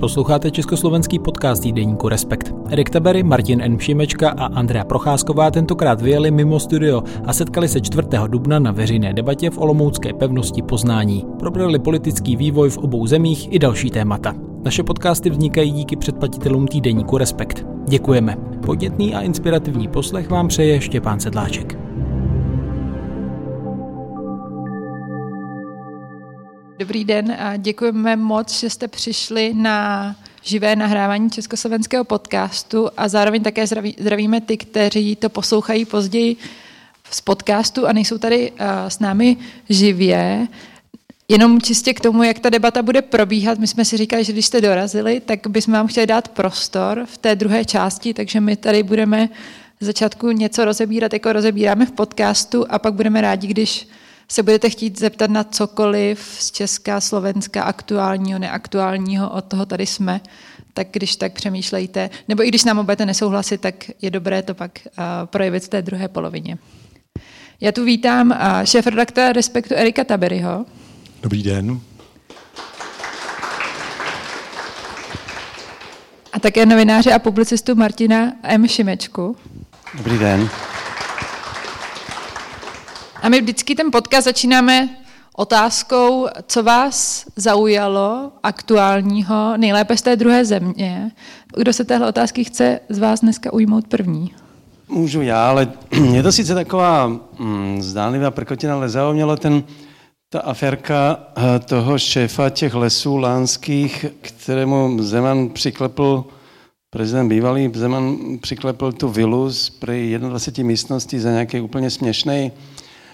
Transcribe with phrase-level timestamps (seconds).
[0.00, 2.54] Posloucháte československý podcast týdeníku Respekt.
[2.70, 3.78] Erik Tabery, Martin N.
[3.78, 8.08] Šimečka a Andrea Procházková tentokrát vyjeli mimo studio a setkali se 4.
[8.26, 11.24] dubna na veřejné debatě v Olomoucké pevnosti Poznání.
[11.38, 14.34] Probrali politický vývoj v obou zemích i další témata.
[14.64, 17.66] Naše podcasty vznikají díky předplatitelům týdeníku Respekt.
[17.88, 18.36] Děkujeme.
[18.66, 21.87] Podnětný a inspirativní poslech vám přeje Štěpán Sedláček.
[26.78, 33.42] Dobrý den a děkujeme moc, že jste přišli na živé nahrávání československého podcastu a zároveň
[33.42, 36.36] také zdraví, zdravíme ty, kteří to poslouchají později
[37.10, 39.36] z podcastu a nejsou tady uh, s námi
[39.68, 40.46] živě.
[41.28, 44.46] Jenom čistě k tomu, jak ta debata bude probíhat, my jsme si říkali, že když
[44.46, 48.82] jste dorazili, tak bychom vám chtěli dát prostor v té druhé části, takže my tady
[48.82, 49.28] budeme
[49.80, 53.88] z začátku něco rozebírat, jako rozebíráme v podcastu a pak budeme rádi, když
[54.32, 60.20] se budete chtít zeptat na cokoliv z Česka, Slovenska, aktuálního, neaktuálního, od toho tady jsme,
[60.74, 64.70] tak když tak přemýšlejte, nebo i když nám budete nesouhlasit, tak je dobré to pak
[64.84, 66.58] uh, projevit v té druhé polovině.
[67.60, 70.66] Já tu vítám uh, šéf-redaktora Respektu Erika Taberyho.
[71.22, 71.80] Dobrý den.
[76.32, 78.68] A také novináře a publicistu Martina M.
[78.68, 79.36] Šimečku.
[79.94, 80.50] Dobrý den.
[83.22, 84.88] A my vždycky ten podcast začínáme
[85.36, 91.10] otázkou, co vás zaujalo aktuálního, nejlépe z té druhé země.
[91.56, 94.34] Kdo se téhle otázky chce z vás dneska ujmout první?
[94.88, 95.72] Můžu já, ale
[96.12, 97.06] je to sice taková
[97.38, 99.64] mm, zdánlivá prkotina, ale zaujalo ten,
[100.28, 106.24] ta aférka eh, toho šéfa těch lesů lánských, kterému Zeman přiklepl,
[106.90, 109.72] prezident bývalý Zeman přiklepl tu vilu z
[110.18, 112.52] 21 místností za nějaký úplně směšný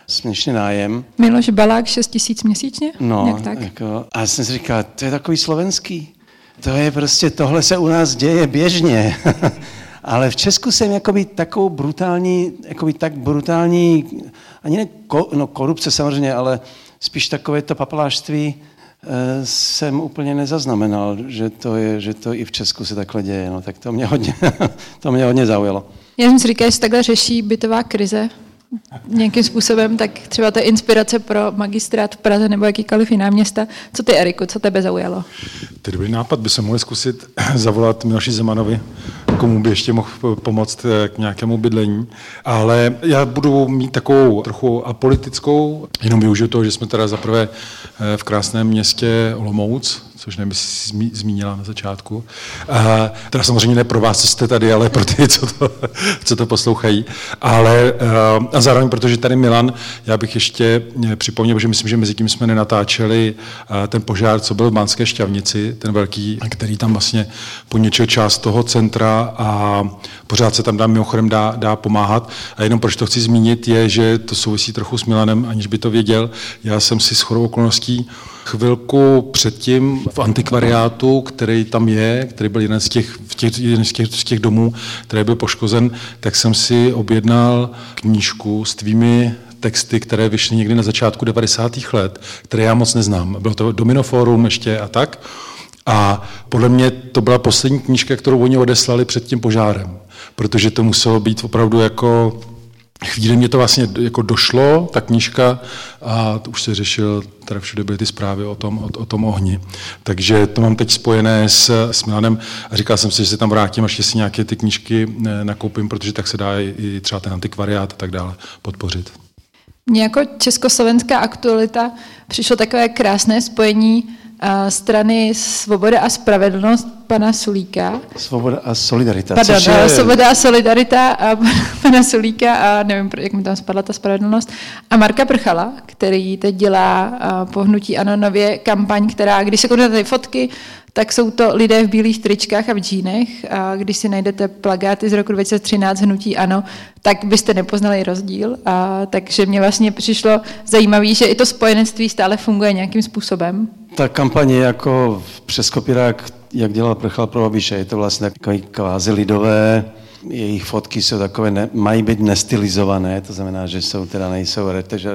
[0.07, 1.05] směšný nájem.
[1.19, 2.93] Miloš Balák 6 tisíc měsíčně?
[3.01, 3.61] No, tak.
[3.61, 6.15] Jako, a já jsem si říkal, to je takový slovenský.
[6.61, 9.17] To je prostě, tohle se u nás děje běžně.
[10.05, 14.05] Ale v Česku jsem jakoby takovou brutální, jakoby tak brutální,
[14.63, 14.89] ani ne
[15.33, 16.61] no, korupce samozřejmě, ale
[17.01, 22.53] spíš takové to papalášství eh, jsem úplně nezaznamenal, že to, je, že to i v
[22.53, 23.51] Česku se takhle děje.
[23.51, 24.35] No, tak to mě hodně,
[25.01, 25.87] to mě hodně zaujalo.
[26.17, 28.29] Já jsem si říkal, že se takhle řeší bytová krize
[29.09, 33.67] nějakým způsobem, tak třeba je inspirace pro magistrát v Praze nebo jakýkoliv jiná města.
[33.93, 35.25] Co ty, Eriku, co tebe zaujalo?
[35.83, 37.25] To dobrý nápad, by se mohli zkusit
[37.55, 38.81] zavolat Miloši Zemanovi,
[39.37, 42.07] komu by ještě mohl pomoct eh, k nějakému bydlení.
[42.45, 48.17] Ale já budu mít takovou trochu apolitickou, jenom využiju toho, že jsme teda zaprvé eh,
[48.17, 52.25] v krásném městě Olomouc, což nevím, jestli zmínila na začátku.
[52.69, 55.71] A, teda samozřejmě ne pro vás, co jste tady, ale pro ty, co to,
[56.25, 57.05] co to poslouchají.
[57.41, 57.93] Ale
[58.53, 59.73] a zároveň, protože tady Milan,
[60.07, 63.35] já bych ještě eh, připomněl, že myslím, že mezi tím jsme nenatáčeli
[63.89, 67.27] ten požár, co byl v Mánské šťavnici, ten velký, který tam vlastně
[67.69, 69.83] poničil část toho centra a
[70.27, 72.31] pořád se tam dá mimochodem dá, dá pomáhat.
[72.57, 75.79] A jenom proč to chci zmínit, je, že to souvisí trochu s Milanem, aniž by
[75.79, 76.31] to věděl.
[76.65, 78.09] Já jsem si s chodou okolností
[78.45, 83.85] chvilku předtím v antikvariátu, který tam je, který byl jeden z těch, v těch, jeden
[83.85, 84.75] z těch, z těch domů,
[85.07, 90.83] který byl poškozen, tak jsem si objednal knížku s tvými texty, které vyšly někdy na
[90.83, 91.79] začátku 90.
[91.93, 93.37] let, které já moc neznám.
[93.41, 95.21] Bylo to Dominoforum ještě a tak.
[95.87, 99.99] A podle mě to byla poslední knížka, kterou oni odeslali před tím požárem,
[100.35, 102.41] protože to muselo být opravdu jako
[103.05, 105.61] chvíli mě to vlastně jako došlo, ta knížka,
[106.03, 109.25] a to už se řešil, teda všude byly ty zprávy o tom, o, o tom
[109.25, 109.61] ohni.
[110.03, 112.39] Takže to mám teď spojené s, s Milanem
[112.71, 115.89] a říkal jsem si, že se tam vrátím, až si nějaké ty knížky eh, nakoupím,
[115.89, 119.13] protože tak se dá i, třeba ten antikvariát a tak dále podpořit.
[119.91, 121.93] Mně jako československá aktualita
[122.29, 124.17] přišlo takové krásné spojení
[124.69, 128.01] strany Svoboda a spravedlnost pana Sulíka.
[128.17, 129.35] Svoboda a solidarita.
[129.35, 129.89] Pardon, je...
[129.89, 131.37] Svoboda a solidarita a
[131.83, 134.53] pana Sulíka a nevím, jak mi tam spadla ta spravedlnost.
[134.91, 137.19] A Marka Prchala, který teď dělá
[137.53, 140.49] pohnutí Ano nově kampaň, která, když se kouknete ty fotky,
[140.97, 143.29] tak jsou to lidé v bílých tričkách a v džínech.
[143.51, 146.65] A když si najdete plagáty z roku 2013 hnutí ano,
[147.03, 148.57] tak byste nepoznali rozdíl.
[148.67, 153.69] A, takže mě vlastně přišlo zajímavé, že i to spojenectví stále funguje nějakým způsobem.
[153.95, 159.13] Ta kampaně jako přes kopírák, jak dělal Prchal pro Babiše, je to vlastně takový kvázi
[159.13, 159.85] lidové,
[160.29, 164.69] jejich fotky jsou takové, ne, mají být nestylizované, to znamená, že jsou teda nejsou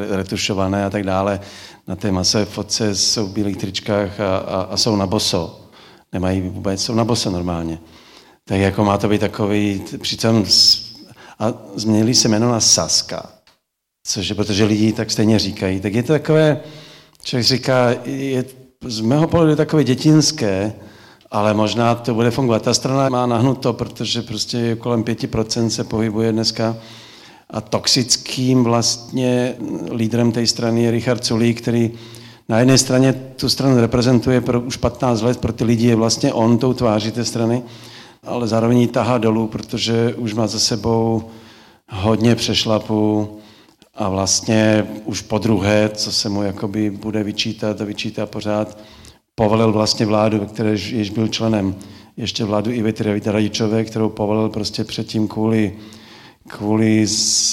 [0.10, 1.40] retušované a tak dále.
[1.88, 5.69] Na té masové fotce jsou v bílých tričkách a, a, a jsou na boso.
[6.14, 7.80] Nemají vůbec, jsou na boso normálně.
[8.46, 10.46] Tak jako má to být takový, přitom
[11.40, 13.30] a změnili se jméno na Saska,
[14.04, 16.62] což je, protože lidi tak stejně říkají, tak je to takové,
[17.24, 18.46] člověk říká, je
[18.86, 20.74] z mého pohledu takové dětinské
[21.32, 22.62] ale možná to bude fungovat.
[22.62, 26.78] Ta strana má nahnuto, protože prostě kolem 5% se pohybuje dneska
[27.50, 29.56] a toxickým vlastně
[29.92, 31.92] lídrem té strany je Richard Sulík, který
[32.50, 36.34] na jedné straně tu stranu reprezentuje pro už 15 let, pro ty lidi je vlastně
[36.34, 37.64] on tou tváří té strany,
[38.24, 41.24] ale zároveň ji tahá dolů, protože už má za sebou
[41.90, 43.38] hodně přešlapů
[43.96, 48.78] a vlastně už po druhé, co se mu jakoby bude vyčítat a vyčítá pořád,
[49.36, 51.76] povolil vlastně vládu, ve které již byl členem,
[52.18, 55.76] ještě vládu Ivety Radičové, kterou povolil prostě předtím kvůli,
[56.48, 57.06] kvůli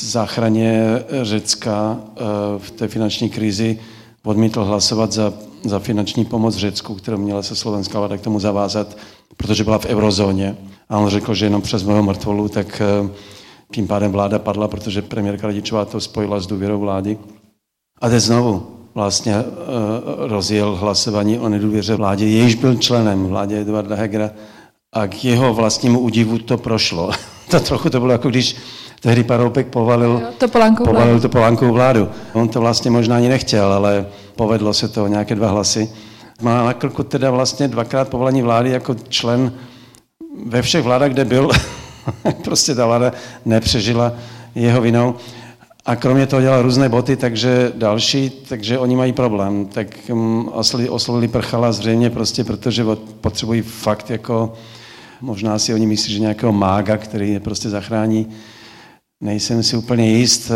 [0.02, 0.84] záchraně
[1.22, 2.20] Řecka eh,
[2.58, 3.78] v té finanční krizi,
[4.26, 5.32] odmítl hlasovat za,
[5.64, 8.96] za finanční pomoc Řecku, kterou měla se slovenská vláda k tomu zavázat,
[9.36, 10.56] protože byla v eurozóně.
[10.88, 13.10] A on řekl, že jenom přes mého mrtvolu, tak eh,
[13.72, 17.18] tím pádem vláda padla, protože premiérka Radičová to spojila s důvěrou vlády.
[18.00, 19.44] A teď znovu vlastně uh,
[20.18, 24.30] rozjel hlasování o nedůvěře vládě, jejíž byl členem vládě Eduarda Hegera
[24.92, 27.10] a k jeho vlastnímu údivu to prošlo.
[27.50, 28.56] to trochu to bylo jako když
[29.00, 31.20] tehdy Paroupek povalil, to povalil vládu.
[31.20, 32.08] to Polánkovou vládu.
[32.32, 34.06] On to vlastně možná ani nechtěl, ale
[34.36, 35.90] povedlo se to nějaké dva hlasy.
[36.42, 39.52] Má na krku teda vlastně dvakrát povolení vlády jako člen
[40.46, 41.50] ve všech vládách, kde byl,
[42.44, 43.12] prostě ta vláda
[43.44, 44.12] nepřežila
[44.54, 45.14] jeho vinou.
[45.86, 49.66] A kromě toho dělal různé boty, takže další, takže oni mají problém.
[49.66, 50.50] Tak um,
[50.88, 52.84] oslovili Prchala zřejmě prostě, protože
[53.20, 54.52] potřebují fakt jako,
[55.20, 58.26] možná si oni myslí, že nějakého mága, který je prostě zachrání.
[59.20, 60.50] Nejsem si úplně jist.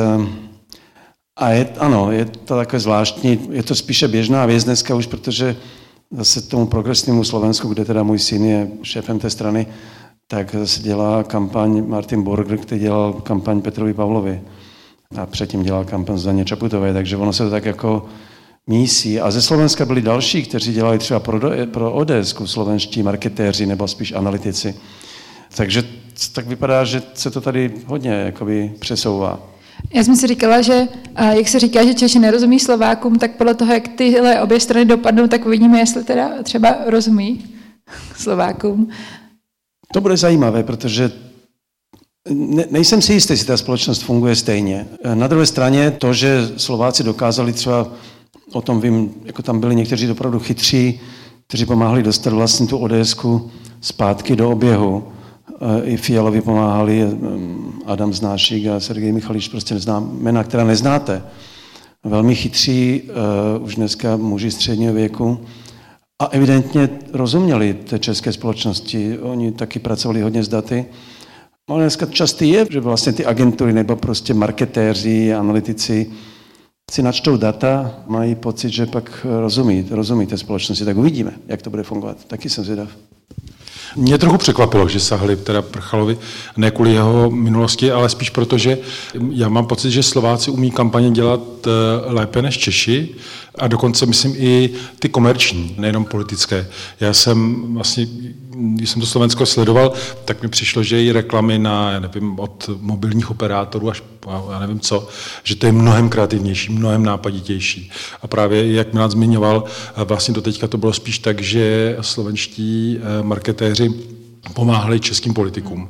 [1.38, 5.56] A je, ano, je to takové zvláštní, je to spíše běžná věc dneska už, protože
[6.10, 9.66] zase tomu progresivnímu Slovensku, kde teda můj syn je šéfem té strany,
[10.26, 14.42] tak se dělá kampaň Martin Borger, který dělal kampaň Petrovi Pavlovi
[15.16, 18.06] a předtím dělal kampaň Zdaně Čaputové, takže ono se to tak jako
[18.66, 19.20] mísí.
[19.20, 21.40] A ze Slovenska byli další, kteří dělali třeba pro,
[21.72, 24.74] pro ODS, slovenští marketéři nebo spíš analytici.
[25.56, 25.84] Takže
[26.32, 29.40] tak vypadá, že se to tady hodně jakoby přesouvá.
[29.94, 30.88] Já jsem si říkala, že
[31.32, 35.26] jak se říká, že Češi nerozumí Slovákům, tak podle toho, jak tyhle obě strany dopadnou,
[35.26, 37.44] tak uvidíme, jestli teda třeba rozumí
[38.16, 38.88] Slovákům.
[39.92, 41.12] To bude zajímavé, protože
[42.30, 44.86] ne, nejsem si jistý, jestli ta společnost funguje stejně.
[45.14, 47.88] Na druhé straně to, že Slováci dokázali třeba,
[48.52, 51.00] o tom vím, jako tam byli někteří opravdu chytří,
[51.46, 53.50] kteří pomáhali dostat vlastně tu ODSku
[53.80, 55.12] zpátky do oběhu.
[55.84, 57.06] I Fialovi pomáhali,
[57.86, 61.22] Adam Znášik a Sergej Michalič, prostě neznám, jména, která neznáte.
[62.04, 63.02] Velmi chytří,
[63.56, 65.40] uh, už dneska muži středního věku.
[66.22, 69.18] A evidentně rozuměli té české společnosti.
[69.18, 70.86] Oni taky pracovali hodně s daty.
[71.68, 76.10] Ale dneska častý je, že vlastně ty agentury nebo prostě marketéři, analytici
[76.90, 80.84] si načtou data, mají pocit, že pak rozumí, rozumí té společnosti.
[80.84, 82.24] Tak uvidíme, jak to bude fungovat.
[82.24, 82.88] Taky jsem zvědav.
[83.96, 86.18] Mě trochu překvapilo, že sahli teda Prchalovi,
[86.56, 88.78] ne kvůli jeho minulosti, ale spíš proto, že
[89.30, 91.70] já mám pocit, že Slováci umí kampaně dělat eh,
[92.12, 93.08] lépe než Češi
[93.58, 96.66] a dokonce myslím i ty komerční, nejenom politické.
[97.00, 98.06] Já jsem vlastně,
[98.60, 99.92] když jsem to Slovensko sledoval,
[100.24, 104.02] tak mi přišlo, že i reklamy na, já nevím, od mobilních operátorů až
[104.52, 105.08] já nevím co,
[105.42, 107.90] že to je mnohem kreativnější, mnohem nápaditější.
[108.22, 109.64] A právě, jak Milan zmiňoval,
[109.96, 113.90] vlastně do teďka to bylo spíš tak, že slovenští eh, marketéři
[114.54, 115.88] pomáhali českým politikům.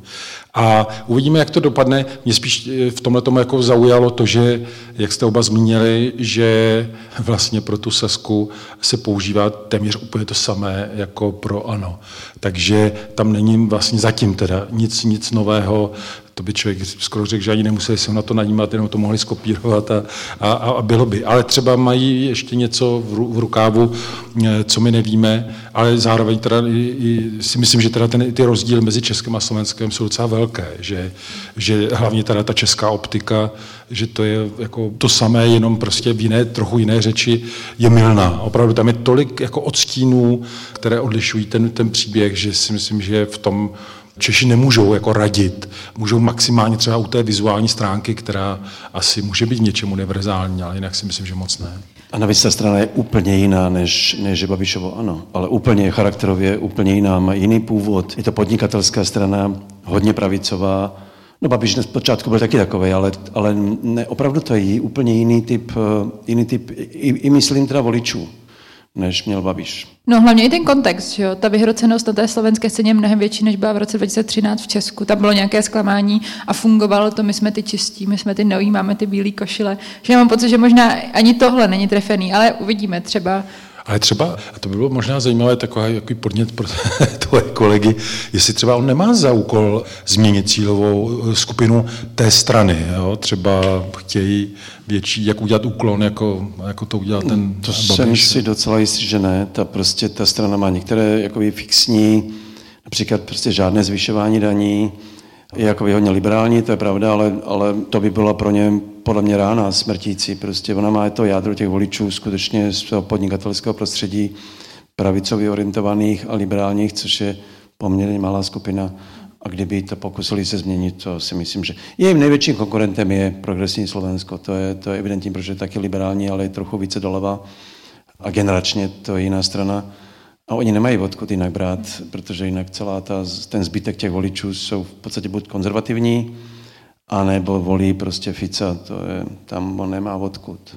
[0.55, 2.07] A uvidíme, jak to dopadne.
[2.25, 6.91] Mě spíš eh, v tomhle tomu jako zaujalo to, že, jak jste oba zmínili, že
[7.19, 11.99] vlastně pro tu sesku se používá téměř úplně to samé jako pro ano.
[12.41, 15.93] Takže tam není vlastně zatím teda nic, nic nového,
[16.41, 19.19] to by člověk skoro řekl, že ani nemuseli se na to najímat, jenom to mohli
[19.19, 20.03] skopírovat a,
[20.41, 21.25] a, a bylo by.
[21.25, 23.93] Ale třeba mají ještě něco v, rukávu,
[24.45, 28.81] eh, co my nevíme, ale zároveň teda i, si myslím, že teda ten, ty rozdíly
[28.81, 31.13] mezi Českem a Slovenskem jsou docela velké, že,
[31.57, 33.51] že hlavně teda ta česká optika,
[33.91, 37.43] že to je jako to samé, jenom prostě v jiné, trochu jiné řeči,
[37.79, 38.41] je milná.
[38.41, 40.43] Opravdu tam je tolik jako odstínů,
[40.73, 43.71] které odlišují ten, ten příběh, že si myslím, že v tom
[44.19, 48.61] Češi nemůžou jako radit, můžou maximálně třeba u té vizuální stránky, která
[48.95, 51.81] asi může být něčemu univerzální, ale jinak si myslím, že moc ne.
[52.13, 56.95] A navíc ta strana je úplně jiná než, než Babišovo, ano, ale úplně charakterově úplně
[56.95, 58.15] jiná, má jiný původ.
[58.17, 59.53] Je to podnikatelská strana,
[59.85, 60.97] hodně pravicová.
[61.43, 65.43] No Babiš na počátku byl taky takový, ale, ale ne, opravdu to je úplně jiný
[65.43, 65.73] typ,
[66.27, 68.29] jiný typ i, i myslím teda voličů
[68.95, 69.87] než měl Babiš.
[70.07, 71.35] No hlavně i ten kontext, že jo?
[71.35, 74.67] ta vyhrocenost na té slovenské scéně je mnohem větší, než byla v roce 2013 v
[74.67, 75.05] Česku.
[75.05, 78.71] Tam bylo nějaké zklamání a fungovalo to, my jsme ty čistí, my jsme ty noví,
[78.71, 79.79] máme ty bílé košile.
[80.03, 83.45] Že mám pocit, že možná ani tohle není trefený, ale uvidíme třeba.
[83.91, 86.67] Ale třeba, a to by bylo možná zajímavé, takový jaký podnět pro
[87.19, 87.95] tvoje kolegy,
[88.33, 92.87] jestli třeba on nemá za úkol změnit cílovou skupinu té strany.
[92.97, 93.17] Jo?
[93.17, 94.49] Třeba chtějí
[94.89, 97.97] větší, jak udělat úklon, jako, jako to udělal ten To Babiš.
[97.97, 99.47] jsem si docela jistý, že ne.
[99.53, 102.35] Ta prostě ta strana má některé jakoby fixní,
[102.85, 104.93] například prostě žádné zvyšování daní,
[105.57, 109.23] je jako hodně liberální, to je pravda, ale, ale to by byla pro ně podle
[109.23, 110.35] mě rána smrtící.
[110.35, 114.31] Prostě ona má to jádro těch voličů skutečně z toho podnikatelského prostředí
[114.97, 117.37] pravicově orientovaných a liberálních, což je
[117.79, 118.95] poměrně malá skupina.
[119.43, 123.87] A kdyby to pokusili se změnit, to si myslím, že jejím největším konkurentem je progresní
[123.87, 124.39] Slovensko.
[124.39, 127.45] To je, to je evidentní, protože je taky liberální, ale je trochu více doleva.
[128.21, 129.85] A generačně to je jiná strana.
[130.51, 134.85] A oni nemají odkud jinak brát, protože jinak celá ta, ten zbytek těch voličů jsou
[134.85, 136.37] v podstatě buď konzervativní,
[137.09, 138.75] anebo volí prostě Fica.
[138.75, 140.77] To je, tam on nemá odkud.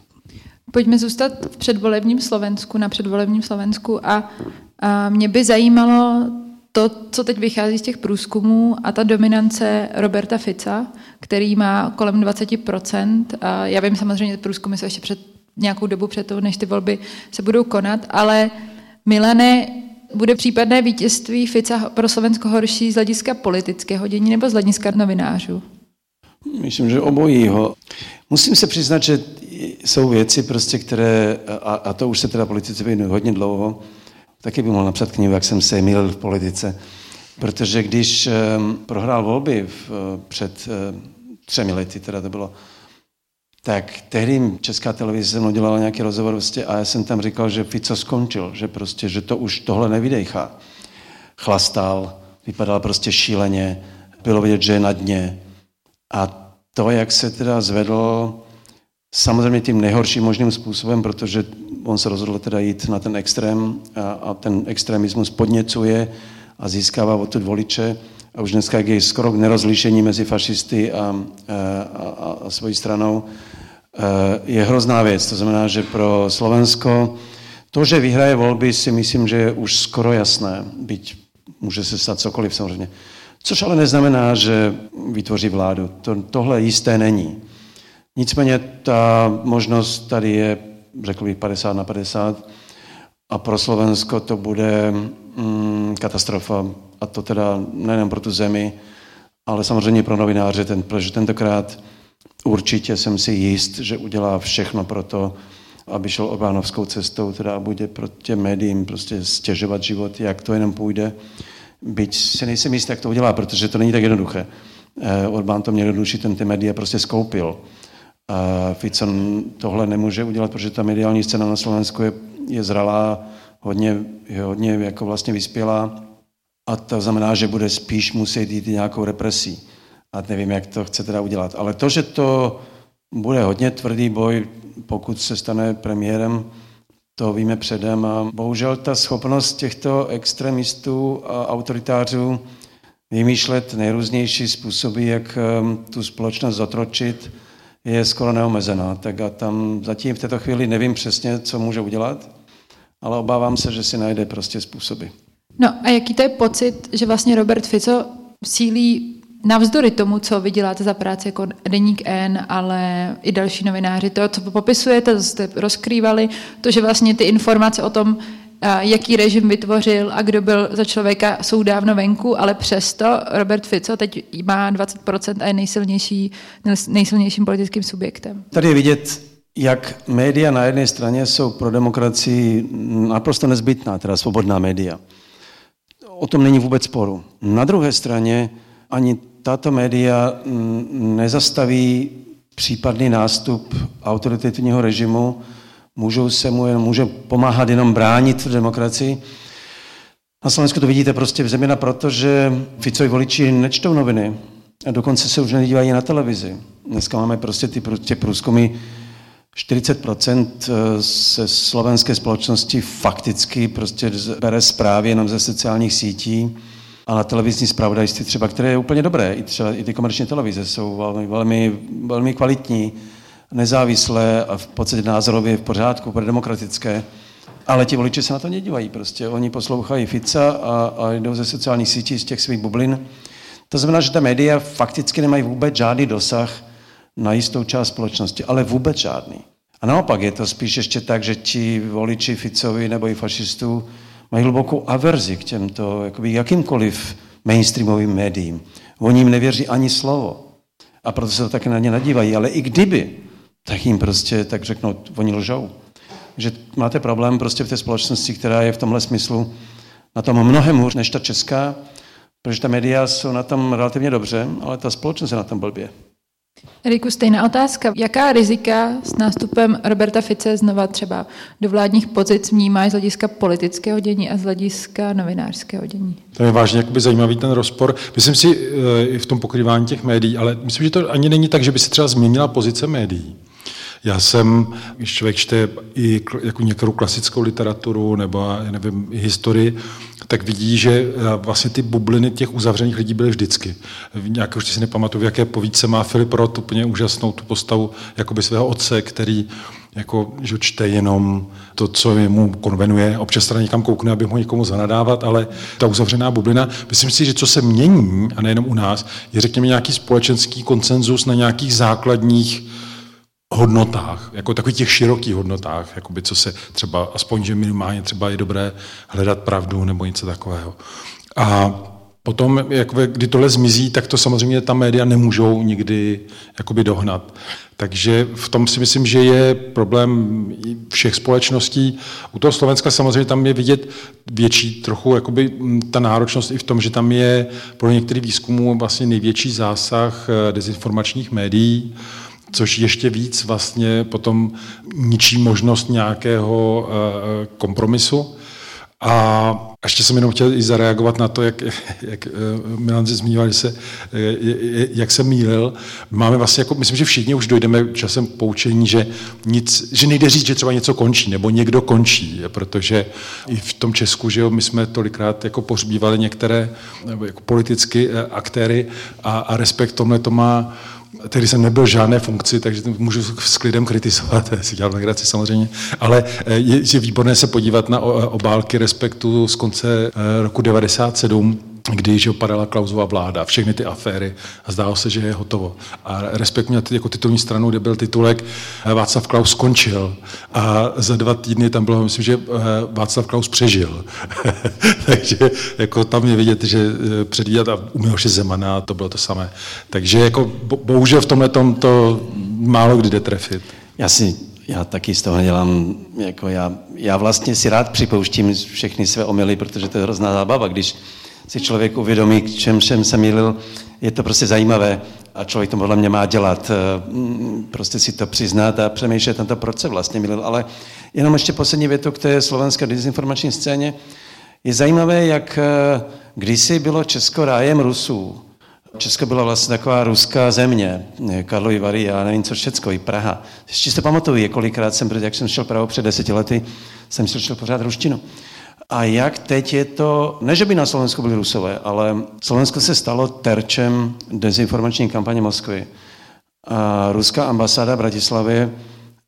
[0.72, 4.32] Pojďme zůstat v předvolebním Slovensku, na předvolebním Slovensku a,
[4.80, 6.32] a mě by zajímalo
[6.72, 10.88] to, co teď vychází z těch průzkumů a ta dominance Roberta Fica,
[11.20, 13.26] který má kolem 20%.
[13.42, 15.20] A já vím samozřejmě, že průzkumy jsou ještě před
[15.58, 17.00] nějakou dobu před to, než ty volby
[17.32, 18.52] se budou konat, ale
[19.06, 19.68] Milane,
[20.16, 25.64] bude případné vítězství Fica pro Slovensko horší z hlediska politického dění nebo z hlediska novinářů?
[26.62, 27.76] Myslím, že obojího.
[28.30, 29.24] Musím se přiznat, že
[29.86, 33.80] jsou věci, prostě, které, a, a to už se teda politice věnuje hodně dlouho,
[34.42, 36.80] taky bych mohl napsat knihu, jak jsem se mýlil v politice.
[37.40, 39.92] Protože když um, prohrál volby v,
[40.28, 41.02] před um,
[41.46, 42.54] třemi lety, teda to bylo,
[43.66, 47.50] tak tehdy Česká televize se mnou dělala nějaký rozhovor vlastně a já jsem tam říkal,
[47.50, 50.52] že Fico skončil, že prostě, že to už tohle nevydejchá.
[51.38, 53.84] Chlastal, vypadal prostě šíleně,
[54.24, 55.40] bylo vidět, že je na dně.
[56.14, 58.34] A to, jak se teda zvedl,
[59.16, 61.46] samozřejmě tím nejhorším možným způsobem, protože
[61.84, 66.12] on se rozhodl teda jít na ten extrém a, a ten extremismus podněcuje
[66.60, 67.98] a získává odtud voliče.
[68.36, 71.14] A už dneska je skoro k nerozlišení mezi fašisty a, a,
[72.04, 73.24] a, a svojí stranou.
[73.98, 75.30] Eh, je hrozná věc.
[75.30, 77.16] To znamená, že pro Slovensko
[77.72, 81.18] to, že vyhraje volby, si myslím, že je už skoro jasné, byť
[81.62, 82.90] může se stát cokoliv samozřejmě.
[83.44, 84.76] Což ale neznamená, že
[85.12, 85.90] vytvoří vládu.
[86.02, 87.42] To, tohle jisté není.
[88.16, 90.58] Nicméně ta možnost tady je,
[91.04, 92.48] řekl bych, 50 na 50
[93.30, 96.66] a pro Slovensko to bude mm, katastrofa.
[97.02, 98.74] A to teda nejen pro tu zemi,
[99.46, 101.80] ale samozřejmě pro novináře, ten, protože tentokrát
[102.44, 105.34] určitě jsem si jist, že udělá všechno pro to,
[105.88, 110.74] aby šel Orbánovskou cestou, teda bude pro těm médiím prostě stěžovat život, jak to jenom
[110.74, 111.14] půjde.
[111.82, 114.46] Byť si nejsem jist, jak to udělá, protože to není tak jednoduché.
[115.02, 117.58] Eh, Orbán to měl jednodušší, ten ty média prostě skoupil.
[118.28, 119.08] A Fico
[119.58, 122.14] tohle nemůže udělat, protože ta mediální scéna na Slovensku je,
[122.48, 123.28] je zralá,
[123.60, 126.04] hodně, je hodně jako vlastně vyspělá
[126.68, 129.68] a to znamená, že bude spíš muset jít nějakou represí
[130.14, 131.56] a nevím, jak to chce teda udělat.
[131.58, 132.60] Ale to, že to
[133.14, 134.48] bude hodně tvrdý boj,
[134.86, 136.52] pokud se stane premiérem,
[137.16, 142.40] to víme předem a bohužel ta schopnost těchto extremistů a autoritářů
[143.12, 147.32] vymýšlet nejrůznější způsoby, jak um, tu společnost zotročit,
[147.86, 148.96] je skoro neomezená.
[148.96, 152.30] Tak a tam zatím v této chvíli nevím přesně, co může udělat,
[153.02, 155.06] ale obávám se, že si najde prostě způsoby.
[155.60, 158.06] No a jaký to je pocit, že vlastně Robert Fico
[158.46, 164.10] sílí navzdory tomu, co vy děláte za práci jako Deník N, ale i další novináři,
[164.10, 166.30] to, co popisujete, to jste rozkrývali,
[166.62, 168.18] to, že vlastně ty informace o tom,
[168.80, 173.98] jaký režim vytvořil a kdo byl za člověka, jsou dávno venku, ale přesto Robert Fico
[173.98, 176.32] teď má 20% a je nejsilnější,
[176.88, 178.44] nejsilnějším politickým subjektem.
[178.50, 179.22] Tady je vidět,
[179.58, 182.70] jak média na jedné straně jsou pro demokracii
[183.08, 185.00] naprosto nezbytná, teda svobodná média.
[186.08, 187.24] O tom není vůbec sporu.
[187.42, 188.50] Na druhé straně
[188.90, 190.34] ani tato média
[190.92, 192.10] nezastaví
[192.56, 195.42] případný nástup autoritativního režimu,
[195.96, 199.22] můžou se mu jen, může pomáhat jenom bránit demokracii.
[200.44, 204.38] Na Slovensku to vidíte prostě zejména proto, že Ficovi voliči nečtou noviny
[204.86, 206.58] a dokonce se už nedívají na televizi.
[206.90, 208.70] Dneska máme prostě ty, ty průzkumy
[209.58, 210.48] 40%
[211.00, 216.58] se slovenské společnosti fakticky prostě bere zprávy jenom ze sociálních sítí
[217.08, 220.66] a na televizní zpravodajství třeba, které je úplně dobré, i třeba i ty komerční televize
[220.66, 222.94] jsou velmi, velmi, velmi kvalitní,
[223.52, 227.04] nezávislé a v podstatě názorově v pořádku, demokratické.
[227.68, 229.28] Ale ti voliči se na to nedívají prostě.
[229.28, 233.00] Oni poslouchají Fica a, a jdou ze sociálních sítí z těch svých bublin.
[233.70, 236.64] To znamená, že ta média fakticky nemají vůbec žádný dosah
[237.18, 239.38] na jistou část společnosti, ale vůbec žádný.
[239.82, 243.84] A naopak je to spíš ještě tak, že ti voliči Ficovi nebo i fašistů
[244.34, 248.62] mají hlubokou averzi k těmto jakoby jakýmkoliv mainstreamovým médiím.
[249.00, 250.48] Oni jim nevěří ani slovo.
[251.04, 252.36] A proto se to také na ně nadívají.
[252.36, 253.18] Ale i kdyby,
[253.64, 255.70] tak jim prostě tak řeknou, oni lžou.
[256.38, 259.54] Že máte problém prostě v té společnosti, která je v tomhle smyslu
[260.16, 261.76] na tom mnohem hůř než ta česká,
[262.42, 265.90] protože ta média jsou na tom relativně dobře, ale ta společnost je na tom blbě.
[266.86, 267.94] Eriku, stejná otázka.
[267.96, 271.26] Jaká rizika s nástupem Roberta Fice znova třeba
[271.62, 276.16] do vládních pozic vnímáš z hlediska politického dění a z hlediska novinářského dění?
[276.38, 277.96] To je vážně jakoby zajímavý ten rozpor.
[278.16, 281.48] Myslím si eh, i v tom pokrývání těch médií, ale myslím, že to ani není
[281.48, 283.36] tak, že by se třeba změnila pozice médií.
[284.04, 284.68] Já jsem,
[284.98, 289.78] když člověk čte i jako některou klasickou literaturu nebo nevím, historii,
[290.28, 293.76] tak vidí, že eh, vlastně ty bubliny těch uzavřených lidí byly vždycky.
[294.28, 298.44] Nějak už si nepamatuju, v jaké povídce má Filip Roth úplně úžasnou tu postavu jakoby
[298.44, 299.48] svého otce, který
[299.96, 304.66] jako, že čte jenom to, co mu konvenuje, občas teda někam koukne, aby mohl někomu
[304.66, 309.06] zanadávat, ale ta uzavřená bublina, myslím si, že co se mění, a nejenom u nás,
[309.34, 312.64] je řekněme nějaký společenský koncenzus na nějakých základních
[313.56, 318.38] hodnotách, jako takových těch širokých hodnotách, jakoby co se třeba, aspoň, že minimálně třeba je
[318.38, 318.72] dobré
[319.08, 320.76] hledat pravdu nebo něco takového.
[321.36, 321.74] A
[322.24, 326.20] potom, jakoby, kdy tohle zmizí, tak to samozřejmě ta média nemůžou nikdy
[326.58, 327.34] jakoby dohnat.
[327.78, 330.48] Takže v tom si myslím, že je problém
[330.90, 332.00] všech společností.
[332.32, 333.90] U toho Slovenska samozřejmě tam je vidět
[334.32, 335.52] větší trochu jakoby
[335.92, 340.52] ta náročnost i v tom, že tam je pro některých výzkumů vlastně největší zásah eh,
[340.52, 341.96] dezinformačních médií
[342.54, 344.52] což ještě víc vlastně potom
[344.96, 348.36] ničí možnost nějakého eh, kompromisu.
[349.06, 351.62] A ještě jsem jenom chtěl i zareagovat na to, jak,
[352.02, 352.30] jak eh,
[352.78, 353.76] Milan se zmiňoval, že se,
[354.14, 355.74] eh, jak se mýlil.
[356.12, 359.08] Máme vlastně, jako, myslím, že všichni už dojdeme časem poučení, že,
[359.46, 363.06] nic, že nejde říct, že třeba něco končí, nebo někdo končí, protože
[363.48, 366.70] i v tom Česku, že jo, my jsme tolikrát jako pohřbívali některé
[367.06, 368.86] nebo jako politicky aktéry
[369.24, 370.78] a, a respekt tomhle to má
[371.30, 376.24] tedy jsem nebyl žádné funkci, takže můžu s klidem kritizovat, si dělal legraci samozřejmě, ale
[376.46, 382.28] eh, je, je výborné se podívat na obálky Respektu z konce eh, roku 97, když
[382.28, 384.34] opadala Klausova vláda, všechny ty aféry
[384.66, 385.76] a zdálo se, že je hotovo.
[386.06, 388.44] A Respekt měl jako titulní stranu, kde byl titulek
[388.86, 390.16] eh, Václav Klaus skončil
[390.54, 392.40] a za dva týdny tam bylo, myslím, že
[392.92, 394.06] Václav Klaus přežil.
[395.06, 395.38] Takže
[395.78, 396.88] jako tam je vidět, že
[397.24, 399.50] předvídat a u Miloše Zemana to bylo to samé.
[399.90, 400.52] Takže jako
[400.84, 402.22] bohužel v tomhle tom to
[402.58, 403.62] málo kdy jde trefit.
[403.98, 404.36] Já si
[404.68, 409.56] já taky z toho dělám, jako já, já vlastně si rád připouštím všechny své omily,
[409.56, 410.96] protože to je hrozná zábava, když
[411.48, 413.56] si člověk uvědomí, k čem jsem se mýlil,
[414.02, 415.02] je to prostě zajímavé
[415.36, 417.02] a člověk to podle mě má dělat, eh,
[417.72, 420.42] prostě si to přiznat a přemýšlet na to, proč se vlastně mýlil.
[420.44, 420.66] Ale
[421.14, 423.94] jenom ještě poslední větu k té slovenské dezinformační scéně.
[424.64, 426.02] Je zajímavé, jak eh,
[426.36, 428.42] kdysi bylo Česko rájem Rusů,
[428.98, 431.06] Česko byla vlastně taková ruská země,
[431.46, 433.44] Karlovy Vary, já nevím co všecko, i Praha.
[433.68, 436.62] Ještě si to pamatuju, kolikrát jsem, jak jsem šel Prahu před deseti lety,
[437.10, 438.20] jsem si šel pořád ruštinu.
[438.90, 442.96] A jak teď je to, ne že by na Slovensku byli rusové, ale Slovensko se
[442.96, 445.88] stalo terčem dezinformační kampaně Moskvy.
[446.68, 448.72] A ruská ambasáda v Bratislavě,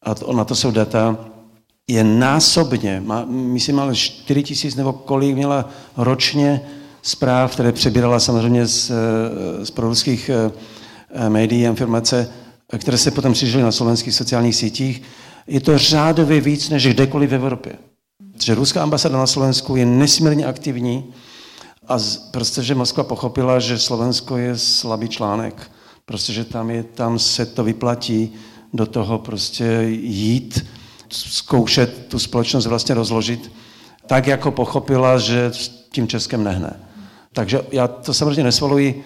[0.02, 1.18] a to, na to jsou data,
[1.88, 6.62] je násobně, má, myslím, ale 4 tisíc nebo kolik měla ročně
[7.02, 8.92] zpráv, které přebírala samozřejmě z,
[9.64, 12.30] z proruských eh, médií a informace,
[12.78, 15.02] které se potom přižily na slovenských sociálních sítích,
[15.48, 17.74] je to řádově víc než kdekoliv v Evropě.
[18.44, 21.14] Že ruská ambasáda na Slovensku je nesmírně aktivní
[21.88, 21.98] a
[22.32, 25.72] prostě, že Moskva pochopila, že Slovensko je slabý článek.
[26.06, 28.34] Prostě, že tam, je, tam se to vyplatí
[28.74, 30.66] do toho prostě jít,
[31.10, 33.52] zkoušet tu společnost vlastně rozložit,
[34.08, 36.80] tak jako pochopila, že s tím Českem nehne.
[37.34, 39.04] Takže já to samozřejmě nesvaluji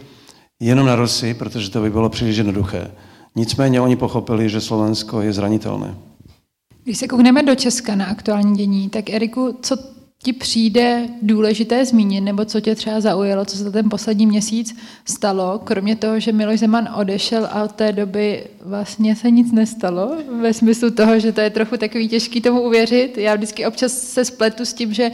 [0.59, 2.91] jenom na Rusy, protože to by bylo příliš jednoduché.
[3.35, 5.95] Nicméně oni pochopili, že Slovensko je zranitelné.
[6.89, 9.77] Když se koukneme do Česka na aktuální dění, tak Eriku, co
[10.23, 14.75] ti přijde důležité zmínit, nebo co tě třeba zaujalo, co se za ten poslední měsíc
[15.05, 20.17] stalo, kromě toho, že Miloš Zeman odešel a od té doby vlastně se nic nestalo,
[20.41, 23.17] ve smyslu toho, že to je trochu takový těžký tomu uvěřit.
[23.17, 25.11] Já vždycky občas se spletu s tím, že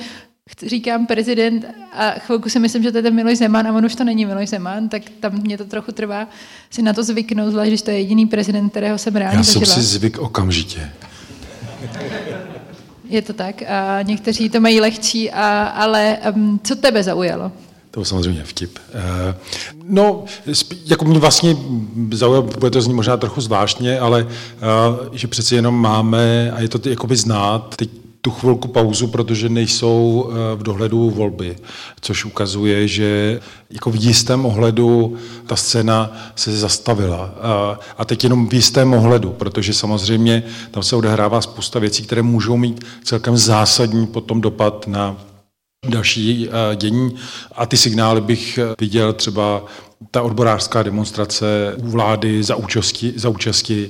[0.66, 3.96] říkám prezident a chvilku si myslím, že to je ten Miloš Zeman a on už
[3.96, 6.28] to není Miloš Zeman, tak tam mě to trochu trvá
[6.70, 9.66] si na to zvyknout, zvlášť, když to je jediný prezident, kterého jsem reálně Já zažila.
[9.66, 10.92] jsem si zvyk okamžitě.
[13.10, 17.52] Je to tak a někteří to mají lehčí, a, ale um, co tebe zaujalo?
[17.92, 18.80] To je samozřejmě vtip.
[18.94, 19.36] Eh,
[19.84, 20.24] no,
[20.86, 21.58] jako mě vlastně
[22.12, 26.70] zaujalo, bude to znít možná trochu zvláštně, ale eh, že přeci jenom máme, a je
[26.70, 27.90] to jakoby znát, teď
[28.26, 31.56] tu chvilku pauzu, protože nejsou eh, v dohledu volby,
[32.02, 37.36] což ukazuje, že jako v jistém ohledu ta scéna se zastavila.
[37.98, 42.58] A teď jenom v jistém ohledu, protože samozřejmě tam se odehrává spousta věcí, které můžou
[42.58, 45.18] mít celkem zásadní potom dopad na
[45.90, 47.16] další eh, dění.
[47.56, 49.66] A ty signály bych eh, viděl třeba
[50.12, 53.90] ta odborářská demonstrace u vlády za účasti, za účasti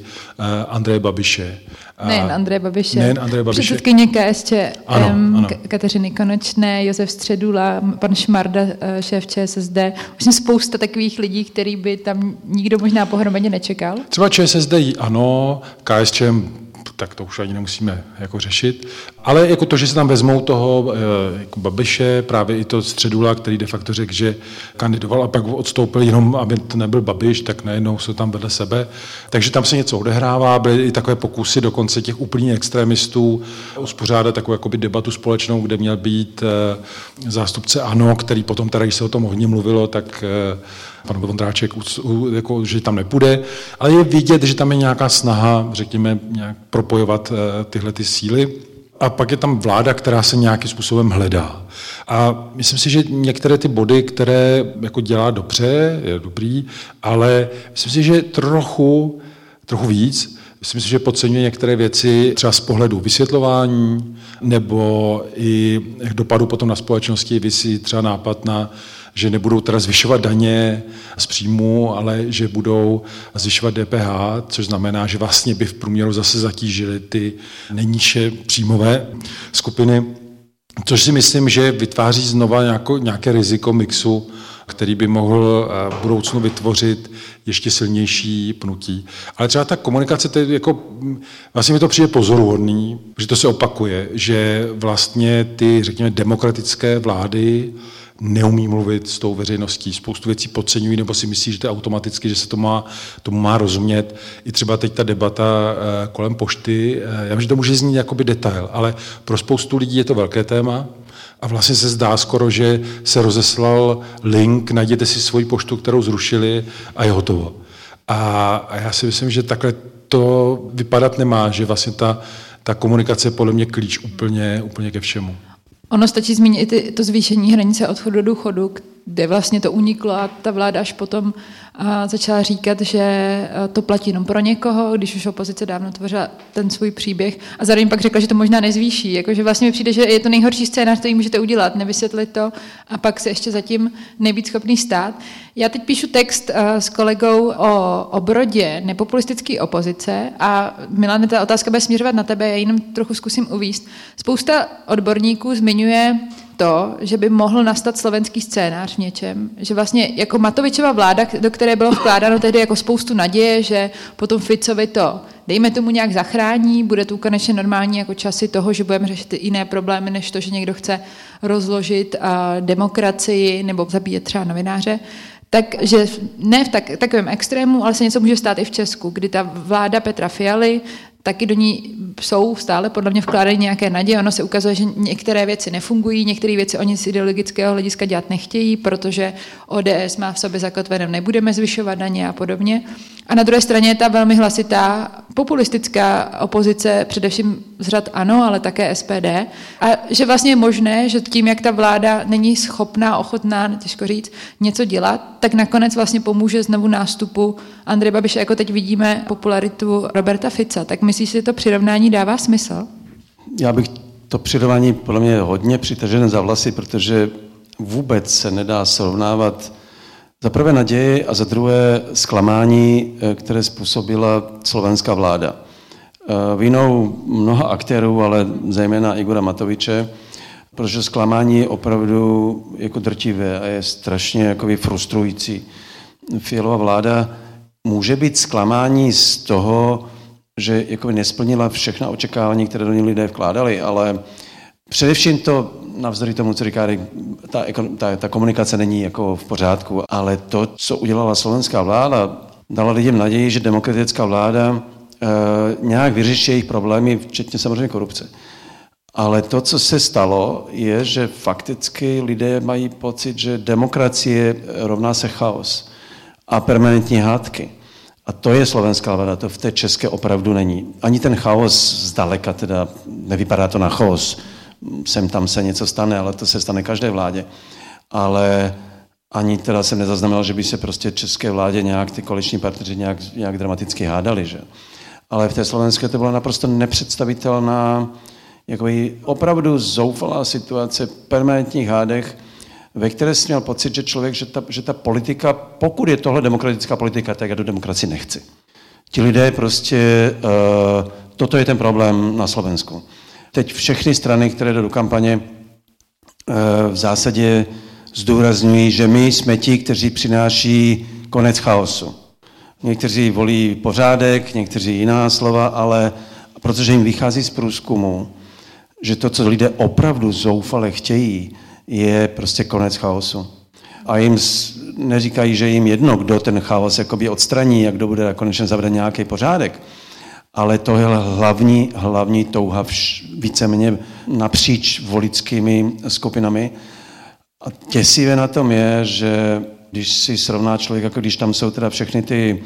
[0.69, 1.59] Andreje Babiše.
[2.03, 2.99] Nejen Andreje Babiše.
[2.99, 3.61] Nejen Andreje Babiše.
[3.61, 4.55] Předsedkyně KSČM,
[4.87, 5.47] ano, ano.
[5.67, 9.77] Kateřiny Konečné, Josef Středula, pan Šmarda, eh, šéf ČSSD.
[10.09, 13.97] Vlastně spousta takových lidí, který by tam nikdo možná pohromadě nečekal.
[14.09, 18.87] Třeba ČSSD ano, KSČM tak to už ani nemusíme jako řešit.
[19.23, 23.35] Ale jako to, že se tam vezmou toho eh, jako Babiše, právě i to Středula,
[23.35, 24.35] který de facto řekl, že
[24.77, 28.87] kandidoval a pak odstoupil jenom, aby to nebyl Babiš, tak najednou jsou tam vedle sebe.
[29.29, 33.41] Takže tam se něco odehrává, byly i takové pokusy dokonce těch úplných extremistů
[33.79, 36.83] uspořádat takovou jakoby debatu společnou, kde měl být eh,
[37.27, 40.59] zástupce ANO, který potom, teda, když se o tom hodně mluvilo, tak eh,
[41.07, 41.71] pan Vondráček,
[42.35, 43.43] jako, že tam nepůjde,
[43.79, 48.53] ale je vidět, že tam je nějaká snaha, řekněme, nějak propojovat eh, tyhle ty síly.
[48.99, 51.65] A pak je tam vláda, která se nějakým způsobem hledá.
[52.07, 56.65] A myslím si, že některé ty body, které jako dělá dobře, je dobrý,
[57.03, 59.19] ale myslím si, že trochu,
[59.65, 65.81] trochu víc, myslím si, že podceňuje některé věci třeba z pohledu vysvětlování nebo i
[66.13, 68.71] dopadu potom na společnosti, vysí třeba nápad na
[69.15, 70.83] že nebudou teda zvyšovat daně
[71.17, 73.01] z příjmu, ale že budou
[73.33, 74.07] zvyšovat DPH,
[74.49, 77.33] což znamená, že vlastně by v průměru zase zatížili ty
[77.73, 79.07] nejnižší příjmové
[79.51, 80.03] skupiny,
[80.85, 84.31] což si myslím, že vytváří znova nějako, nějaké riziko mixu
[84.67, 87.11] který by mohl eh, v budoucnu vytvořit
[87.45, 89.05] ještě silnější pnutí.
[89.37, 90.83] Ale třeba ta komunikace, to jako,
[91.53, 97.73] vlastně mi to přijde pozoruhodný, že to se opakuje, že vlastně ty, řekněme, demokratické vlády
[98.21, 102.29] neumí mluvit s tou veřejností, spoustu věcí podceňují nebo si myslí, že to je automaticky,
[102.29, 102.85] že se to má,
[103.23, 104.15] tomu má rozumět.
[104.45, 107.95] I třeba teď ta debata eh, kolem pošty, eh, já vím, že to může znít
[107.95, 110.87] jakoby detail, ale pro spoustu lidí je to velké téma,
[111.41, 116.65] a vlastně se zdá skoro, že se rozeslal link, najděte si svoji poštu, kterou zrušili
[116.95, 117.55] a je hotovo.
[118.07, 119.73] A, a já si myslím, že takhle
[120.07, 122.19] to vypadat nemá, že vlastně ta,
[122.63, 125.35] ta komunikace je podle mě klíč úplně, úplně ke všemu.
[125.89, 128.69] Ono stačí zmínit i ty, to zvýšení hranice odchodu do důchodu,
[129.05, 131.33] kde vlastně to uniklo a ta vláda až potom
[132.05, 136.91] začala říkat, že to platí jenom pro někoho, když už opozice dávno tvořila ten svůj
[136.91, 139.13] příběh a zároveň pak řekla, že to možná nezvýší.
[139.13, 142.51] Jakože vlastně mi přijde, že je to nejhorší scénář, který můžete udělat, nevysvětlit to
[142.87, 145.19] a pak se ještě zatím nejvíc schopný stát.
[145.55, 151.81] Já teď píšu text s kolegou o obrodě nepopulistické opozice a Milan, ta otázka bude
[151.81, 153.87] směřovat na tebe, já jenom trochu zkusím uvíst.
[154.17, 156.19] Spousta odborníků zmiňuje
[156.57, 161.51] to, že by mohl nastat slovenský scénář v něčem, že vlastně jako Matovičova vláda, do
[161.51, 166.83] které bylo vkládáno tehdy jako spoustu naděje, že potom Ficovi to, dejme tomu nějak zachrání,
[166.83, 170.51] bude tu konečně normální jako časy toho, že budeme řešit jiné problémy, než to, že
[170.51, 170.99] někdo chce
[171.41, 172.27] rozložit uh,
[172.59, 174.99] demokracii nebo zabíjet třeba novináře,
[175.49, 176.05] takže
[176.37, 179.51] ne v tak, takovém extrému, ale se něco může stát i v Česku, kdy ta
[179.53, 180.81] vláda Petra Fialy
[181.25, 184.19] taky do ní jsou stále podle mě vkládají nějaké naděje.
[184.19, 188.77] Ono se ukazuje, že některé věci nefungují, některé věci oni z ideologického hlediska dělat nechtějí,
[188.77, 189.33] protože
[189.67, 192.83] ODS má v sobě zakotvené, nebudeme zvyšovat daně a podobně.
[193.27, 198.59] A na druhé straně je ta velmi hlasitá populistická opozice, především z řad ANO, ale
[198.59, 199.25] také SPD.
[199.81, 204.31] A že vlastně je možné, že tím, jak ta vláda není schopná, ochotná, těžko říct,
[204.59, 210.49] něco dělat, tak nakonec vlastně pomůže znovu nástupu Andreje Babiše, jako teď vidíme popularitu Roberta
[210.49, 210.85] Fica.
[210.85, 212.87] Tak myslíš, že to přirovnání dává smysl?
[213.59, 213.87] Já bych
[214.27, 217.29] to přirovnání podle mě hodně přitažené za vlasy, protože
[217.79, 219.73] vůbec se nedá srovnávat
[220.43, 225.55] za prvé naději a za druhé zklamání, eh, které způsobila slovenská vláda.
[225.55, 230.09] Eh, vinou mnoha aktérů, ale zejména Igora Matoviče,
[230.75, 235.63] protože zklamání je opravdu jako drtivé a je strašně jakoby frustrující.
[236.39, 237.29] Fialová vláda
[237.87, 240.09] může být zklamání z toho,
[240.59, 244.19] že jakoby nesplnila všechna očekávání, které do ní lidé vkládali, ale
[244.89, 246.87] především to, navzdory tomu, co říká,
[247.49, 247.65] ta,
[247.97, 253.17] ta, ta komunikace není jako v pořádku, ale to, co udělala slovenská vláda, dala lidem
[253.17, 254.83] naději, že demokratická vláda
[255.21, 255.27] e,
[255.81, 258.29] nějak vyřeší jejich problémy, včetně samozřejmě korupce.
[259.13, 265.27] Ale to, co se stalo, je, že fakticky lidé mají pocit, že demokracie rovná se
[265.27, 265.89] chaos
[266.47, 267.74] a permanentní hádky.
[268.25, 270.93] A to je slovenská vláda, to v té české opravdu není.
[271.01, 274.37] Ani ten chaos zdaleka, teda nevypadá to na chaos,
[275.05, 277.45] sem tam se něco stane, ale to se stane každé vládě.
[278.11, 278.75] Ale
[279.31, 283.17] ani teda jsem nezaznamenal, že by se prostě české vládě nějak ty koaliční partneři nějak,
[283.35, 284.45] nějak dramaticky hádali.
[284.45, 284.61] Že?
[285.29, 288.09] Ale v té slovenské to byla naprosto nepředstavitelná,
[288.67, 288.85] jako
[289.23, 292.37] opravdu zoufalá situace permanentních hádech,
[292.95, 296.41] ve které jsi měl pocit, že člověk, že ta, že ta politika, pokud je tohle
[296.41, 298.41] demokratická politika, tak já do demokracii nechci.
[299.11, 303.03] Ti lidé prostě, uh, toto je ten problém na Slovensku.
[303.51, 306.55] Teď všechny strany, které jdou do kampaně, uh,
[306.91, 307.65] v zásadě
[308.13, 312.15] zdůrazňují, že my jsme ti, kteří přináší konec chaosu.
[312.83, 316.13] Někteří volí pořádek, někteří jiná slova, ale
[316.61, 318.31] protože jim vychází z průzkumu,
[319.01, 321.55] že to, co lidé opravdu zoufale chtějí,
[321.87, 323.47] je prostě konec chaosu.
[324.05, 324.37] A jim
[324.97, 329.23] neříkají, že jim jedno, kdo ten chaos jakoby odstraní a kdo bude konečně zavřen nějaký
[329.23, 329.81] pořádek.
[330.53, 336.71] Ale to je hlavní, hlavní touha vš, víceméně napříč volickými skupinami.
[337.61, 341.89] A těsivé na tom je, že když si srovná člověk, jako když tam jsou teda
[341.89, 342.63] všechny ty,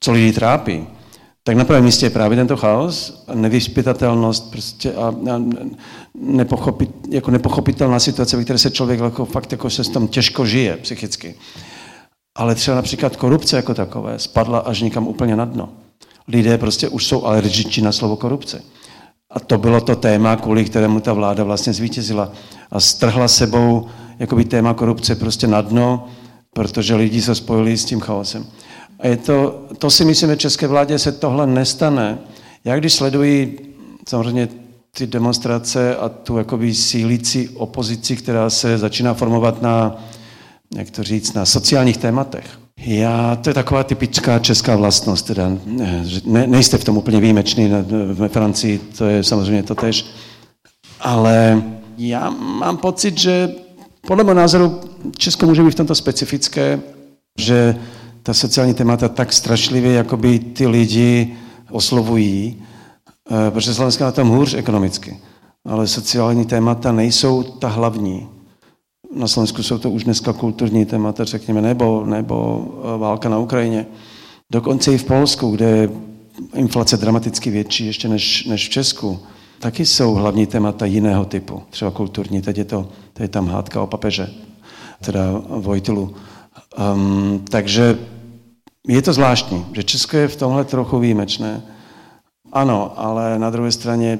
[0.00, 0.86] co lidi trápí,
[1.46, 5.42] tak na prvém místě je právě tento chaos, nevyspytatelnost prostě a, a
[6.14, 10.46] nepochopit, jako nepochopitelná situace, ve které se člověk jako, fakt jako se s tom těžko
[10.46, 11.34] žije psychicky.
[12.36, 15.68] Ale třeba například korupce jako takové spadla až někam úplně na dno.
[16.28, 18.62] Lidé prostě už jsou alergičtí na slovo korupce.
[19.30, 22.32] A to bylo to téma, kvůli kterému ta vláda vlastně zvítězila.
[22.70, 23.86] A strhla sebou
[24.18, 26.08] jakoby téma korupce prostě na dno,
[26.52, 28.46] protože lidi se spojili s tím chaosem.
[29.04, 32.18] A je to, to si myslím, že české vládě se tohle nestane.
[32.64, 33.58] Já když sleduji
[34.08, 34.48] samozřejmě
[34.96, 40.04] ty demonstrace a tu jakoby sílící opozici, která se začíná formovat na,
[40.76, 42.44] jak to říct, na sociálních tématech.
[42.78, 45.52] Já, to je taková typická česká vlastnost, teda
[46.24, 47.72] ne, nejste v tom úplně výjimečný,
[48.12, 50.06] ve Francii to je samozřejmě to tež,
[51.00, 51.62] ale
[51.98, 53.54] já mám pocit, že
[54.06, 54.80] podle mého názoru
[55.16, 56.80] Česko může být v tomto specifické,
[57.38, 57.76] že
[58.24, 61.36] ta sociální témata tak strašlivě jakoby ty lidi
[61.70, 62.62] oslovují,
[63.30, 65.20] eh, protože Slovensko na tom hůř ekonomicky.
[65.64, 68.28] Ale sociální témata nejsou ta hlavní.
[69.16, 73.86] Na Slovensku jsou to už dneska kulturní témata, řekněme, nebo, nebo eh, válka na Ukrajině.
[74.52, 75.90] Dokonce i v Polsku, kde je
[76.54, 79.18] inflace dramaticky větší ještě než, než v Česku,
[79.58, 82.42] taky jsou hlavní témata jiného typu, třeba kulturní.
[82.42, 84.30] Teď je, to, teď je tam hádka o papeže,
[85.00, 86.14] teda Vojtilu.
[86.94, 87.98] Um, takže
[88.88, 91.62] je to zvláštní, že Česko je v tomhle trochu výjimečné.
[92.52, 94.18] Ano, ale na druhé straně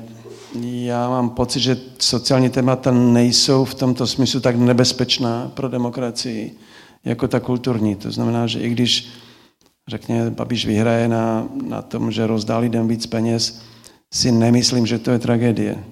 [0.62, 6.58] já mám pocit, že sociální témata nejsou v tomto smyslu tak nebezpečná pro demokracii,
[7.04, 7.96] jako ta kulturní.
[7.96, 9.08] To znamená, že i když,
[9.88, 13.62] řekně, Babiš vyhraje na, na tom, že rozdá lidem víc peněz,
[14.14, 15.84] si nemyslím, že to je tragédie.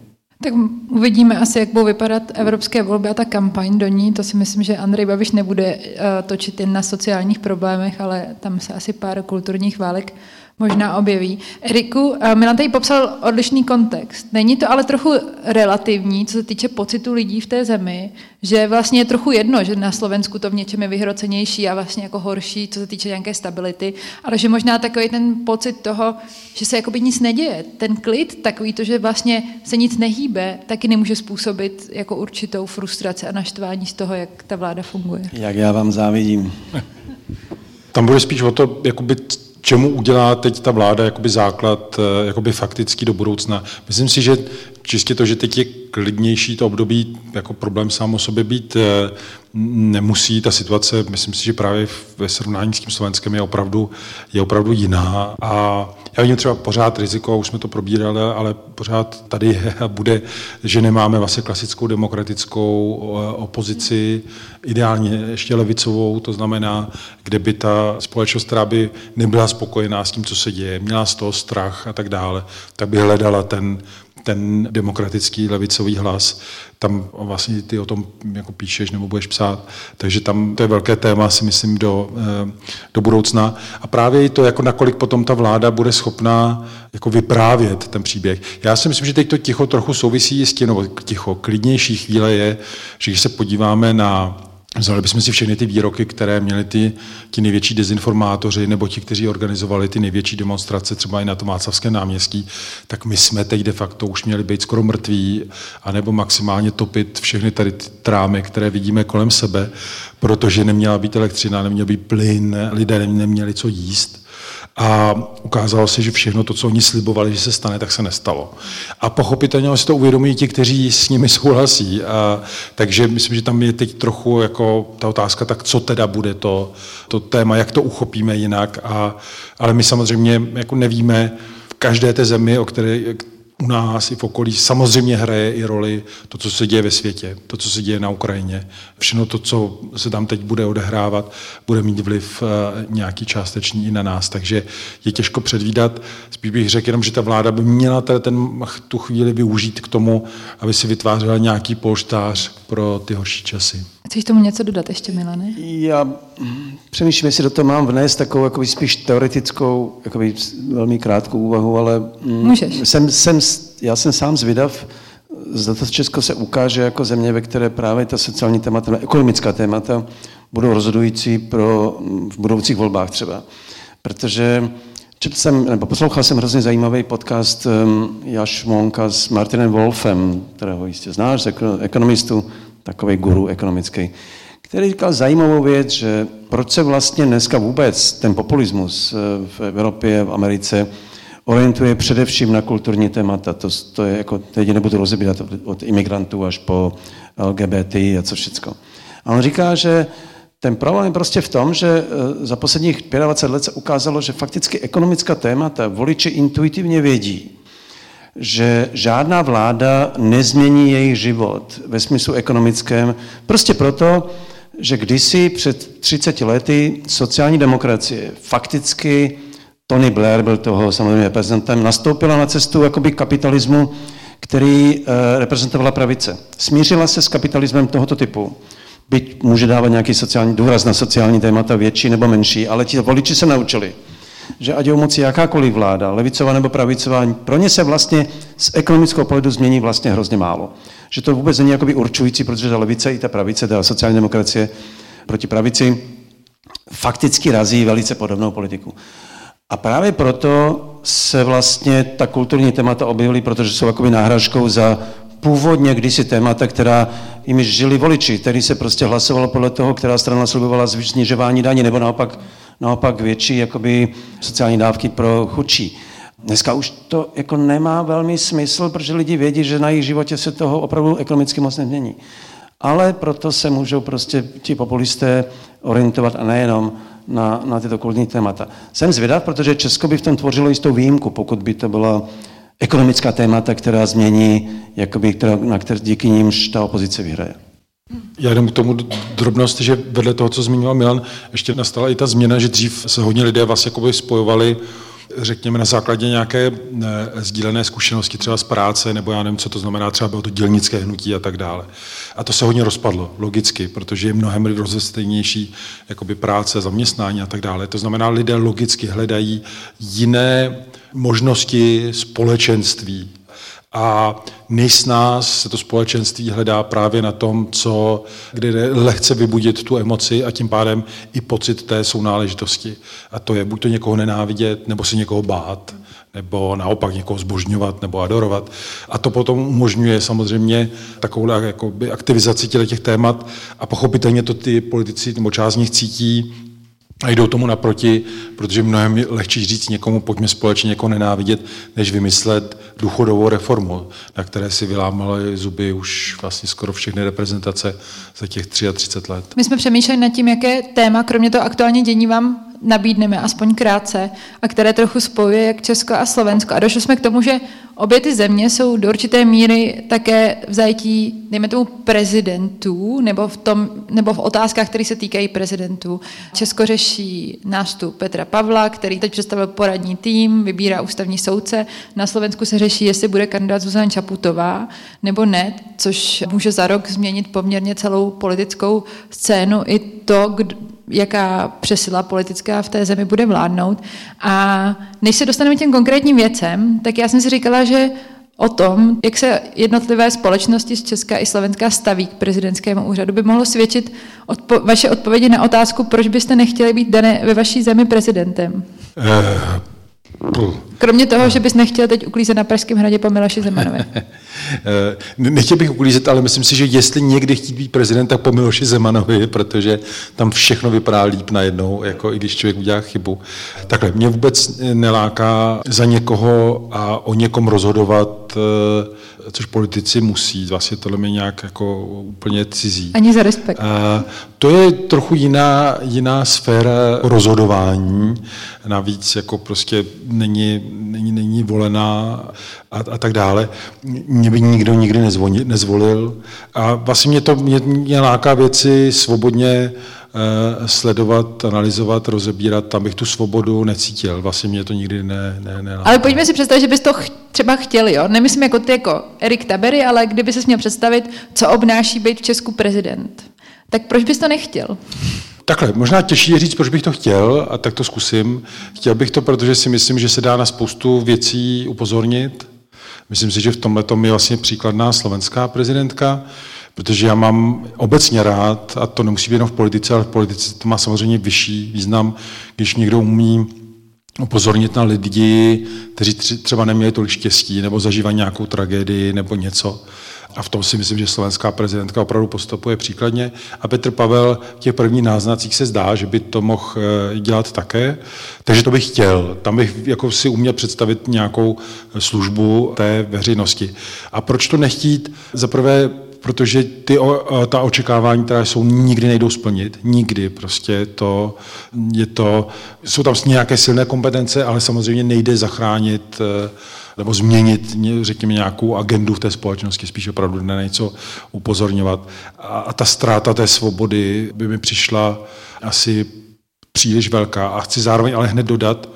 [0.42, 0.55] Tak
[0.88, 4.12] uvidíme asi, jak budou vypadat evropské volby a ta kampaň do ní.
[4.12, 5.83] To si myslím, že Andrej Babiš nebude uh,
[6.26, 10.14] točit jen na sociálních problémech, ale tam se asi pár kulturních válek
[10.62, 11.38] možná objeví.
[11.62, 14.27] Eriku, Milan tady popsal odlišný kontext.
[14.33, 15.12] Není to ale trochu
[15.44, 18.11] relativní, co se týče pocitu lidí v té zemi,
[18.42, 22.03] že vlastně je trochu jedno, že na Slovensku to v něčem je vyhrocenější a vlastně
[22.03, 23.94] jako horší, co se týče nějaké stability,
[24.25, 26.14] ale že možná takový ten pocit toho,
[26.55, 30.88] že se jakoby nic neděje, ten klid, takový to, že vlastně se nic nehýbe, taky
[30.88, 35.22] nemůže způsobit jako určitou frustraci a naštvání z toho, jak ta vláda funguje.
[35.33, 36.53] Jak já vám závidím.
[37.92, 39.16] Tam bude spíš o to, jakoby
[39.62, 43.64] čemu udělá teď ta vláda jakoby základ eh, jakoby faktický do budoucna.
[43.88, 44.37] Myslím si, že
[44.83, 49.11] čistě to, že teď je klidnější to období, jako problém sám o sobě být eh,
[49.55, 50.40] nemusí.
[50.40, 51.87] Ta situace, myslím si, že právě
[52.18, 53.90] ve srovnání s tím Slovenskem je opravdu,
[54.33, 55.35] je opravdu jiná.
[55.42, 59.88] A já vidím třeba pořád riziko, už jsme to probírali, ale pořád tady je a
[59.88, 60.23] bude,
[60.64, 64.23] že nemáme vlastně klasickou demokratickou eh, opozici,
[64.66, 66.90] ideálně ještě levicovou, to znamená,
[67.25, 71.14] kde by ta společnost, která by nebyla spokojená s tím, co se děje, měla z
[71.14, 72.45] toho strach a tak dále,
[72.77, 73.79] tak by hledala ten
[74.22, 76.40] ten demokratický levicový hlas,
[76.78, 80.96] tam vlastně ty o tom jako píšeš nebo budeš psát, takže tam to je velké
[80.96, 82.52] téma, si myslím, do, eh,
[82.94, 83.54] do budoucna.
[83.80, 88.40] A právě i to, jako nakolik potom ta vláda bude schopná jako vyprávět ten příběh.
[88.62, 92.32] Já si myslím, že teď to ticho trochu souvisí s tím, nebo ticho, klidnější chvíle
[92.32, 92.58] je,
[92.98, 94.40] že když se podíváme na
[94.78, 96.92] Vzali bychom si všechny ty výroky, které měli ty,
[97.30, 101.92] ti největší dezinformátoři nebo ti, kteří organizovali ty největší demonstrace, třeba i na tom Václavském
[101.92, 102.46] náměstí,
[102.87, 105.44] tak my jsme teď de facto už měli být skoro mrtví,
[105.82, 109.70] anebo maximálně topit všechny tady ty trámy, které vidíme kolem sebe,
[110.20, 114.21] protože neměla být elektřina, neměl být plyn, lidé neměli co jíst.
[114.76, 118.54] A ukázalo se, že všechno to, co oni slibovali, že se stane, tak se nestalo.
[119.00, 122.02] A pochopitelně si to uvědomují ti, kteří s nimi souhlasí.
[122.02, 122.42] A,
[122.74, 126.72] takže myslím, že tam je teď trochu jako ta otázka, tak co teda bude to,
[127.08, 128.78] to téma, jak to uchopíme jinak.
[128.85, 129.16] A,
[129.58, 131.32] ale my samozřejmě jako nevíme,
[131.70, 133.00] v každé té zemi, o které,
[133.62, 137.37] u nás i v okolí samozřejmě hraje i roli to, co se děje ve světě,
[137.46, 138.68] to, co se děje na Ukrajině.
[138.98, 141.33] Všechno to, co se tam teď bude odehrávat,
[141.66, 144.29] bude mít vliv eh, nějaký částečný i na nás.
[144.29, 144.62] Takže
[145.05, 146.03] je těžko předvídat.
[146.31, 150.25] Spíš bych řekl jenom, že ta vláda by měla ten, tu chvíli využít k tomu,
[150.61, 153.85] aby si vytvářela nějaký polštář pro ty horší časy.
[154.07, 155.55] Chceš tomu něco dodat ještě, Milane?
[155.59, 156.09] Já
[156.90, 160.35] přemýšlím, jestli do toho mám vnést takovou jakoby spíš teoretickou, jakoby
[160.68, 162.88] velmi krátkou úvahu, ale mm, Můžeš.
[162.88, 163.40] Jsem, jsem,
[163.83, 164.87] já jsem sám zvědav,
[165.53, 170.07] zda to Česko se ukáže jako země, ve které právě ta sociální témata, ekonomická témata
[170.53, 171.99] budou rozhodující pro
[172.33, 173.42] v budoucích volbách třeba.
[174.03, 174.71] Protože
[175.18, 180.87] četl jsem, nebo poslouchal jsem hrozně zajímavý podcast um, Jaš Monka s Martinem Wolfem, kterého
[180.87, 181.49] jistě znáš,
[181.81, 182.51] ekonomistu,
[182.83, 184.11] takový guru ekonomický,
[184.62, 190.25] který říkal zajímavou věc, že proč se vlastně dneska vůbec ten populismus eh, v Evropě,
[190.25, 190.87] v Americe
[191.44, 193.52] orientuje především na kulturní témata.
[193.52, 196.92] To, to je jako, teď nebudu rozebírat od imigrantů až po
[197.37, 198.74] LGBT a co všecko.
[199.24, 200.07] A on říká, že
[200.61, 204.33] ten problém je prostě v tom, že eh, za posledních 25 let se ukázalo, že
[204.33, 207.50] fakticky ekonomická témata voliči intuitivně vědí,
[208.37, 213.14] že žádná vláda nezmění jejich život ve smyslu ekonomickém,
[213.46, 214.31] prostě proto,
[214.78, 219.38] že kdysi před 30 lety sociální demokracie fakticky
[219.92, 223.90] Tony Blair byl toho samozřejmě reprezentem, nastoupila na cestu jakoby kapitalismu,
[224.40, 226.38] který e, reprezentovala pravice.
[226.59, 228.57] Smířila se s kapitalismem tohoto typu.
[229.11, 233.35] Byť může dávat nějaký sociální důraz na sociální témata větší nebo menší, ale ti voliči
[233.35, 233.92] se naučili,
[234.61, 238.26] že ať je u moci jakákoliv vláda, levicová nebo pravicová, pro ně se vlastně
[238.57, 240.72] z ekonomického pohledu změní vlastně hrozně málo.
[241.11, 244.68] Že to vůbec není jakoby určující, protože ta levice i ta pravice, ta sociální demokracie
[245.26, 246.02] proti pravici
[246.92, 248.94] fakticky razí velice podobnou politiku.
[249.72, 254.98] A právě proto se vlastně ta kulturní témata objevily, protože jsou jakoby náhražkou za
[255.40, 257.08] původně kdysi témata, která
[257.46, 261.98] jimi žili voliči, který se prostě hlasovalo podle toho, která strana slibovala snižování daní, nebo
[261.98, 262.38] naopak
[262.80, 264.08] naopak větší jakoby,
[264.40, 265.98] sociální dávky pro chudší.
[266.44, 270.52] Dneska už to jako nemá velmi smysl, protože lidi vědí, že na jejich životě se
[270.52, 272.14] toho opravdu ekonomicky moc nezmění.
[272.80, 275.44] Ale proto se můžou prostě ti populisté
[275.82, 276.92] orientovat a nejenom
[277.28, 278.68] na, na tyto kulturní témata.
[278.92, 282.22] Jsem zvědav, protože Česko by v tom tvořilo jistou výjimku, pokud by to byla
[282.80, 287.54] ekonomická témata, která změní, jakoby, která, na které díky nímž ta opozice vyhraje.
[288.38, 288.96] Já jenom k tomu
[289.37, 293.22] drobnost, že vedle toho, co zmiňoval Milan, ještě nastala i ta změna, že dřív se
[293.22, 294.76] hodně lidé vlastně spojovali
[295.37, 299.79] řekněme, na základě nějaké ne, sdílené zkušenosti třeba z práce, nebo já nevím, co to
[299.79, 301.85] znamená, třeba bylo to dělnické hnutí a tak dále.
[302.37, 305.75] A to se hodně rozpadlo, logicky, protože je mnohem rozestejnější
[306.09, 307.87] jakoby práce, zaměstnání a tak dále.
[307.87, 309.62] To znamená, lidé logicky hledají
[310.01, 310.77] jiné
[311.12, 313.31] možnosti společenství,
[313.92, 314.37] a
[314.68, 320.50] nejsnáz se to společenství hledá právě na tom, co, kde lehce vybudit tu emoci a
[320.50, 322.96] tím pádem i pocit té sounáležitosti.
[323.31, 325.94] A to je buď to někoho nenávidět, nebo si někoho bát,
[326.35, 328.72] nebo naopak někoho zbožňovat nebo adorovat.
[329.09, 333.46] A to potom umožňuje samozřejmě takovou jakoby, aktivizaci těch témat
[333.78, 336.55] a pochopitelně to ty politici nebo část z nich cítí
[337.22, 338.22] a jdou tomu naproti,
[338.56, 341.61] protože mnohem lehčí říct někomu, pojďme společně někoho nenávidět,
[341.96, 344.06] než vymyslet důchodovou reformu,
[344.37, 347.98] na které si vylámaly zuby už vlastně skoro všechny reprezentace
[348.38, 349.44] za těch 33 let.
[349.56, 354.31] My jsme přemýšleli nad tím, jaké téma, kromě toho aktuálně dění, vám nabídneme, aspoň krátce,
[354.62, 356.75] a které trochu spojuje jak Česko a Slovensko.
[356.75, 357.61] A došli jsme k tomu, že
[357.95, 363.57] obě ty země jsou do určité míry také v zajetí, dejme tomu, prezidentů, nebo v,
[363.57, 366.21] tom, nebo v otázkách, které se týkají prezidentů.
[366.55, 371.87] Česko řeší nástup Petra Pavla, který teď představil poradní tým, vybírá ústavní soudce.
[372.16, 374.88] Na Slovensku se řeší, jestli bude kandidát Zuzana Čaputová
[375.23, 380.77] nebo ne, což může za rok změnit poměrně celou politickou scénu i to, kdo,
[381.09, 384.03] jaká přesila politická v té zemi bude vládnout.
[384.40, 388.11] A než se dostaneme k těm konkrétním věcem, tak já jsem si říkala, že
[388.57, 393.42] o tom, jak se jednotlivé společnosti z Česka i Slovenska staví k prezidentskému úřadu, by
[393.42, 394.13] mohlo svědčit
[394.48, 398.85] odpo- vaše odpovědi na otázku, proč byste nechtěli být dané ve vaší zemi prezidentem.
[399.17, 399.92] Uh,
[400.99, 403.99] Kromě toho, že bys nechtěl teď uklízet na Pražském hradě po Miloši Zemanovi.
[405.38, 408.85] Nechtěl bych uklízet, ale myslím si, že jestli někdy chtít být prezident, tak po Miloši
[408.85, 409.99] Zemanovi, protože
[410.37, 413.38] tam všechno vypadá líp najednou, jako i když člověk udělá chybu.
[413.87, 420.67] Takhle, mě vůbec neláká za někoho a o někom rozhodovat, eh, což politici musí.
[420.67, 423.11] Vlastně tohle mě nějak jako úplně cizí.
[423.15, 423.81] Ani za respekt.
[423.81, 424.25] A
[424.59, 428.35] to je trochu jiná, jiná sféra rozhodování.
[428.87, 430.81] Navíc jako prostě není
[431.13, 432.40] není, není volená
[432.90, 433.69] a, a tak dále.
[434.27, 436.37] Mě by nikdo nikdy nezvolil, nezvolil.
[436.75, 439.92] A vlastně mě to mě, mě láká věci svobodně eh,
[440.87, 444.42] sledovat, analyzovat, rozebírat, tam bych tu svobodu necítil.
[444.42, 447.30] Vlastně mě to nikdy ne, ne, ne Ale pojďme si představit, že bys to ch-
[447.52, 448.28] třeba chtěli, jo?
[448.28, 452.42] Nemyslím jako ty, jako Erik Tabery, ale kdyby se měl představit, co obnáší být v
[452.42, 453.42] Česku prezident.
[453.90, 454.96] Tak proč bys to nechtěl?
[455.64, 458.62] Takhle, možná těžší je říct, proč bych to chtěl, a tak to zkusím.
[458.94, 462.68] Chtěl bych to, protože si myslím, že se dá na spoustu věcí upozornit.
[463.30, 466.44] Myslím si, že v tomhle je vlastně příkladná slovenská prezidentka,
[466.95, 470.75] protože já mám obecně rád, a to nemusí být jenom v politice, ale v politice
[470.75, 472.35] to má samozřejmě vyšší význam,
[472.77, 473.67] když někdo umí
[474.40, 480.05] upozornit na lidi, kteří třeba neměli tolik štěstí, nebo zažívají nějakou tragédii, nebo něco.
[480.57, 483.53] A v tom si myslím, že slovenská prezidentka opravdu postupuje příkladně.
[483.81, 487.73] A Petr Pavel v těch prvních náznacích se zdá, že by to mohl eh, dělat
[487.73, 488.19] také.
[488.65, 489.59] Takže to bych chtěl.
[489.63, 491.77] Tam bych jako si uměl představit nějakou
[492.19, 493.95] službu té veřejnosti.
[494.33, 495.33] A proč to nechtít?
[495.53, 496.11] Za prvé,
[496.43, 497.19] protože ty,
[497.69, 499.99] ta očekávání, která jsou, nikdy nejdou splnit.
[500.03, 501.57] Nikdy prostě to
[502.15, 502.69] je to,
[503.05, 506.71] jsou tam nějaké silné kompetence, ale samozřejmě nejde zachránit eh,
[507.19, 511.13] nebo změnit, řekněme, nějakou agendu v té společnosti, spíš opravdu na něco
[511.53, 512.29] upozorňovat.
[512.59, 515.38] A, a ta ztráta té svobody by mi přišla
[515.83, 516.27] asi
[516.93, 517.69] příliš velká.
[517.69, 519.09] A chci zároveň ale hned dodat,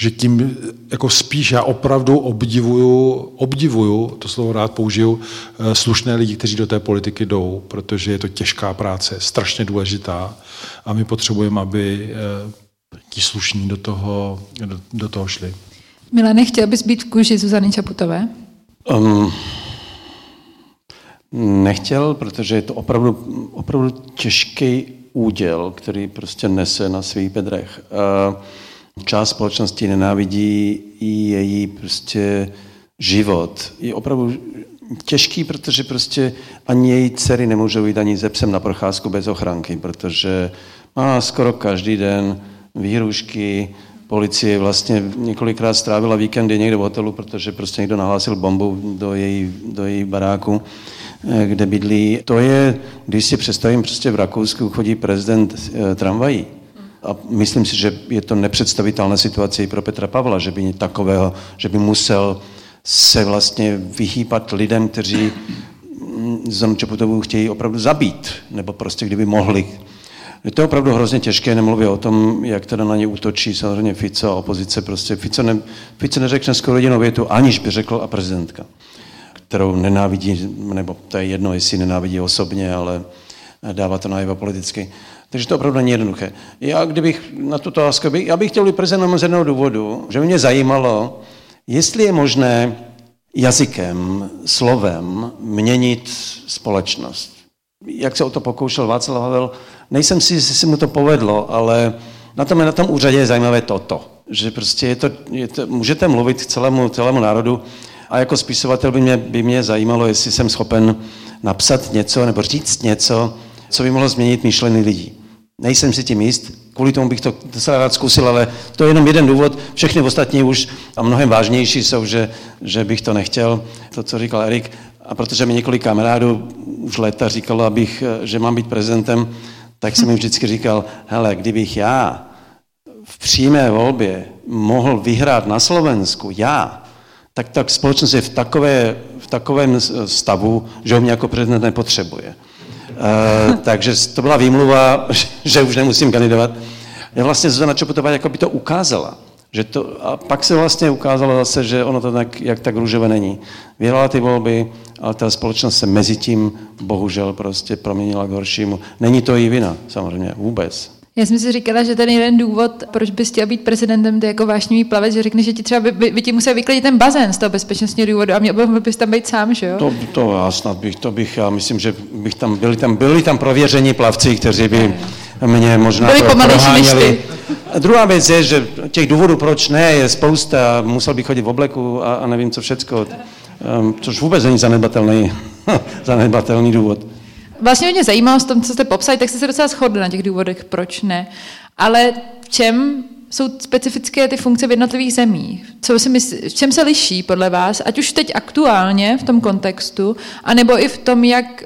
[0.00, 0.56] že tím
[0.90, 5.20] jako spíš já opravdu obdivuju, obdivuju, to slovo rád použiju,
[5.58, 10.36] eh, slušné lidi, kteří do té politiky jdou, protože je to těžká práce, strašně důležitá
[10.84, 15.54] a my potřebujeme, aby eh, ti slušní do toho, do, do toho šli.
[16.12, 18.28] Milane, chtěl bys být v kůži Zuzany Čaputové?
[18.90, 19.32] Um,
[21.32, 23.10] nechtěl, protože je to opravdu,
[23.52, 27.80] opravdu těžký úděl, který prostě nese na svých bedrech.
[29.04, 32.52] Část společnosti nenávidí i její prostě
[32.98, 33.72] život.
[33.80, 34.32] Je opravdu
[35.04, 36.32] těžký, protože prostě
[36.66, 40.50] ani její dcery nemůžou jít ani ze psem na procházku bez ochranky, protože
[40.96, 42.40] má skoro každý den
[42.74, 43.68] výhrušky,
[44.06, 49.54] policie vlastně několikrát strávila víkendy někde v hotelu, protože prostě někdo nahlásil bombu do její,
[49.72, 50.62] do její baráku,
[51.28, 52.18] eh, kde bydlí.
[52.24, 56.46] To je, když si představím, prostě v Rakousku chodí prezident eh, tramvají.
[57.02, 61.32] A myslím si, že je to nepředstavitelná situace i pro Petra Pavla, že by takového,
[61.56, 62.40] že by musel
[62.84, 65.32] se vlastně vyhýbat lidem, kteří
[66.16, 69.66] mm, Zanu Čaputovou chtějí opravdu zabít, nebo prostě kdyby mohli
[70.44, 74.30] je to opravdu hrozně těžké, nemluvě o tom, jak teda na ně útočí samozřejmě Fico
[74.30, 74.82] a opozice.
[74.82, 75.58] Prostě Fico, ne,
[75.98, 78.66] Fico neřekne skoro jedinou větu, aniž by řekl a prezidentka,
[79.32, 83.02] kterou nenávidí, nebo to je jedno, jestli nenávidí osobně, ale
[83.72, 84.92] dává to najevo politicky.
[85.30, 86.32] Takže to opravdu není jednoduché.
[86.60, 90.38] Já, kdybych na tuto otázku, já bych chtěl být prezidentem z jednoho důvodu, že mě
[90.38, 91.20] zajímalo,
[91.66, 92.76] jestli je možné
[93.36, 96.08] jazykem, slovem měnit
[96.46, 97.36] společnost.
[97.86, 99.50] Jak se o to pokoušel Václav Havel,
[99.90, 101.94] Nejsem si, jestli se mu to povedlo, ale
[102.36, 106.08] na tom, na tom úřadě je zajímavé toto, že prostě je to, je to, můžete
[106.08, 107.62] mluvit k celému, celému národu
[108.10, 110.96] a jako spisovatel by mě, by mě zajímalo, jestli jsem schopen
[111.42, 113.34] napsat něco nebo říct něco,
[113.70, 115.19] co by mohlo změnit myšlení lidí.
[115.60, 119.06] Nejsem si tím jist, kvůli tomu bych to docela rád zkusil, ale to je jenom
[119.06, 119.58] jeden důvod.
[119.74, 122.30] Všechny ostatní už a mnohem vážnější jsou, že,
[122.62, 124.70] že bych to nechtěl, to, co říkal Erik.
[125.04, 129.36] A protože mi několik kamarádů už léta říkalo, abych, že mám být prezidentem,
[129.78, 132.26] tak jsem mi vždycky říkal, hele, kdybych já
[133.04, 136.82] v přímé volbě mohl vyhrát na Slovensku, já,
[137.34, 142.34] tak tak společnost je v, takové, v takovém stavu, že ho mě jako prezident nepotřebuje.
[143.00, 145.08] Uh, takže to byla výmluva,
[145.44, 146.50] že už nemusím kandidovat.
[147.14, 149.18] Já vlastně Zuzana Čopotová jako by to ukázala.
[149.52, 153.08] Že to, a pak se vlastně ukázalo zase, že ono to tak, jak tak růžové
[153.08, 153.38] není.
[153.78, 158.80] Vyhrala ty volby, ale ta společnost se mezi tím bohužel prostě proměnila k horšímu.
[159.00, 160.99] Není to její vina, samozřejmě, vůbec.
[161.16, 164.46] Já jsem si říkala, že ten jeden důvod, proč bys chtěl být prezidentem, ty jako
[164.46, 167.32] vášnivý plavec, že řekne, že ti třeba by, by, by ti musel vyklidit ten bazén
[167.32, 169.78] z toho bezpečnostního důvodu a měl bys tam být sám, že jo?
[169.78, 173.22] To, to já snad bych, to bych, já myslím, že bych tam, byli tam, byli
[173.22, 174.94] tam prověření plavci, kteří by
[175.46, 177.18] mě možná Byli pro, proháněli.
[177.74, 180.82] A druhá věc je, že těch důvodů, proč ne, je spousta.
[180.86, 183.06] Musel bych chodit v obleku a, a nevím co všecko.
[183.80, 185.32] Um, což vůbec není zanedbatelný,
[186.04, 187.06] zanedbatelný důvod.
[187.60, 190.22] Vlastně mě zajímalo s tom, co jste popsali, tak jste se docela shodli na těch
[190.22, 191.26] důvodech, proč ne.
[191.78, 195.72] Ale v čem jsou specifické ty funkce v jednotlivých zemích?
[195.82, 199.40] Co si myslí, v čem se liší podle vás, ať už teď aktuálně v tom
[199.40, 201.64] kontextu, anebo i v tom, jak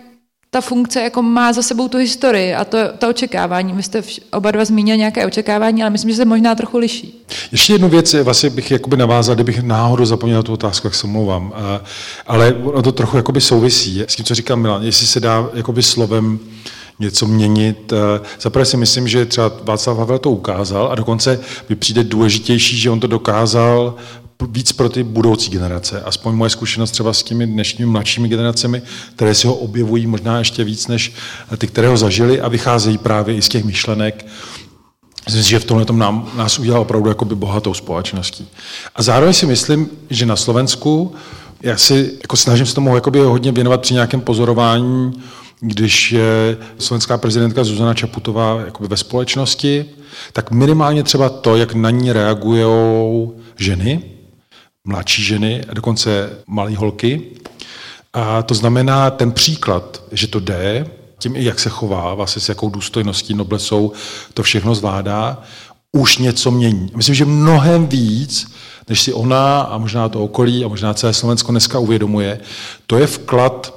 [0.54, 3.72] ta funkce jako má za sebou tu historii a to, to očekávání.
[3.72, 4.02] Vy jste
[4.32, 7.24] oba dva zmínili nějaké očekávání, ale myslím, že se možná trochu liší.
[7.52, 11.52] Ještě jednu věc vlastně bych jakoby navázal, kdybych náhodou zapomněl tu otázku, jak se mluvám.
[12.26, 14.82] Ale ono to trochu jakoby souvisí s tím, co říkal Milan.
[14.82, 16.38] Jestli se dá jakoby slovem
[17.00, 17.92] něco měnit.
[18.40, 22.90] Zaprvé si myslím, že třeba Václav Havel to ukázal a dokonce by přijde důležitější, že
[22.90, 23.94] on to dokázal
[24.48, 26.02] víc pro ty budoucí generace.
[26.02, 28.82] Aspoň moje zkušenost třeba s těmi dnešními mladšími generacemi,
[29.16, 31.12] které si ho objevují možná ještě víc než
[31.58, 34.26] ty, které ho zažili a vycházejí právě i z těch myšlenek,
[35.26, 38.48] Myslím si, že v tomhle nám, nás udělal opravdu jakoby bohatou společností.
[38.96, 41.14] A zároveň si myslím, že na Slovensku,
[41.62, 45.12] já si jako snažím se tomu jakoby hodně věnovat při nějakém pozorování,
[45.60, 49.84] když je slovenská prezidentka Zuzana Čaputová jakoby ve společnosti,
[50.32, 52.64] tak minimálně třeba to, jak na ní reagují
[53.56, 54.02] ženy,
[54.86, 57.22] mladší ženy a dokonce malé holky.
[58.12, 60.86] A to znamená ten příklad, že to jde,
[61.18, 63.92] tím i jak se chová, vlastně s jakou důstojností noblesou
[64.34, 65.42] to všechno zvládá,
[65.92, 66.90] už něco mění.
[66.96, 68.54] Myslím, že mnohem víc,
[68.88, 72.40] než si ona a možná to okolí a možná celé Slovensko dneska uvědomuje,
[72.86, 73.74] to je vklad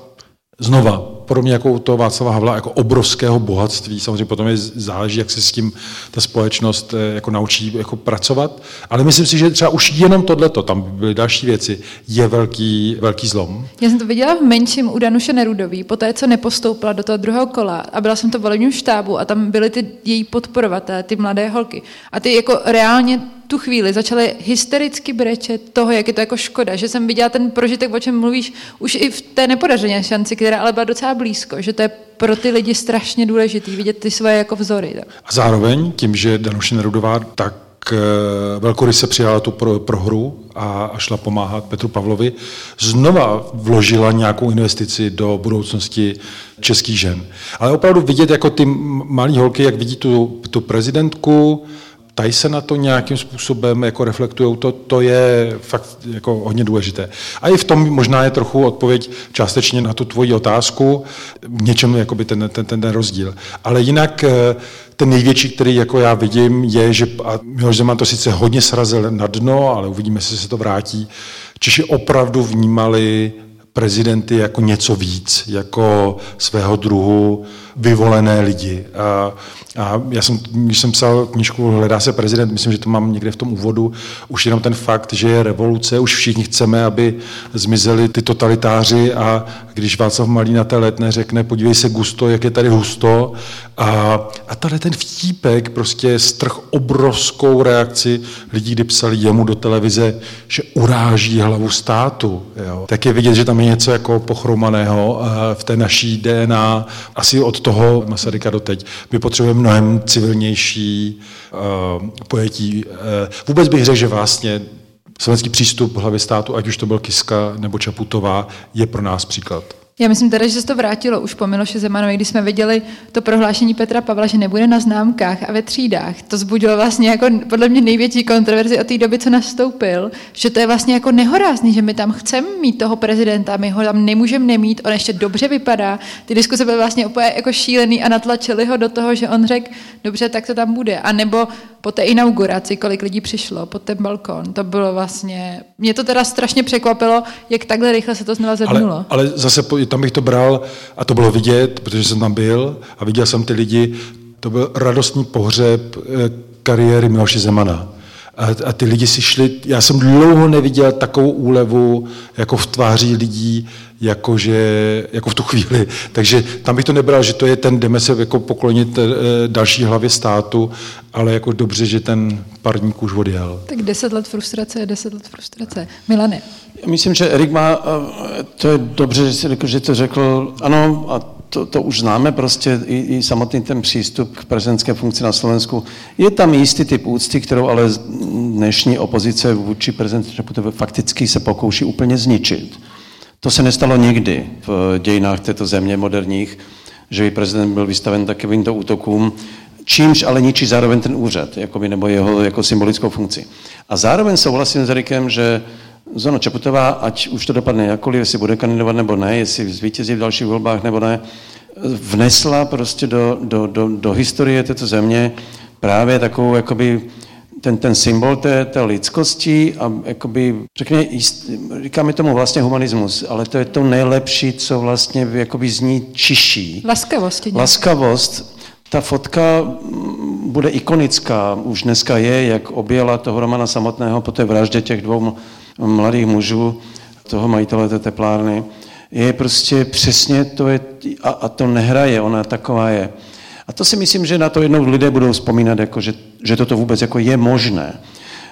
[0.59, 3.99] znova podobně jako to Václava Havla, jako obrovského bohatství.
[3.99, 5.71] Samozřejmě potom je záleží, jak se s tím
[6.11, 8.61] ta společnost eh, jako naučí jako pracovat.
[8.89, 13.27] Ale myslím si, že třeba už jenom tohleto, tam byly další věci, je velký, velký
[13.27, 13.67] zlom.
[13.81, 17.17] Já jsem to viděla v menším u Danuše Nerudový, po té, co nepostoupila do toho
[17.17, 21.03] druhého kola a byla jsem to v volebním štábu a tam byly ty její podporovatelé,
[21.03, 21.81] ty mladé holky.
[22.11, 26.75] A ty jako reálně tu chvíli začaly hystericky brečet toho, jak je to jako škoda,
[26.75, 30.59] že jsem viděla ten prožitek, o čem mluvíš, už i v té nepodařené šanci, která
[30.59, 34.37] ale byla docela blízko, že to je pro ty lidi strašně důležitý vidět ty svoje
[34.37, 34.93] jako vzory.
[34.95, 35.07] Tak.
[35.25, 37.53] A zároveň tím, že Danuše Nerudová tak
[37.91, 37.95] eh,
[38.59, 42.33] velkoryse přijala tu pro, prohru a, a šla pomáhat Petru Pavlovi,
[42.79, 46.15] znova vložila nějakou investici do budoucnosti
[46.59, 47.25] českých žen.
[47.59, 51.65] Ale opravdu vidět jako ty malé holky, jak vidí tu, tu prezidentku,
[52.17, 57.09] ptají se na to nějakým způsobem, jako reflektují to, to je fakt jako hodně důležité.
[57.41, 61.03] A i v tom možná je trochu odpověď částečně na tu tvoji otázku,
[61.47, 63.35] v něčem jakoby ten, ten, ten, ten rozdíl.
[63.63, 64.55] Ale jinak eh,
[64.95, 69.11] ten největší, který jako já vidím, je, že a Miloš Zeman to sice hodně srazil
[69.11, 71.07] na dno, ale uvidíme, jestli se to vrátí.
[71.59, 73.33] Češi opravdu vnímali
[73.73, 77.45] prezidenty jako něco víc, jako svého druhu
[77.77, 78.85] vyvolené lidi.
[78.95, 79.33] A
[79.77, 83.31] a já jsem, když jsem psal knižku Hledá se prezident, myslím, že to mám někde
[83.31, 83.91] v tom úvodu,
[84.27, 87.15] už jenom ten fakt, že je revoluce, už všichni chceme, aby
[87.53, 92.43] zmizeli ty totalitáři a když Václav Malý na té letné řekne, podívej se gusto, jak
[92.43, 93.33] je tady husto
[93.77, 98.21] a, a tady ten vtípek prostě strh obrovskou reakci
[98.53, 102.43] lidí, kdy psali jemu do televize, že uráží hlavu státu.
[102.67, 102.85] Jo.
[102.87, 105.21] Tak je vidět, že tam je něco jako pochromaného
[105.53, 108.85] v té naší DNA, asi od toho Masaryka do teď.
[109.11, 111.19] My potřebujeme mnohem civilnější
[111.51, 112.85] uh, pojetí.
[112.85, 112.93] Uh,
[113.47, 114.61] vůbec bych řekl, že vlastně
[115.19, 119.86] slovenský přístup hlavy státu, ať už to byl Kiska nebo Čaputová, je pro nás příklad.
[119.99, 122.81] Já myslím teda, že se to vrátilo už po Miloši Zemanovi, když jsme viděli
[123.11, 126.21] to prohlášení Petra Pavla, že nebude na známkách a ve třídách.
[126.21, 130.59] To zbudilo vlastně jako podle mě největší kontroverzi od té doby, co nastoupil, že to
[130.59, 134.45] je vlastně jako nehorázný, že my tam chceme mít toho prezidenta, my ho tam nemůžeme
[134.45, 135.99] nemít, on ještě dobře vypadá.
[136.25, 139.71] Ty diskuse byly vlastně úplně jako šílený a natlačili ho do toho, že on řekl,
[140.03, 140.99] dobře, tak to tam bude.
[140.99, 141.47] A nebo
[141.81, 146.23] po té inauguraci, kolik lidí přišlo pod ten balkon, to bylo vlastně, mě to teda
[146.23, 148.93] strašně překvapilo, jak takhle rychle se to znova zednulo.
[148.93, 150.61] Ale, ale zase tam bych to bral
[150.97, 153.93] a to bylo vidět, protože jsem tam byl a viděl jsem ty lidi,
[154.39, 156.01] to byl radostný pohřeb eh,
[156.63, 157.87] kariéry Miloše Zemana.
[158.37, 162.07] A, a ty lidi si šli, já jsem dlouho neviděl takovou úlevu
[162.37, 163.69] jako v tváří lidí,
[164.01, 165.87] jako, že, jako v tu chvíli.
[166.11, 169.01] Takže tam bych to nebral, že to je ten, jdeme se jako poklonit e,
[169.47, 170.71] další hlavě státu,
[171.13, 173.61] ale jako dobře, že ten parník už odjel.
[173.65, 175.87] Tak deset let frustrace je deset let frustrace.
[176.07, 176.41] Milane.
[176.85, 177.79] Myslím, že Erik má,
[178.55, 181.19] to je dobře, že, jsi řekl, že to řekl, ano, a
[181.49, 185.83] to, to už známe prostě i, i samotný ten přístup k prezidentské funkci na Slovensku.
[186.17, 187.83] Je tam jistý typ úcty, kterou ale
[188.53, 190.31] dnešní opozice vůči prezidentu
[190.71, 192.79] fakticky se pokouší úplně zničit.
[193.39, 196.57] To se nestalo nikdy v dějinách této země moderních,
[197.09, 199.33] že by prezident byl vystaven takovýmto útokům,
[199.85, 203.45] čímž ale ničí zároveň ten úřad, jakoby, nebo jeho jako symbolickou funkci.
[203.89, 205.61] A zároveň souhlasím s Erikem, že
[206.15, 210.19] Zona Čaputová, ať už to dopadne jakkoliv, jestli bude kandidovat nebo ne, jestli zvítězí v
[210.19, 211.19] dalších volbách nebo ne,
[211.85, 215.31] vnesla prostě do, do, do, do historie této země
[215.79, 217.01] právě takovou jakoby
[217.61, 221.07] ten, ten symbol té, té lidskosti a jakoby, řekně,
[221.83, 226.83] říkáme tomu vlastně humanismus, ale to je to nejlepší, co vlastně jakoby zní čiší.
[226.85, 227.47] Laskavost.
[227.53, 228.57] Laskavost.
[228.89, 234.45] Ta fotka mm, bude ikonická, už dneska je, jak objela toho Romana samotného po té
[234.45, 235.35] vraždě těch dvou
[235.77, 236.79] mladých mužů,
[237.29, 238.63] toho majitele té teplárny.
[239.11, 240.79] Je prostě přesně to je,
[241.23, 243.09] a, a to nehraje, ona taková je.
[243.67, 246.13] A to si myslím, že na to jednou lidé budou vzpomínat, jako, že,
[246.43, 247.99] že toto vůbec jako je možné.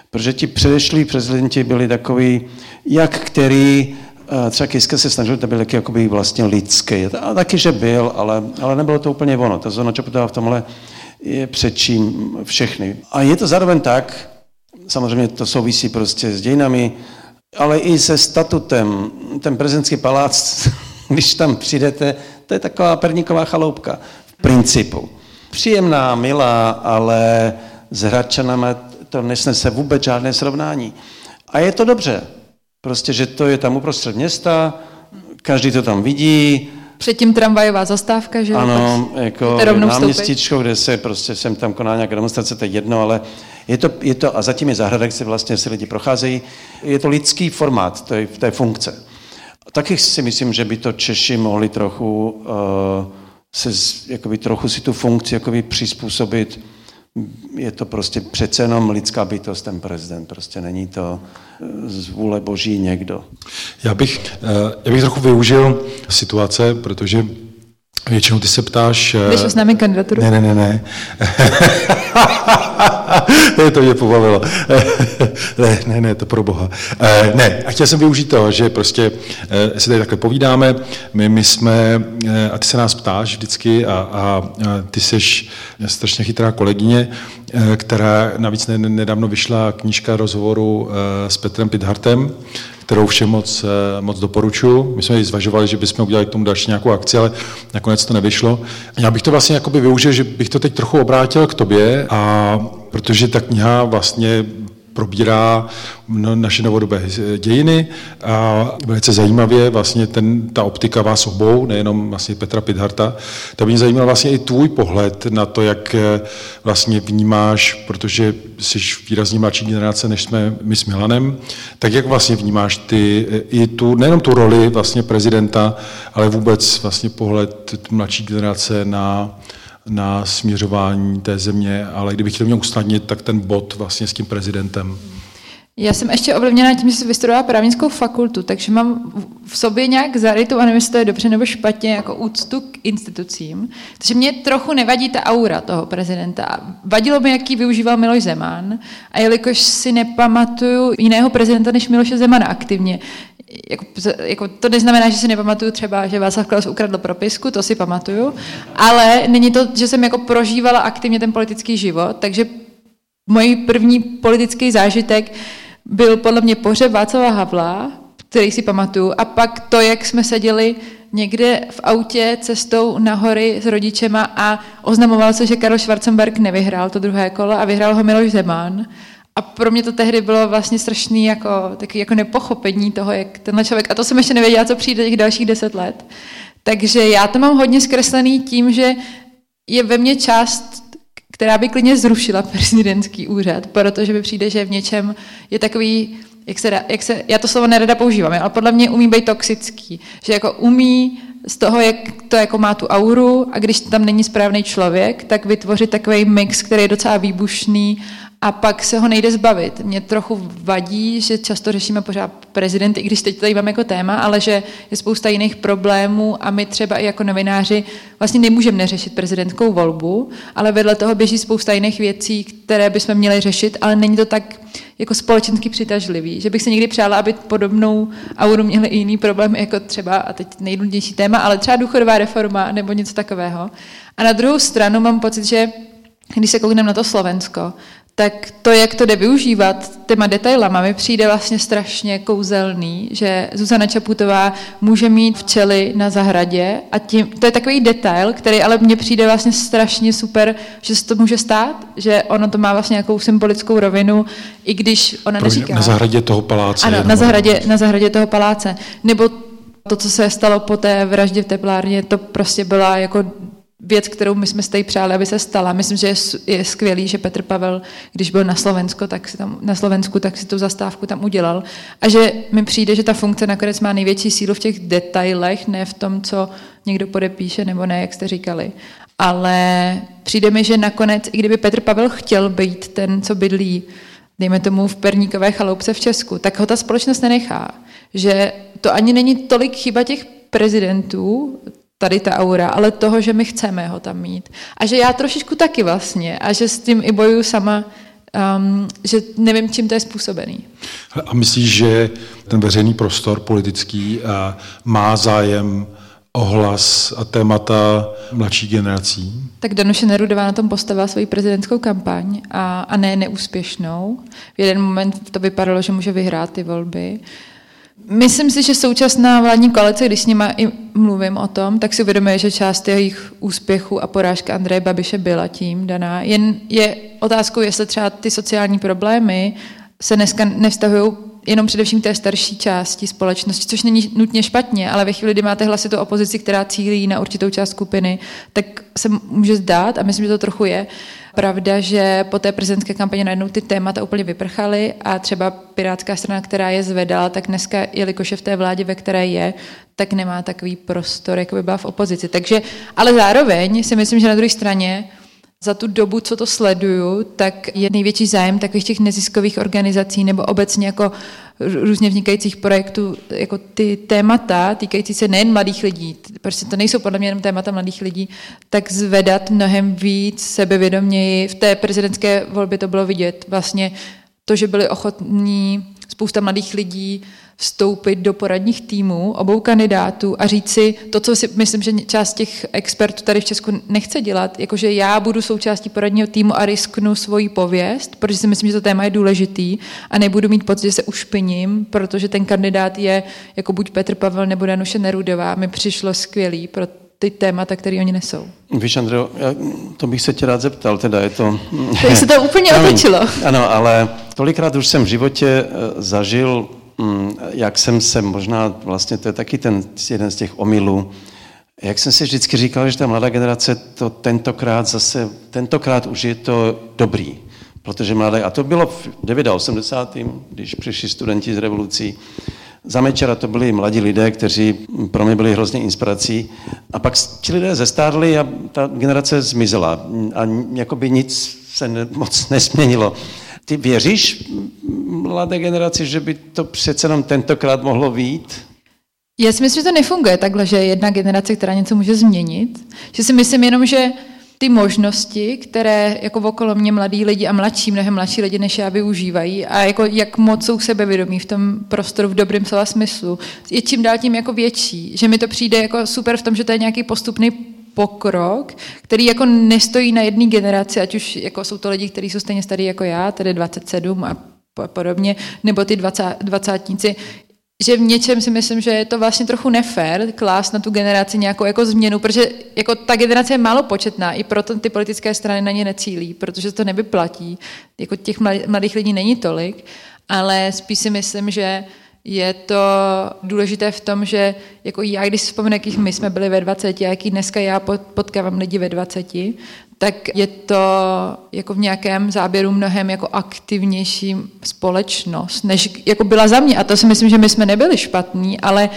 [0.09, 2.41] Protože ti předešlí prezidenti byli takový,
[2.86, 3.95] jak který,
[4.47, 7.05] eh, třeba Kiska se snažil, to byl taky jakoby vlastně lidský.
[7.05, 9.59] A taky, že byl, ale, ale nebylo to úplně ono.
[9.59, 10.63] Ta zóna Čaputová v tomhle
[11.23, 12.95] je předčím všechny.
[13.11, 14.30] A je to zároveň tak,
[14.88, 16.91] samozřejmě to souvisí prostě s dějinami,
[17.57, 19.11] ale i se statutem.
[19.41, 20.67] Ten prezidentský palác,
[21.09, 22.15] když tam přijdete,
[22.45, 23.99] to je taková perníková chaloupka
[24.41, 25.09] principu.
[25.51, 27.53] Příjemná, milá, ale
[27.91, 28.75] s Hradčanama
[29.09, 30.93] to nesnese vůbec žádné srovnání.
[31.49, 32.23] A je to dobře.
[32.81, 34.73] Prostě, že to je tam uprostřed města,
[35.41, 36.69] každý to tam vidí.
[36.97, 42.55] Předtím tramvajová zastávka, že Ano, jako náměstíčko, kde se prostě sem tam koná nějaká demonstrace,
[42.55, 43.21] to je jedno, ale
[43.68, 46.41] je to, je to a zatím je zahrada, kde se vlastně si lidi procházejí.
[46.84, 49.03] Je to lidský formát té, té funkce.
[49.72, 52.45] Taky si myslím, že by to Češi mohli trochu uh,
[53.55, 53.70] se
[54.07, 56.59] jakoby, trochu si tu funkci jakoby, přizpůsobit.
[57.57, 60.26] Je to prostě přece jenom lidská bytost, ten prezident.
[60.26, 61.20] Prostě není to
[61.86, 63.24] z vůle boží někdo.
[63.84, 67.26] Já bych, eh, já bych trochu využil situace, protože
[68.09, 69.15] Většinou ty se ptáš...
[69.29, 70.21] Jdeš s námi kandidaturu?
[70.21, 70.81] Ne, ne, ne, ne.
[73.73, 74.41] to mě pobavilo.
[75.57, 76.69] ne, ne, ne, to pro boha.
[76.99, 79.11] Eh, ne, a chtěl jsem využít to, že prostě
[79.49, 80.75] eh, si tady takhle povídáme,
[81.13, 84.43] my, my jsme, eh, a ty se nás ptáš vždycky a, a, a
[84.91, 85.19] ty jsi
[85.85, 87.07] strašně chytrá kolegyně,
[87.75, 90.89] která navíc nedávno vyšla knížka rozhovoru
[91.27, 92.31] s Petrem Pidhartem,
[92.85, 94.93] kterou všem moc, eh, moc doporučuji.
[94.95, 97.31] My jsme ji zvažovali, že bychom udělali k tomu další nějakou akci, ale
[97.73, 98.59] nakonec to nevyšlo.
[98.97, 102.59] Já bych to vlastně jakoby využil, že bych to teď trochu obrátil k tobě, a
[102.89, 104.45] protože ta kniha vlastně
[104.95, 105.67] probírá
[106.35, 107.01] naše novodobé
[107.37, 107.87] dějiny.
[108.23, 113.15] A velice zajímavě vlastně ten, ta optika vás obou, nejenom vlastně Petra Pidharta,
[113.59, 116.21] by mě zajímalo vlastně i tvůj pohled na to, jak eh,
[116.63, 118.79] vlastně vnímáš, protože jsi
[119.09, 121.37] výrazně mladší generace, než jsme my s Milanem,
[121.79, 125.75] tak jak vlastně vnímáš ty eh, i tu, nejenom tu roli vlastně prezidenta,
[126.13, 129.35] ale vůbec vlastně pohled mladší generace na,
[129.89, 134.25] na směřování té země, ale kdybych chtěl mě usnadnit, tak ten bod vlastně s tím
[134.25, 134.97] prezidentem.
[135.77, 139.11] Já jsem ještě ovlivněna tím, že jsem vystudovala právnickou fakultu, takže mám
[139.45, 142.77] v sobě nějak zarytou, a nevím, jestli to je dobře nebo špatně, jako úctu k
[142.83, 143.69] institucím.
[143.97, 146.75] Takže mě trochu nevadí ta aura toho prezidenta.
[146.83, 148.79] Vadilo mi, jaký využíval Miloš Zeman.
[149.11, 152.99] A jelikož si nepamatuju jiného prezidenta než Miloše Zemana aktivně,
[153.69, 153.85] jako,
[154.19, 158.33] jako, to neznamená, že si nepamatuju třeba, že Václav Klaus ukradl propisku, to si pamatuju,
[158.75, 162.45] ale není to, že jsem jako prožívala aktivně ten politický život, takže
[163.27, 165.33] můj první politický zážitek
[165.85, 167.91] byl podle mě pohřeb Václava Havla,
[168.29, 170.75] který si pamatuju, a pak to, jak jsme seděli
[171.13, 176.89] někde v autě cestou na hory s rodičema a oznamoval se, že Karel Schwarzenberg nevyhrál
[176.89, 178.85] to druhé kolo a vyhrál ho Miloš Zeman.
[179.39, 183.65] A pro mě to tehdy bylo vlastně strašný jako, taky jako nepochopení toho, jak tenhle
[183.65, 186.05] člověk, a to jsem ještě nevěděla, co přijde těch dalších deset let.
[186.63, 188.95] Takže já to mám hodně zkreslený tím, že
[189.69, 190.83] je ve mně část,
[191.31, 195.15] která by klidně zrušila prezidentský úřad, protože by přijde, že v něčem
[195.51, 196.17] je takový,
[196.47, 199.99] jak se, jak se já to slovo nerada používám, ale podle mě umí být toxický,
[200.23, 201.95] že jako umí z toho, jak
[202.27, 206.61] to jako má tu auru a když tam není správný člověk, tak vytvořit takový mix,
[206.61, 208.03] který je docela výbušný
[208.45, 209.79] a pak se ho nejde zbavit.
[209.79, 214.15] Mě trochu vadí, že často řešíme pořád prezidenty, i když teď to mám jako téma,
[214.15, 217.83] ale že je spousta jiných problémů a my třeba i jako novináři
[218.19, 223.41] vlastně nemůžeme neřešit prezidentskou volbu, ale vedle toho běží spousta jiných věcí, které bychom měli
[223.41, 224.61] řešit, ale není to tak
[224.99, 226.41] jako společensky přitažlivý.
[226.41, 230.33] Že bych si někdy přála, aby podobnou auru měli i jiný problém, jako třeba, a
[230.33, 233.71] teď nejdůležitější téma, ale třeba důchodová reforma nebo něco takového.
[234.17, 235.67] A na druhou stranu mám pocit, že
[236.33, 237.73] když se koukneme na to Slovensko,
[238.18, 243.88] tak to, jak to jde využívat těma detailama, mi přijde vlastně strašně kouzelný, že Zuzana
[243.88, 248.95] Čaputová může mít včely na zahradě a tím, to je takový detail, který ale mně
[248.95, 253.20] přijde vlastně strašně super, že se to může stát, že ono to má vlastně nějakou
[253.20, 254.26] symbolickou rovinu,
[254.63, 255.76] i když ona Pro, neříká.
[255.76, 256.88] Na zahradě toho paláce.
[256.88, 258.76] Ano, na zahradě, na zahradě toho paláce.
[259.03, 259.30] Nebo
[259.88, 263.26] to, co se stalo po té vraždě v teplárně, to prostě byla jako
[263.86, 265.73] věc, kterou my jsme si tady přáli, aby se stala.
[265.73, 266.15] Myslím, že je,
[266.47, 267.81] je skvělý, že Petr Pavel,
[268.13, 271.63] když byl na Slovensku, tak si tam, na Slovensku, tak si tu zastávku tam udělal.
[272.01, 275.86] A že mi přijde, že ta funkce nakonec má největší sílu v těch detailech, ne
[275.86, 276.49] v tom, co
[276.86, 278.71] někdo podepíše, nebo ne, jak jste říkali.
[279.19, 283.83] Ale přijde mi, že nakonec, i kdyby Petr Pavel chtěl být ten, co bydlí,
[284.39, 287.71] dejme tomu v Perníkové chaloupce v Česku, tak ho ta společnost nenechá.
[288.13, 291.59] Že to ani není tolik chyba těch prezidentů,
[291.97, 294.49] tady ta aura, ale toho, že my chceme ho tam mít.
[294.77, 297.83] A že já trošičku taky vlastně, a že s tím i bojuju sama,
[298.57, 300.59] um, že nevím, čím to je způsobený.
[301.25, 302.09] A myslíš, že
[302.47, 304.23] ten veřejný prostor politický uh,
[304.85, 305.87] má zájem
[306.33, 309.33] o hlas a témata mladší generací?
[309.59, 314.19] Tak Danuše Nerudová na tom postavila svoji prezidentskou kampaň a, a ne neúspěšnou.
[314.57, 317.19] V jeden moment to vypadalo, že může vyhrát ty volby.
[318.09, 322.03] Myslím si, že současná vládní koalice, když s nima i mluvím o tom, tak si
[322.03, 326.21] uvědomuje, že část jejich úspěchů a porážka Andreje Babiše byla tím daná.
[326.21, 329.53] Jen je otázkou, jestli třeba ty sociální problémy
[330.01, 331.11] se dneska nevztahují
[331.47, 335.65] jenom především té starší části společnosti, což není nutně špatně, ale ve chvíli, kdy máte
[335.65, 338.19] hlasitou opozici, která cílí na určitou část skupiny,
[338.53, 338.65] tak
[338.97, 340.87] se může zdát, a myslím, že to trochu je,
[341.35, 346.41] pravda, že po té prezidentské kampaně najednou ty témata úplně vyprchaly a třeba Pirátská strana,
[346.41, 349.53] která je zvedala, tak dneska, jelikož je v té vládě, ve které je,
[349.95, 352.27] tak nemá takový prostor, jako by byla v opozici.
[352.27, 352.61] Takže,
[352.97, 355.09] ale zároveň si myslím, že na druhé straně
[355.63, 360.43] za tu dobu, co to sleduju, tak je největší zájem takových těch neziskových organizací nebo
[360.43, 361.11] obecně jako
[361.59, 367.19] různě vznikajících projektů, jako ty témata týkající se nejen mladých lidí, protože to nejsou podle
[367.19, 368.29] mě jenom témata mladých lidí,
[368.69, 371.47] tak zvedat mnohem víc sebevědoměji.
[371.47, 373.45] V té prezidentské volbě to bylo vidět.
[373.47, 373.91] Vlastně
[374.45, 377.21] to, že byli ochotní spousta mladých lidí
[377.57, 382.33] vstoupit do poradních týmů obou kandidátů a říct si to, co si myslím, že část
[382.33, 387.15] těch expertů tady v Česku nechce dělat, jakože já budu součástí poradního týmu a risknu
[387.15, 389.77] svoji pověst, protože si myslím, že to téma je důležitý
[390.09, 393.23] a nebudu mít pocit, že se ušpiním, protože ten kandidát je
[393.55, 395.55] jako buď Petr Pavel nebo Danuše Nerudová.
[395.55, 396.87] Mi přišlo skvělý pro
[397.19, 398.47] ty témata, které oni nesou.
[398.71, 399.55] Víš, Andreo, já,
[399.97, 401.59] to bych se tě rád zeptal, teda je to...
[402.01, 403.19] Tak se to úplně otočilo.
[403.45, 406.69] Ano, ale tolikrát už jsem v životě eh, zažil
[407.51, 411.11] jak jsem se možná, vlastně to je taky ten jeden z těch omylů,
[411.81, 416.35] jak jsem si vždycky říkal, že ta mladá generace to tentokrát zase, tentokrát už je
[416.35, 417.37] to dobrý,
[417.81, 419.09] protože mladé, a to bylo v
[419.53, 420.31] 89.
[420.51, 422.17] když přišli studenti z revolucí,
[422.87, 424.73] za Mečera to byli mladí lidé, kteří
[425.11, 426.49] pro mě byli hrozně inspirací.
[426.93, 430.05] A pak ti lidé zestárli a ta generace zmizela.
[430.35, 433.13] A jakoby nic se ne, moc nesměnilo.
[433.66, 434.43] Ty věříš
[435.07, 438.66] mladé generaci, že by to přece jenom tentokrát mohlo vít?
[439.39, 442.95] Já si myslím, že to nefunguje takhle, že je jedna generace, která něco může změnit.
[443.11, 444.11] Že si myslím jenom, že
[444.57, 448.89] ty možnosti, které jako okolo mě mladí lidi a mladší, mnohem mladší lidi než já
[448.89, 453.39] využívají a jako jak moc jsou sebevědomí v tom prostoru v dobrém slova smyslu,
[453.70, 455.18] je čím dál tím jako větší.
[455.18, 459.25] Že mi to přijde jako super v tom, že to je nějaký postupný pokrok, který
[459.25, 462.85] jako nestojí na jedné generaci, ať už jako jsou to lidi, kteří jsou stejně starý
[462.85, 464.37] jako já, tedy 27 a
[464.87, 467.15] podobně, nebo ty 20, dvacátníci,
[467.83, 471.37] že v něčem si myslím, že je to vlastně trochu nefér klást na tu generaci
[471.37, 475.61] nějakou jako změnu, protože jako ta generace je málo početná, i proto ty politické strany
[475.61, 477.59] na ně necílí, protože to nevyplatí.
[477.99, 479.85] Jako těch mladých lidí není tolik,
[480.29, 481.83] ale spíš si myslím, že
[482.26, 482.76] je to
[483.43, 487.01] důležité v tom, že jako já, když si vzpomínám, jakých my jsme byli ve 20
[487.01, 487.80] a jaký dneska já
[488.13, 489.34] potkávám lidi ve 20,
[489.97, 490.76] tak je to
[491.51, 496.78] jako v nějakém záběru mnohem jako aktivnější společnost, než jako byla za mě.
[496.78, 498.89] A to si myslím, že my jsme nebyli špatní, ale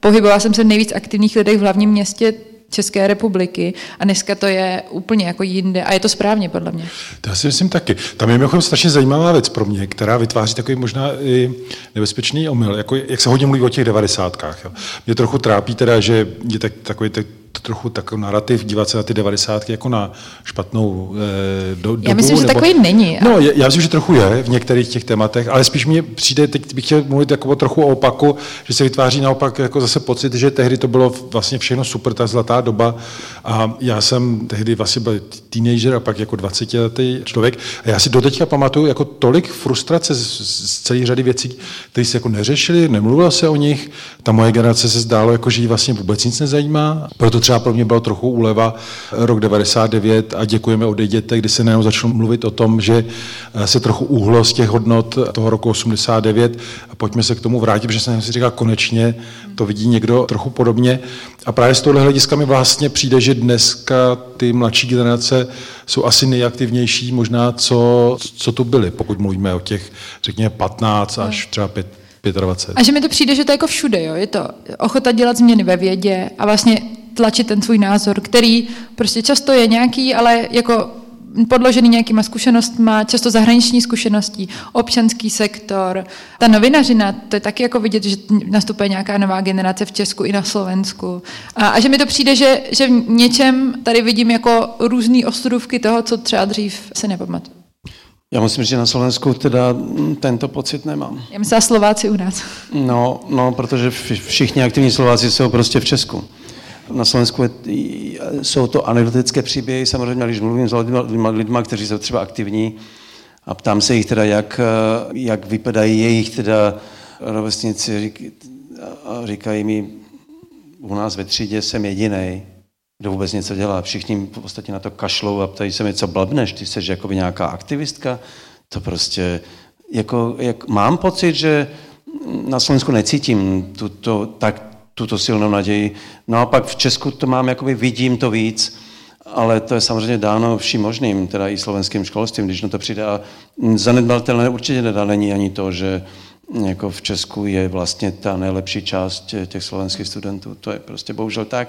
[0.00, 2.34] pohybovala jsem se nejvíc aktivních lidech v hlavním městě
[2.70, 6.88] České republiky a dneska to je úplně jako jinde a je to správně podle mě.
[7.20, 7.96] To já si myslím taky.
[8.16, 11.54] Tam je mimochodem strašně zajímavá věc pro mě, která vytváří takový možná i
[11.94, 14.66] nebezpečný omyl, jako jak se hodně mluví o těch devadesátkách.
[15.06, 17.26] Mě trochu trápí teda, že je tak, takový tak,
[17.60, 20.12] trochu takový narrativ, dívat se na ty devadesátky jako na
[20.44, 22.08] špatnou eh, do, dobu.
[22.08, 22.54] Já myslím, že nebo...
[22.54, 23.18] takový není.
[23.22, 26.74] No, já myslím, že trochu je v některých těch tématech, ale spíš mi přijde, teď
[26.74, 30.50] bych chtěl mluvit jako trochu o opaku, že se vytváří naopak jako zase pocit, že
[30.50, 32.94] tehdy to bylo vlastně všechno super, ta zlatá doba
[33.44, 37.98] a já jsem tehdy vlastně byl teenager a pak jako 20 letý člověk a já
[37.98, 41.56] si doteďka pamatuju jako tolik frustrace z, z celé řady věcí,
[41.92, 43.90] které se jako neřešily, nemluvilo se o nich,
[44.22, 47.72] ta moje generace se zdálo, jako, že ji vlastně vůbec nic nezajímá, proto třeba pro
[47.72, 48.74] mě bylo trochu úleva
[49.12, 53.04] rok 99 a děkujeme odejděte, kdy se najednou začalo mluvit o tom, že
[53.64, 56.58] se trochu uhlo z těch hodnot toho roku 89
[56.90, 59.14] a pojďme se k tomu vrátit, protože jsem si říkal, konečně
[59.54, 60.98] to vidí někdo trochu podobně.
[61.46, 65.46] A právě z tohle hlediska mi vlastně přijde, že dneska ty mladší generace
[65.86, 69.92] jsou asi nejaktivnější možná, co, co tu byly, pokud mluvíme o těch,
[70.22, 71.86] řekněme, 15 až třeba 5,
[72.22, 72.74] 25.
[72.78, 74.14] A že mi to přijde, že to je jako všude, jo?
[74.14, 79.22] je to ochota dělat změny ve vědě a vlastně tlačit ten svůj názor, který prostě
[79.22, 80.90] často je nějaký, ale jako
[81.48, 86.04] podložený nějakýma zkušenostma, často zahraniční zkušeností, občanský sektor.
[86.38, 88.16] Ta novinařina, to je taky jako vidět, že
[88.50, 91.22] nastupuje nějaká nová generace v Česku i na Slovensku.
[91.56, 95.78] A, a že mi to přijde, že, že v něčem tady vidím jako různé ostudůvky
[95.78, 97.56] toho, co třeba dřív se nepamatuju.
[98.34, 99.76] Já musím říct, že na Slovensku teda
[100.20, 101.22] tento pocit nemám.
[101.30, 102.42] Já myslím, Slováci u nás.
[102.72, 103.90] No, no, protože
[104.26, 106.24] všichni aktivní Slováci jsou prostě v Česku.
[106.90, 107.50] Na Slovensku je,
[108.42, 112.76] jsou to anekdotické příběhy, samozřejmě, když mluvím s lidmi, lidmi, kteří jsou třeba aktivní
[113.46, 114.60] a ptám se jich teda, jak,
[115.12, 116.74] jak vypadají jejich teda
[117.20, 118.12] rovesníci
[119.04, 119.88] a říkají mi,
[120.78, 122.42] u nás ve třídě jsem jediný,
[122.98, 123.82] kdo vůbec něco dělá.
[123.82, 127.12] Všichni v podstatě na to kašlou a ptají se mi, co blbneš, ty jsi jako
[127.12, 128.18] nějaká aktivistka.
[128.68, 129.40] To prostě,
[129.92, 131.70] jako, jak, mám pocit, že
[132.46, 135.94] na Slovensku necítím tuto, tak tuto silnou naději.
[136.28, 138.78] Naopak v Česku to mám, jakoby vidím to víc,
[139.24, 143.04] ale to je samozřejmě dáno vším možným, teda i slovenským školstvím, když na to přijde.
[143.04, 143.20] A
[143.74, 146.04] zanedbatelné určitě nedá není ani to, že
[146.66, 150.56] jako v Česku je vlastně ta nejlepší část těch slovenských studentů.
[150.60, 151.68] To je prostě bohužel tak.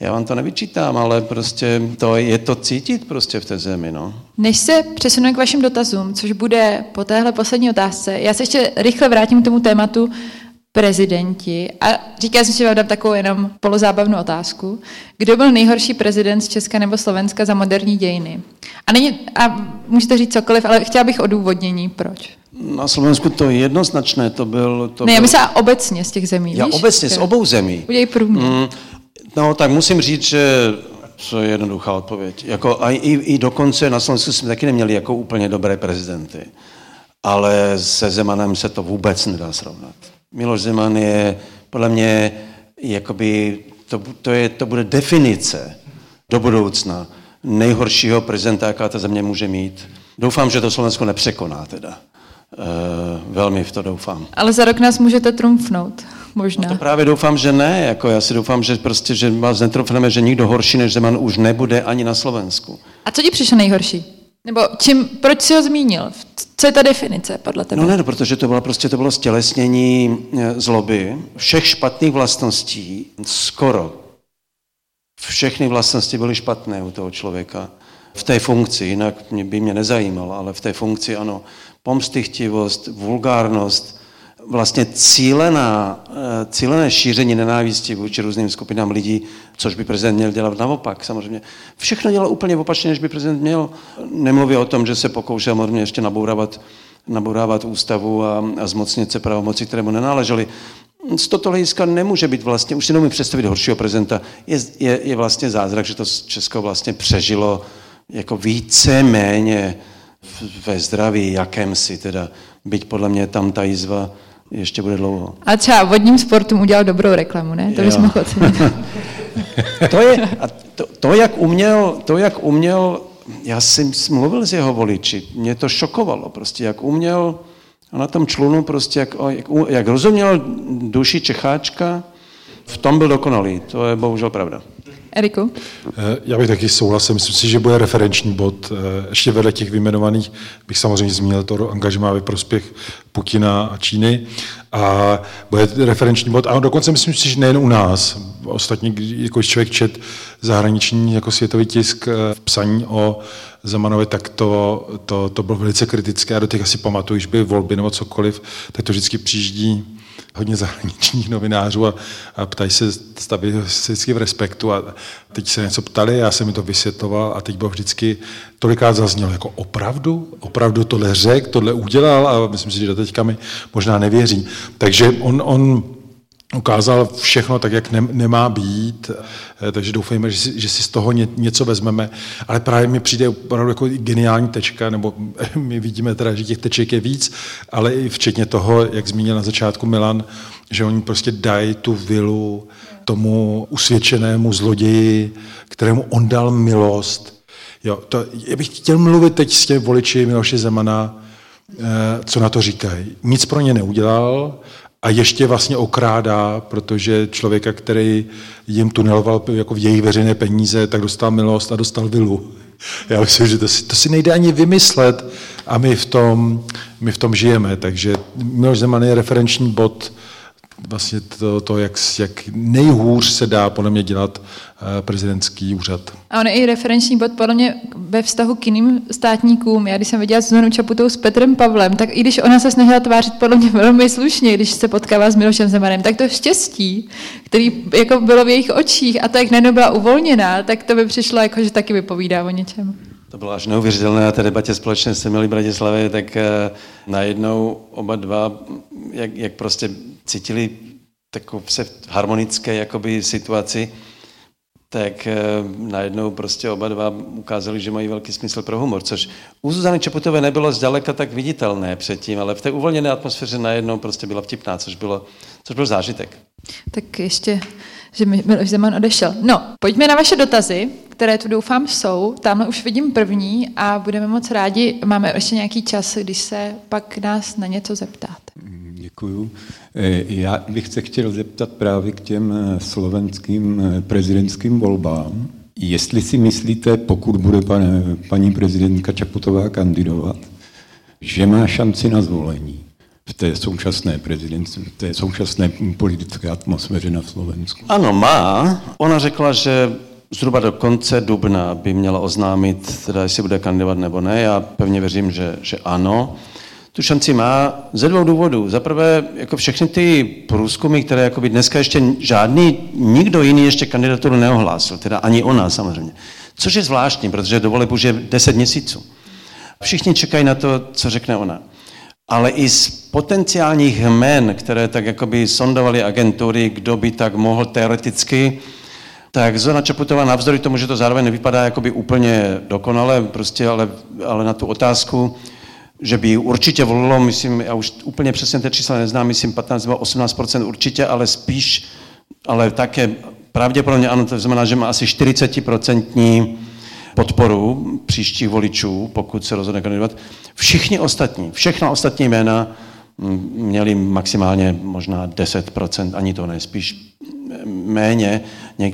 [0.00, 3.92] Já vám to nevyčítám, ale prostě to je to cítit prostě v té zemi.
[3.92, 4.14] No.
[4.38, 8.72] Než se přesunu k vašim dotazům, což bude po téhle poslední otázce, já se ještě
[8.76, 10.10] rychle vrátím k tomu tématu
[10.76, 11.72] prezidenti.
[11.80, 11.86] A
[12.18, 14.78] říká jsem, že vám dám takovou jenom polozábavnou otázku.
[15.18, 18.40] Kdo byl nejhorší prezident z Česka nebo Slovenska za moderní dějiny?
[18.86, 19.56] A, není, a
[19.88, 22.30] můžete říct cokoliv, ale chtěla bych odůvodnění, proč.
[22.76, 24.92] Na Slovensku to je jednoznačné, to byl...
[24.94, 25.14] To ne, byl...
[25.14, 26.74] já myslím obecně z těch zemí, Já víš?
[26.74, 27.84] obecně, z obou zemí.
[27.88, 28.44] Udělej průměr.
[28.44, 28.68] Mm,
[29.36, 30.74] no, tak musím říct, že
[31.30, 32.44] to je jednoduchá odpověď.
[32.44, 36.38] Jako, a i, i dokonce na Slovensku jsme taky neměli jako úplně dobré prezidenty.
[37.22, 39.94] Ale se Zemanem se to vůbec nedá srovnat.
[40.34, 41.38] Miloš Zeman je
[41.70, 42.32] podle mě,
[42.82, 43.58] jakoby,
[43.88, 45.76] to, to, je, to bude definice
[46.30, 47.06] do budoucna
[47.44, 49.88] nejhoršího prezidenta, jaká ta země může mít.
[50.18, 51.90] Doufám, že to Slovensko nepřekoná teda.
[51.90, 51.98] E,
[53.28, 54.26] velmi v to doufám.
[54.34, 56.04] Ale za rok nás můžete trumfnout,
[56.34, 56.68] možná.
[56.68, 57.84] No to právě doufám, že ne.
[57.86, 61.36] Jako já si doufám, že prostě, že vás netrumfneme, že nikdo horší než Zeman už
[61.36, 62.78] nebude ani na Slovensku.
[63.04, 64.15] A co ti přišlo nejhorší?
[64.46, 66.10] Nebo čím, proč jsi ho zmínil?
[66.56, 67.82] Co je ta definice podle tebe?
[67.82, 73.06] No ne, no, protože to bylo prostě to bylo stělesnění eh, zloby, všech špatných vlastností,
[73.22, 74.06] skoro
[75.20, 77.70] všechny vlastnosti byly špatné u toho člověka.
[78.14, 81.42] V té funkci, jinak by mě nezajímalo, ale v té funkci ano.
[81.82, 83.95] Pomstychtivost, vulgárnost,
[84.50, 89.22] vlastně cílená, eh, cílené šíření nenávisti vůči různým skupinám lidí,
[89.56, 91.40] což by prezident měl dělat naopak samozřejmě.
[91.76, 93.70] Všechno dělal úplně opačně, než by prezident měl.
[94.10, 96.60] Nemluví o tom, že se pokoušel možná ještě nabourávat,
[97.08, 100.46] nabourávat ústavu a, a zmocnit se pravomoci, které mu nenáležely.
[101.16, 104.20] Z toto hlediska nemůže být vlastně, už si nemůžu představit horšího prezidenta.
[104.46, 107.62] Je, je, je vlastně zázrak, že to Česko vlastně přežilo
[108.08, 109.76] jako více méně
[110.66, 112.28] ve zdraví jakémsi, teda
[112.64, 114.10] byť podle mě tam ta jizva
[114.50, 115.34] ještě bude dlouho.
[115.46, 117.72] A třeba vodním sportům udělal dobrou reklamu, ne?
[117.72, 118.24] To bychom mohl
[119.90, 123.00] to, je, a to, to, jak uměl, to, jak uměl,
[123.42, 127.38] já jsem mluvil s jeho voliči, mě to šokovalo prostě, jak uměl
[127.92, 132.02] a na tom člunu prostě, jak, jak, jak rozuměl duši Čecháčka,
[132.66, 134.62] v tom byl dokonalý, to je bohužel pravda.
[135.16, 135.52] Eriku?
[135.88, 135.92] Eh,
[136.24, 137.14] já bych taky souhlasil.
[137.14, 138.72] Myslím si, že bude referenční bod.
[138.72, 140.32] Eh, ještě vedle těch vyjmenovaných
[140.68, 142.74] bych samozřejmě zmínil to angažmá ve prospěch
[143.12, 144.26] Putina a Číny.
[144.72, 145.18] A
[145.50, 146.46] bude referenční bod.
[146.46, 148.18] A dokonce myslím si, že nejen u nás.
[148.44, 150.00] Ostatně, jako člověk čet
[150.40, 153.18] zahraniční jako světový tisk eh, v psaní o
[153.62, 156.36] Zemanovi, tak to, to, to bylo velice kritické.
[156.36, 158.42] A do těch asi pamatuju, když byly volby nebo cokoliv,
[158.72, 159.95] tak to vždycky přijíždí
[160.36, 161.94] hodně zahraničních novinářů a,
[162.36, 164.94] a ptají se, staví vždycky v respektu a
[165.32, 168.16] teď se něco ptali, já jsem mi to vysvětloval a teď bylo vždycky,
[168.58, 173.22] tolikrát zaznělo, jako opravdu, opravdu tohle řek, tohle udělal a myslím si, že do teďka
[173.22, 173.36] mi
[173.74, 174.46] možná nevěří.
[174.78, 175.95] Takže on, on
[176.54, 179.10] ukázal všechno tak, jak nemá být,
[179.68, 182.10] eh, takže doufejme, že si, že si z toho něco vezmeme,
[182.48, 185.14] ale právě mi přijde opravdu jako geniální tečka, nebo
[185.56, 187.32] my vidíme teda, že těch teček je víc,
[187.72, 190.24] ale i včetně toho, jak zmínil na začátku Milan,
[190.70, 192.68] že oni prostě dají tu vilu
[193.04, 195.34] tomu usvědčenému zloději,
[195.68, 197.36] kterému on dal milost.
[197.84, 201.22] Jo, to, já bych chtěl mluvit teď s těmi voliči Miloše Zemana,
[201.78, 201.84] eh,
[202.24, 203.16] co na to říkají.
[203.22, 204.60] Nic pro ně neudělal,
[205.02, 208.26] a ještě vlastně okrádá, protože člověka, který
[208.66, 212.52] jim tuneloval jako v jejich veřejné peníze, tak dostal milost a dostal vilu.
[213.08, 215.24] Já myslím, že to si, to si nejde ani vymyslet
[215.66, 216.64] a my v tom,
[217.00, 217.76] my v tom žijeme.
[217.76, 220.12] Takže Miloš Zeman je referenční bod
[220.86, 226.00] vlastně to, to jak, jak nejhůř se dá podle mě dělat eh, prezidentský úřad.
[226.30, 229.86] A on je i referenční bod podle mě ve vztahu k jiným státníkům.
[229.86, 233.00] Já když jsem viděla Zuzanu Čaputou s Petrem Pavlem, tak i když ona se snažila
[233.00, 237.08] tvářit podle mě velmi slušně, když se potkává s Milošem Zemanem, tak to štěstí,
[237.44, 241.06] který jako bylo v jejich očích a to, jak najednou byla uvolněná, tak to by
[241.06, 242.96] přišlo jako, že taky vypovídá o něčem.
[243.28, 246.70] To bylo až neuvěřitelné na té debatě společně s Emily Bratislavy, tak eh,
[247.06, 248.52] najednou oba dva,
[249.12, 249.90] jak, jak prostě
[250.26, 250.70] cítili
[251.30, 253.92] takovou se harmonické jakoby situaci,
[254.88, 255.36] tak eh,
[255.78, 259.28] najednou prostě oba dva ukázali, že mají velký smysl pro humor, což
[259.62, 264.26] u Zuzany Čeputové nebylo zdaleka tak viditelné předtím, ale v té uvolněné atmosféře najednou prostě
[264.26, 265.24] byla vtipná, což, bylo,
[265.64, 266.38] což byl zážitek.
[266.90, 267.60] Tak ještě,
[268.12, 269.34] že Miloš Zeman odešel.
[269.42, 272.34] No, pojďme na vaše dotazy, které tu doufám jsou.
[272.40, 275.00] Tamhle už vidím první a budeme moc rádi.
[275.04, 278.52] Máme ještě nějaký čas, když se pak nás na něco zeptáte.
[278.92, 279.50] Děkuju.
[279.98, 285.48] Eh, já bych se chtěl zeptat právě k těm eh, slovenským eh, prezidentským volbám.
[285.78, 290.36] Jestli si myslíte, pokud bude pane, paní prezidentka Čaputová kandidovat,
[291.20, 292.80] že má šanci na zvolení
[293.28, 297.84] v té současné prezidentce, v té současné politické atmosféře na Slovensku?
[297.88, 298.82] Ano, má.
[298.98, 299.92] Ona řekla, že
[300.30, 304.40] zhruba do konce dubna by měla oznámit, teda jestli bude kandidovat nebo ne.
[304.40, 306.36] Já pevně věřím, že, že ano
[306.96, 308.70] tu šanci má ze dvou důvodů.
[308.70, 313.86] Za prvé, jako všechny ty průzkumy, které jako by dneska ještě žádný, nikdo jiný ještě
[313.86, 316.12] kandidaturu neohlásil, teda ani ona samozřejmě.
[316.54, 319.02] Což je zvláštní, protože do voleb už je 10 měsíců.
[319.82, 321.62] Všichni čekají na to, co řekne ona.
[322.28, 328.58] Ale i z potenciálních jmen, které tak jakoby sondovaly agentury, kdo by tak mohl teoreticky,
[329.30, 333.88] tak Zona Čaputová navzdory tomu, že to zároveň nevypadá jakoby úplně dokonale, prostě ale,
[334.26, 335.36] ale na tu otázku,
[336.00, 339.98] že by určitě volilo, myslím, já už úplně přesně ty čísla neznám, myslím 15 nebo
[339.98, 341.84] 18% určitě, ale spíš,
[342.46, 343.10] ale také
[343.52, 346.56] pravděpodobně ano, to znamená, že má asi 40%
[347.14, 350.16] podporu příštích voličů, pokud se rozhodne kandidovat.
[350.54, 352.76] Všichni ostatní, všechna ostatní jména
[353.18, 357.16] mm, měli maximálně možná 10%, ani to ne, spíš
[357.64, 358.40] méně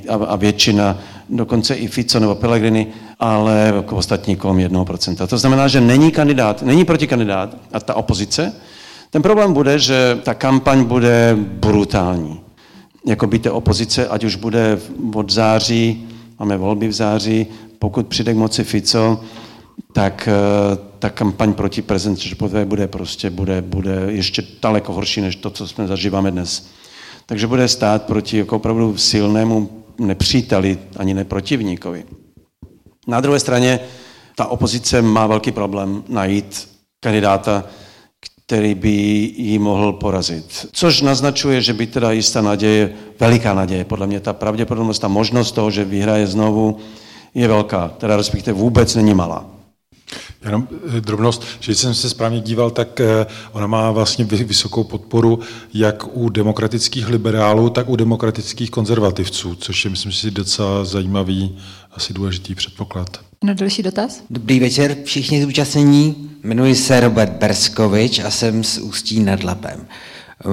[0.09, 0.99] a většina,
[1.29, 2.87] dokonce i Fico nebo Pellegrini,
[3.23, 5.27] ale jako ostatní kolem 1%.
[5.27, 8.53] To znamená, že není kandidát, není protikandidát a ta opozice.
[9.11, 12.41] Ten problém bude, že ta kampaň bude brutální.
[13.07, 14.79] Jako by opozice, ať už bude
[15.15, 16.09] od září,
[16.39, 17.47] máme volby v září,
[17.79, 19.21] pokud přijde k moci Fico,
[19.93, 25.51] tak eh, ta kampaň proti prezidentu bude prostě bude, bude ještě daleko horší, než to,
[25.51, 26.67] co jsme zažíváme dnes
[27.27, 32.05] takže bude stát proti jako opravdu silnému nepříteli, ani neprotivníkovi.
[33.07, 33.81] Na druhé straně
[34.37, 36.69] ta opozice má velký problém najít
[37.01, 37.65] kandidáta,
[38.47, 38.91] který by
[39.37, 40.67] ji mohl porazit.
[40.73, 45.53] Což naznačuje, že by teda jistá naděje, veliká naděje, podle mě ta pravděpodobnost, ta možnost
[45.53, 46.79] toho, že vyhraje znovu,
[47.35, 49.47] je velká, teda respektive vůbec není malá.
[50.45, 55.39] Jenom eh, drobnost, že jsem se správně díval, tak eh, ona má vlastně vysokou podporu
[55.75, 61.59] jak u demokratických liberálů, tak u demokratických konzervativců, což je, myslím si, docela zajímavý,
[61.93, 63.21] asi důležitý předpoklad.
[63.45, 64.23] Na další dotaz?
[64.31, 66.31] Dobrý večer všichni zúčastnění.
[66.45, 69.87] Jmenuji se Robert Berskovič a jsem z Ústí nad Labem.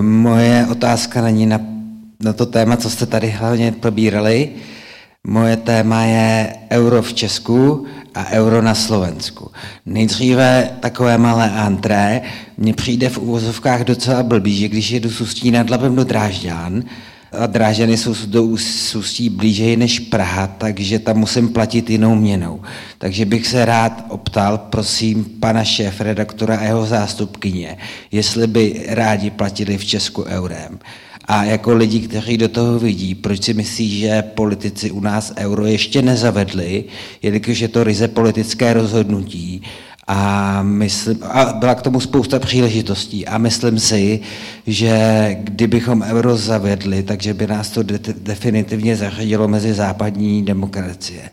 [0.01, 1.59] Moje otázka není na,
[2.19, 4.49] na to téma, co jste tady hlavně probírali.
[5.27, 7.85] Moje téma je euro v Česku
[8.15, 9.51] a euro na Slovensku.
[9.85, 12.21] Nejdříve takové malé antré.
[12.57, 16.83] Mně přijde v úvozovkách docela blbý, že když jedu s Ústí nad Labem do Drážďán
[17.31, 22.61] a Dráženy jsou do Ústí blíže než Praha, takže tam musím platit jinou měnou.
[22.97, 27.77] Takže bych se rád optal, prosím, pana šéf redaktora a jeho zástupkyně,
[28.11, 30.79] jestli by rádi platili v Česku eurem.
[31.25, 35.65] A jako lidi, kteří do toho vidí, proč si myslí, že politici u nás euro
[35.65, 36.83] ještě nezavedli,
[37.21, 39.61] jelikož je to ryze politické rozhodnutí,
[40.11, 44.19] a, myslím, a byla k tomu spousta příležitostí a myslím si,
[44.67, 51.29] že kdybychom euro zavedli, takže by nás to de- definitivně zařadilo mezi západní demokracie.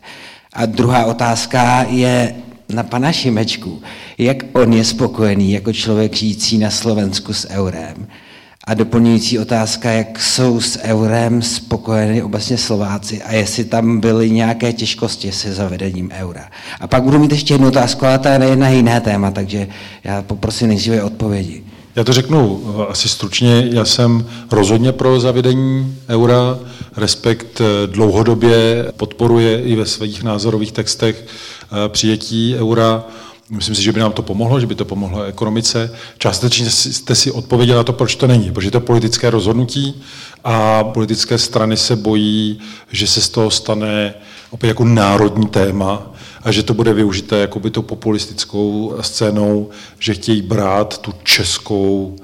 [0.53, 2.35] A druhá otázka je
[2.69, 3.81] na pana Šimečku.
[4.17, 8.07] Jak on je spokojený jako člověk žijící na Slovensku s eurem?
[8.67, 14.73] A doplňující otázka, jak jsou s eurem spokojeni obecně Slováci a jestli tam byly nějaké
[14.73, 16.49] těžkosti se zavedením eura.
[16.79, 19.67] A pak budu mít ještě jednu otázku, ale to je na jiné téma, takže
[20.03, 21.63] já poprosím nejdříve odpovědi.
[21.95, 23.67] Já to řeknu eh, asi stručně.
[23.71, 26.59] Já jsem rozhodně pro zavedení eura.
[26.97, 33.05] Respekt eh, dlouhodobě podporuje i ve svých názorových textech eh, přijetí eura.
[33.49, 35.95] Myslím si, že by nám to pomohlo, že by to pomohlo ekonomice.
[36.17, 38.51] Částečně jste si odpověděli na to, proč to není.
[38.51, 40.01] Protože to je politické rozhodnutí
[40.43, 42.59] a politické strany se bojí,
[42.91, 44.13] že se z toho stane
[44.49, 46.11] opět jako národní téma
[46.43, 49.69] a že to bude využité jako by to populistickou scénou,
[49.99, 52.15] že chtějí brát tu českou,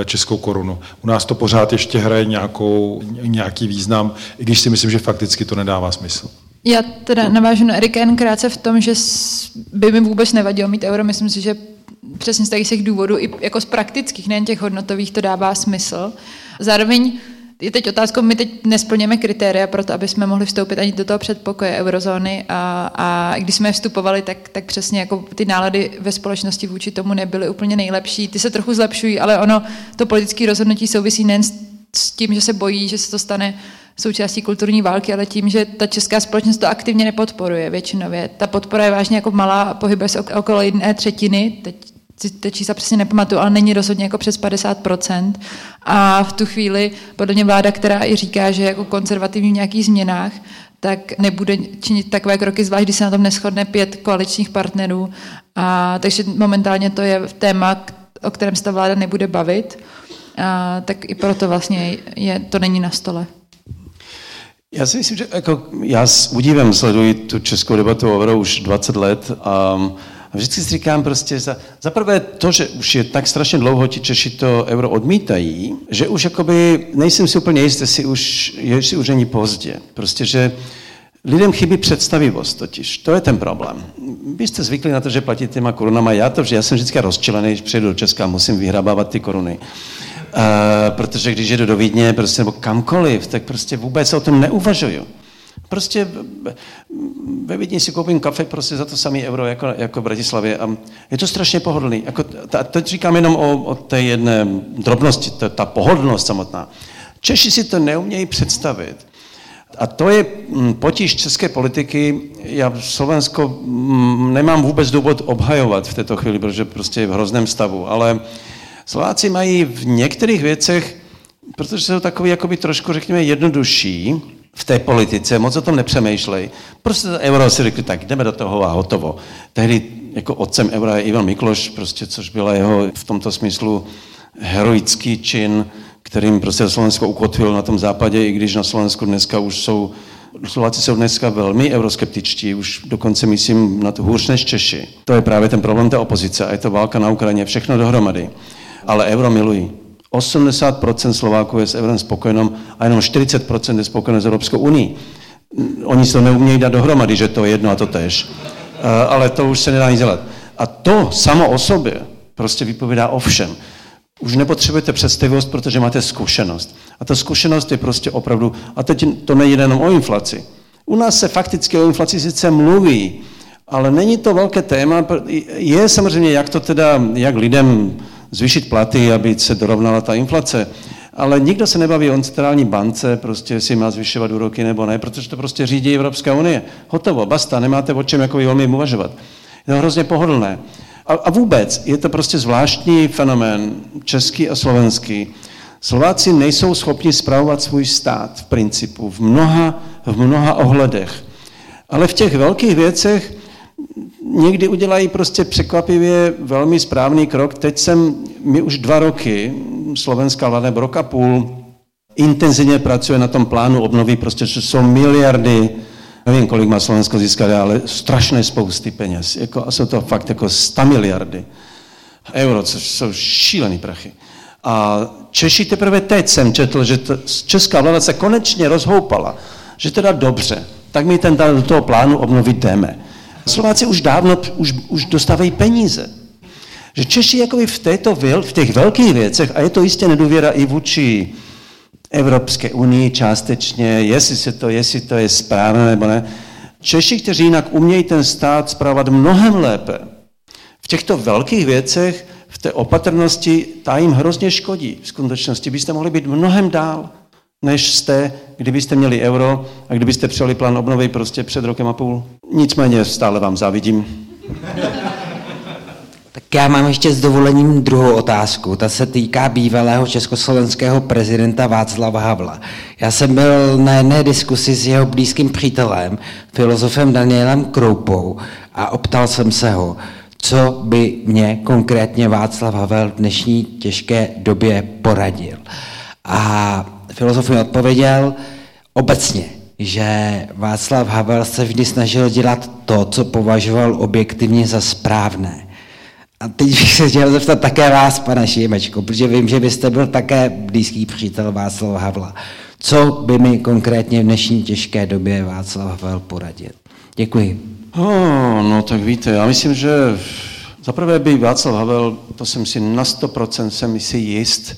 [0.00, 0.78] eh, českou korunu.
[1.02, 5.44] U nás to pořád ještě hraje nějakou, nějaký význam, i když si myslím, že fakticky
[5.44, 6.28] to nedává smysl.
[6.64, 8.92] Já teda navážu na Erika jen krátce v tom, že
[9.72, 11.04] by mi vůbec nevadilo mít euro.
[11.04, 11.56] Myslím si, že
[12.18, 16.12] přesně z těch důvodů, i jako z praktických, nejen těch hodnotových, to dává smysl.
[16.60, 17.18] Zároveň
[17.60, 21.04] je teď otázkou, my teď nesplněme kritéria pro to, aby jsme mohli vstoupit ani do
[21.04, 26.12] toho předpokoje eurozóny a, a když jsme vstupovali, tak, tak přesně jako ty nálady ve
[26.12, 28.28] společnosti vůči tomu nebyly úplně nejlepší.
[28.28, 29.62] Ty se trochu zlepšují, ale ono,
[29.96, 31.71] to politické rozhodnutí souvisí nejen s
[32.16, 33.54] tím, že se bojí, že se to stane
[34.00, 38.30] součástí kulturní války, ale tím, že ta česká společnost to aktivně nepodporuje většinově.
[38.36, 41.92] Ta podpora je vážně jako malá, pohybuje se okolo jedné třetiny, teď
[42.40, 45.32] ty čísla přesně nepamatuju, ale není rozhodně jako přes 50%.
[45.82, 49.84] A v tu chvíli podle mě vláda, která i říká, že jako konzervativní v nějakých
[49.84, 50.32] změnách,
[50.80, 55.10] tak nebude činit takové kroky, zvlášť když se na tom neschodne pět koaličních partnerů.
[55.56, 57.84] A, takže momentálně to je téma,
[58.22, 59.78] o kterém se ta vláda nebude bavit.
[60.38, 63.26] A, tak i proto vlastně je, to není na stole.
[64.72, 68.60] Já si myslím, že jako já s údivem sleduji tu českou debatu o euro už
[68.60, 69.78] 20 let a
[70.34, 74.00] vždycky si říkám prostě, za, za prvé to, že už je tak strašně dlouho ti
[74.00, 79.08] Češi to euro odmítají, že už jakoby, nejsem si úplně jistý, jestli už, jestli už
[79.08, 79.76] není pozdě.
[79.94, 80.52] Prostě, že
[81.24, 82.98] lidem chybí představivost totiž.
[82.98, 83.84] To je ten problém.
[84.36, 86.12] Vy jste zvyklí na to, že platíte těma korunama.
[86.12, 89.58] Já to, že já jsem vždycky rozčilený, když přijedu do Česka, musím vyhrabávat ty koruny.
[90.36, 95.06] Uh, protože když jedu do Vídně prostě, nebo kamkoliv, tak prostě vůbec o tom neuvažuju.
[95.68, 96.08] Prostě
[97.44, 100.76] ve Vídni si koupím kafe prostě za to samý euro jako, jako v Bratislavě a
[101.10, 102.02] je to strašně pohodlný.
[102.06, 104.46] Jako, ta, teď říkám jenom o, o té jedné
[104.78, 106.68] drobnosti, ta, ta pohodlnost samotná.
[107.20, 109.06] Češi si to neumějí představit.
[109.78, 112.20] A to je mm, potíž české politiky.
[112.42, 117.46] Já Slovensko mm, nemám vůbec důvod obhajovat v této chvíli, protože prostě je v hrozném
[117.46, 118.20] stavu, ale
[118.86, 120.96] Slováci mají v některých věcech,
[121.56, 124.14] protože jsou takový jakoby trošku, řekněme, jednodušší,
[124.54, 126.50] v té politice, moc o tom nepřemýšlej.
[126.82, 129.16] Prostě euro si řekli, tak jdeme do toho a hotovo.
[129.52, 133.84] Tehdy jako otcem eura je Ivan Mikloš, prostě, což byla jeho v tomto smyslu
[134.40, 135.66] heroický čin,
[136.02, 139.90] kterým prostě Slovensko ukotvil na tom západě, i když na Slovensku dneska už jsou,
[140.48, 144.88] Slováci jsou dneska velmi euroskeptičtí, už dokonce myslím na to hůř než Češi.
[145.04, 148.30] To je právě ten problém té opozice a je to válka na Ukrajině, všechno dohromady.
[148.86, 149.70] Ale euro milují.
[150.12, 154.96] 80% Slováků je s eurem spokojenom a jenom 40% je spokojeno s Evropskou unii.
[155.84, 158.28] Oni se to neumějí dát dohromady, že to je jedno a to tež.
[158.78, 160.20] Eh, ale to už se nedá nic dělat.
[160.58, 161.94] A to samo o sobě
[162.34, 163.56] prostě vypovídá o všem.
[164.20, 166.76] Už nepotřebujete představivost, protože máte zkušenost.
[167.00, 170.44] A ta zkušenost je prostě opravdu, a teď to nejde jenom o inflaci.
[170.86, 173.20] U nás se fakticky o inflaci sice mluví,
[173.68, 175.06] ale není to velké téma.
[175.56, 177.96] Je samozřejmě, jak to teda, jak lidem
[178.32, 180.68] zvýšit platy, aby se dorovnala ta inflace.
[181.14, 185.28] Ale nikdo se nebaví o centrální bance, prostě si má zvyšovat úroky nebo ne, protože
[185.28, 186.62] to prostě řídí Evropská unie.
[186.88, 189.10] Hotovo, basta, nemáte o čem jako velmi uvažovat.
[189.66, 190.58] Je to hrozně pohodlné.
[191.06, 193.70] A, a vůbec je to prostě zvláštní fenomén,
[194.04, 195.26] český a slovenský.
[195.80, 201.24] Slováci nejsou schopni zpravovat svůj stát v principu, v mnoha, v mnoha ohledech.
[201.90, 203.41] Ale v těch velkých věcech
[204.32, 207.58] někdy udělají prostě překvapivě velmi správný krok.
[207.58, 208.14] Teď jsem,
[208.44, 209.54] my už dva roky,
[209.94, 211.56] slovenská vláda rok a půl,
[212.16, 215.70] intenzivně pracuje na tom plánu obnovy, prostě jsou miliardy,
[216.26, 219.36] nevím, kolik má Slovensko získat, ale strašné spousty peněz.
[219.36, 221.44] Jako, a jsou to fakt jako 100 miliardy
[222.32, 224.12] euro, což jsou šílený prachy.
[224.64, 229.36] A Češi teprve teď jsem četl, že to, česká vláda se konečně rozhoupala,
[229.76, 232.98] že teda dobře, tak my ten do toho plánu obnovit jdeme.
[233.46, 236.10] Slováci už dávno už, už dostávají peníze.
[236.94, 240.66] Že Češi jako v, této, v těch velkých věcech, a je to jistě nedůvěra i
[240.66, 241.32] vůči
[242.10, 246.24] Evropské unii částečně, jestli, se to, jestli to je správné nebo ne,
[246.80, 249.98] Češi, kteří jinak umějí ten stát zpravovat mnohem lépe,
[250.82, 254.98] v těchto velkých věcech, v té opatrnosti, ta jim hrozně škodí.
[255.02, 257.10] V skutečnosti byste mohli být mnohem dál,
[257.62, 262.24] než jste, kdybyste měli euro a kdybyste přijali plán obnovy prostě před rokem a půl.
[262.54, 264.04] Nicméně stále vám závidím.
[266.32, 268.76] Tak já mám ještě s dovolením druhou otázku.
[268.76, 272.60] Ta se týká bývalého československého prezidenta Václava Havla.
[273.00, 276.18] Já jsem byl na jedné diskusi s jeho blízkým přítelem,
[276.54, 278.36] filozofem Danielem Kroupou
[278.74, 279.96] a optal jsem se ho,
[280.38, 285.58] co by mě konkrétně Václav Havel v dnešní těžké době poradil.
[286.24, 288.34] A filozof mi odpověděl
[288.94, 289.44] obecně,
[289.78, 295.66] že Václav Havel se vždy snažil dělat to, co považoval objektivně za správné.
[296.40, 300.06] A teď bych se chtěl zeptat také vás, pane Šímečko, protože vím, že byste byl
[300.06, 302.34] také blízký přítel Václava Havla.
[302.78, 306.70] Co by mi konkrétně v dnešní těžké době Václav Havel poradil?
[307.16, 307.60] Děkuji.
[307.96, 309.90] Oh, no tak víte, já myslím, že
[310.84, 314.76] zaprvé by Václav Havel, to jsem si na 100% jsem si jist,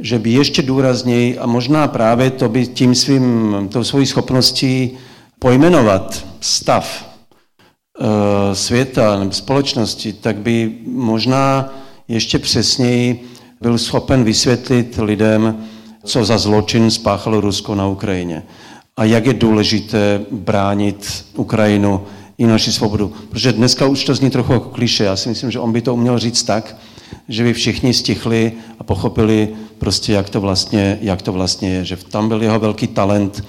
[0.00, 4.90] že by ještě důrazněji a možná právě to by tím svým, tou svojí schopností
[5.38, 7.08] pojmenovat stav
[8.00, 11.74] e, světa nebo společnosti, tak by možná
[12.08, 13.28] ještě přesněji
[13.60, 15.64] byl schopen vysvětlit lidem,
[16.04, 18.42] co za zločin spáchalo Rusko na Ukrajině
[18.96, 22.02] a jak je důležité bránit Ukrajinu
[22.38, 23.12] i naši svobodu.
[23.28, 25.04] Protože dneska už to zní trochu jako kliše.
[25.04, 26.76] Já si myslím, že on by to uměl říct tak,
[27.28, 29.48] že by všichni stichli a pochopili
[29.78, 31.84] prostě, jak to vlastně, jak to vlastně je.
[31.84, 33.44] Že tam byl jeho velký talent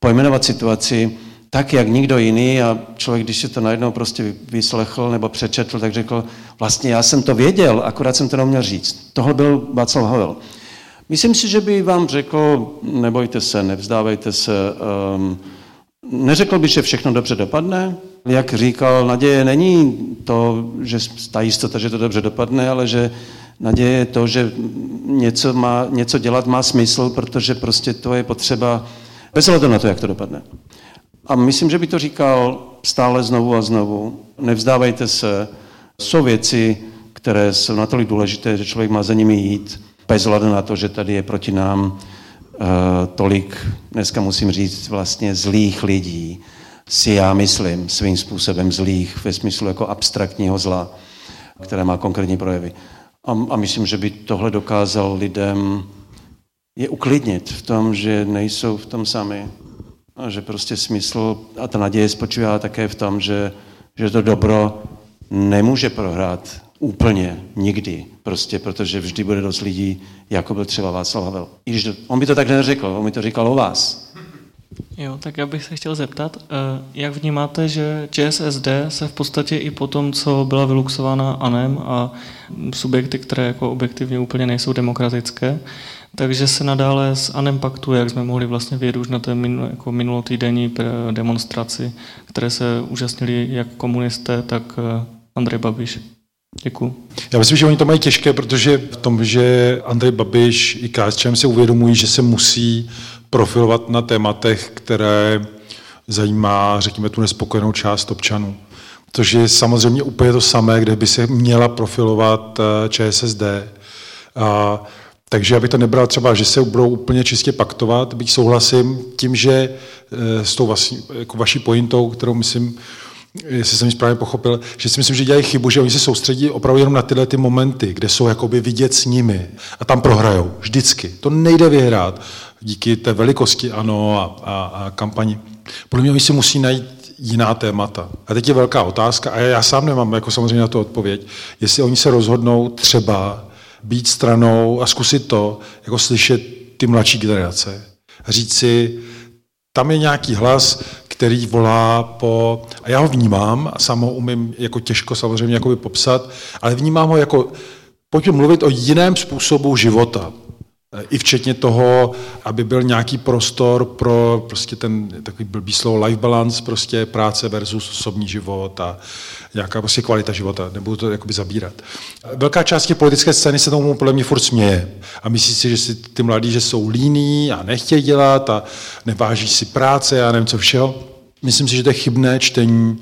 [0.00, 1.18] pojmenovat situaci
[1.50, 5.92] tak, jak nikdo jiný a člověk, když si to najednou prostě vyslechl nebo přečetl, tak
[5.92, 6.24] řekl,
[6.58, 9.10] vlastně já jsem to věděl, akorát jsem to neuměl říct.
[9.12, 10.36] Tohle byl Václav Havel.
[11.08, 14.52] Myslím si, že by vám řekl, nebojte se, nevzdávejte se,
[15.16, 15.38] um,
[16.10, 17.96] Neřekl by, že všechno dobře dopadne.
[18.26, 20.98] Jak říkal, naděje není to, že
[21.30, 23.10] ta jistota, že to dobře dopadne, ale že
[23.60, 24.52] naděje je to, že
[25.04, 28.86] něco, má, něco dělat má smysl, protože prostě to je potřeba
[29.34, 30.42] bez ohledu na to, jak to dopadne.
[31.26, 34.20] A myslím, že by to říkal stále znovu a znovu.
[34.38, 35.48] Nevzdávejte se.
[36.00, 36.76] Jsou věci,
[37.12, 40.88] které jsou natolik důležité, že člověk má za nimi jít, bez ohledu na to, že
[40.88, 41.98] tady je proti nám
[42.62, 46.40] Eh, tolik, dneska musím říct, vlastně zlých lidí,
[46.88, 50.90] si já myslím svým způsobem zlých, ve smyslu jako abstraktního zla,
[51.60, 52.72] které má konkrétní projevy.
[53.24, 55.84] A, a myslím, že by tohle dokázal lidem
[56.76, 59.48] je uklidnit v tom, že nejsou v tom sami.
[60.16, 63.52] A že prostě smysl a ta naděje spočívá také v tom, že,
[63.96, 64.82] že to dobro
[65.30, 68.06] nemůže prohrát úplně nikdy.
[68.22, 71.48] Prostě, protože vždy bude dost lidí, jako byl třeba Václav Havel.
[71.66, 74.11] I když on by to tak neřekl, on by to říkal o vás.
[74.96, 79.56] Jo, tak já bych se chtěl zeptat, eh, jak vnímáte, že ČSSD se v podstatě
[79.56, 82.12] i po tom, co byla vyluxována ANEM a
[82.74, 85.60] subjekty, které jako objektivně úplně nejsou demokratické,
[86.14, 89.66] takže se nadále s ANEM paktuje, jak jsme mohli vlastně vědět už na té minul,
[89.70, 90.74] jako minulotýdenní
[91.10, 91.92] demonstraci,
[92.24, 96.00] které se účastnili jak komunisté, tak eh, Andrej Babiš.
[96.62, 96.94] Děkuji.
[97.32, 101.34] Já myslím, že oni to mají těžké, protože v tom, že Andrej Babiš i KSČM
[101.34, 102.90] si uvědomují, že se musí
[103.32, 105.46] profilovat na tématech, které
[106.08, 108.56] zajímá, řekněme, tu nespokojenou část občanů.
[109.12, 113.42] Což je samozřejmě úplně to samé, kde by se měla profilovat eh, ČSSD.
[114.36, 114.82] A,
[115.28, 119.52] takže abych to nebral třeba, že se budou úplně čistě paktovat, byť souhlasím tím, že
[119.52, 122.78] eh, s tou vlastní, jako vaší pointou, kterou myslím,
[123.48, 126.50] jestli jsem ji správně pochopil, že si myslím, že dělají chybu, že oni se soustředí
[126.50, 129.48] opravdu jenom na tyhle ty momenty, kde jsou jakoby vidět s nimi
[129.80, 130.54] a tam prohrajou.
[130.60, 131.08] Vždycky.
[131.20, 132.22] To nejde vyhrát
[132.60, 135.38] díky té velikosti ano a, a, a kampani.
[135.88, 138.08] Podle mě oni si musí najít jiná témata.
[138.26, 141.26] A teď je velká otázka, a já sám nemám jako samozřejmě na to odpověď,
[141.60, 143.44] jestli oni se rozhodnou třeba
[143.82, 146.42] být stranou a zkusit to, jako slyšet
[146.76, 147.84] ty mladší generace.
[148.24, 148.98] A říct si,
[149.72, 154.54] tam je nějaký hlas, který volá po, a já ho vnímám, a sám ho umím
[154.58, 156.30] jako těžko samozřejmě jakoby popsat,
[156.62, 157.52] ale vnímám ho jako,
[158.10, 160.32] pojďme mluvit o jiném způsobu života.
[161.10, 162.12] I včetně toho,
[162.44, 167.90] aby byl nějaký prostor pro prostě ten takový blbý slovo life balance, prostě práce versus
[167.90, 168.98] osobní život a
[169.54, 170.70] nějaká prostě kvalita života.
[170.74, 171.72] Nebudu to jakoby zabírat.
[172.34, 174.92] Velká část těch politické scény se tomu podle mě furt směje
[175.22, 178.64] a myslí si, že si ty mladí, že jsou líní a nechtějí dělat a
[179.06, 180.94] neváží si práce a nevím co všeho.
[181.42, 182.98] Myslím si, že to je chybné čtení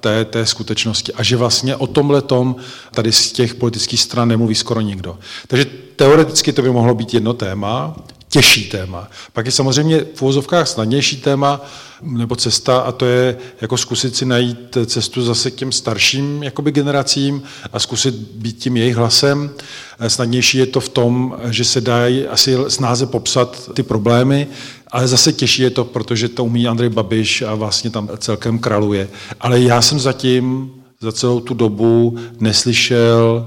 [0.00, 1.12] té, té skutečnosti.
[1.12, 2.56] A že vlastně o tomhle tom
[2.90, 5.18] tady z těch politických stran nemluví skoro nikdo.
[5.46, 7.96] Takže teoreticky to by mohlo být jedno téma,
[8.34, 9.08] těžší téma.
[9.32, 11.60] Pak je samozřejmě v úvozovkách snadnější téma
[12.02, 16.72] nebo cesta a to je jako zkusit si najít cestu zase k těm starším jakoby
[16.72, 17.42] generacím
[17.72, 19.50] a zkusit být tím jejich hlasem.
[20.08, 24.46] Snadnější je to v tom, že se dají asi snáze popsat ty problémy,
[24.90, 29.08] ale zase těžší je to, protože to umí Andrej Babiš a vlastně tam celkem kraluje.
[29.40, 30.70] Ale já jsem zatím
[31.00, 33.46] za celou tu dobu neslyšel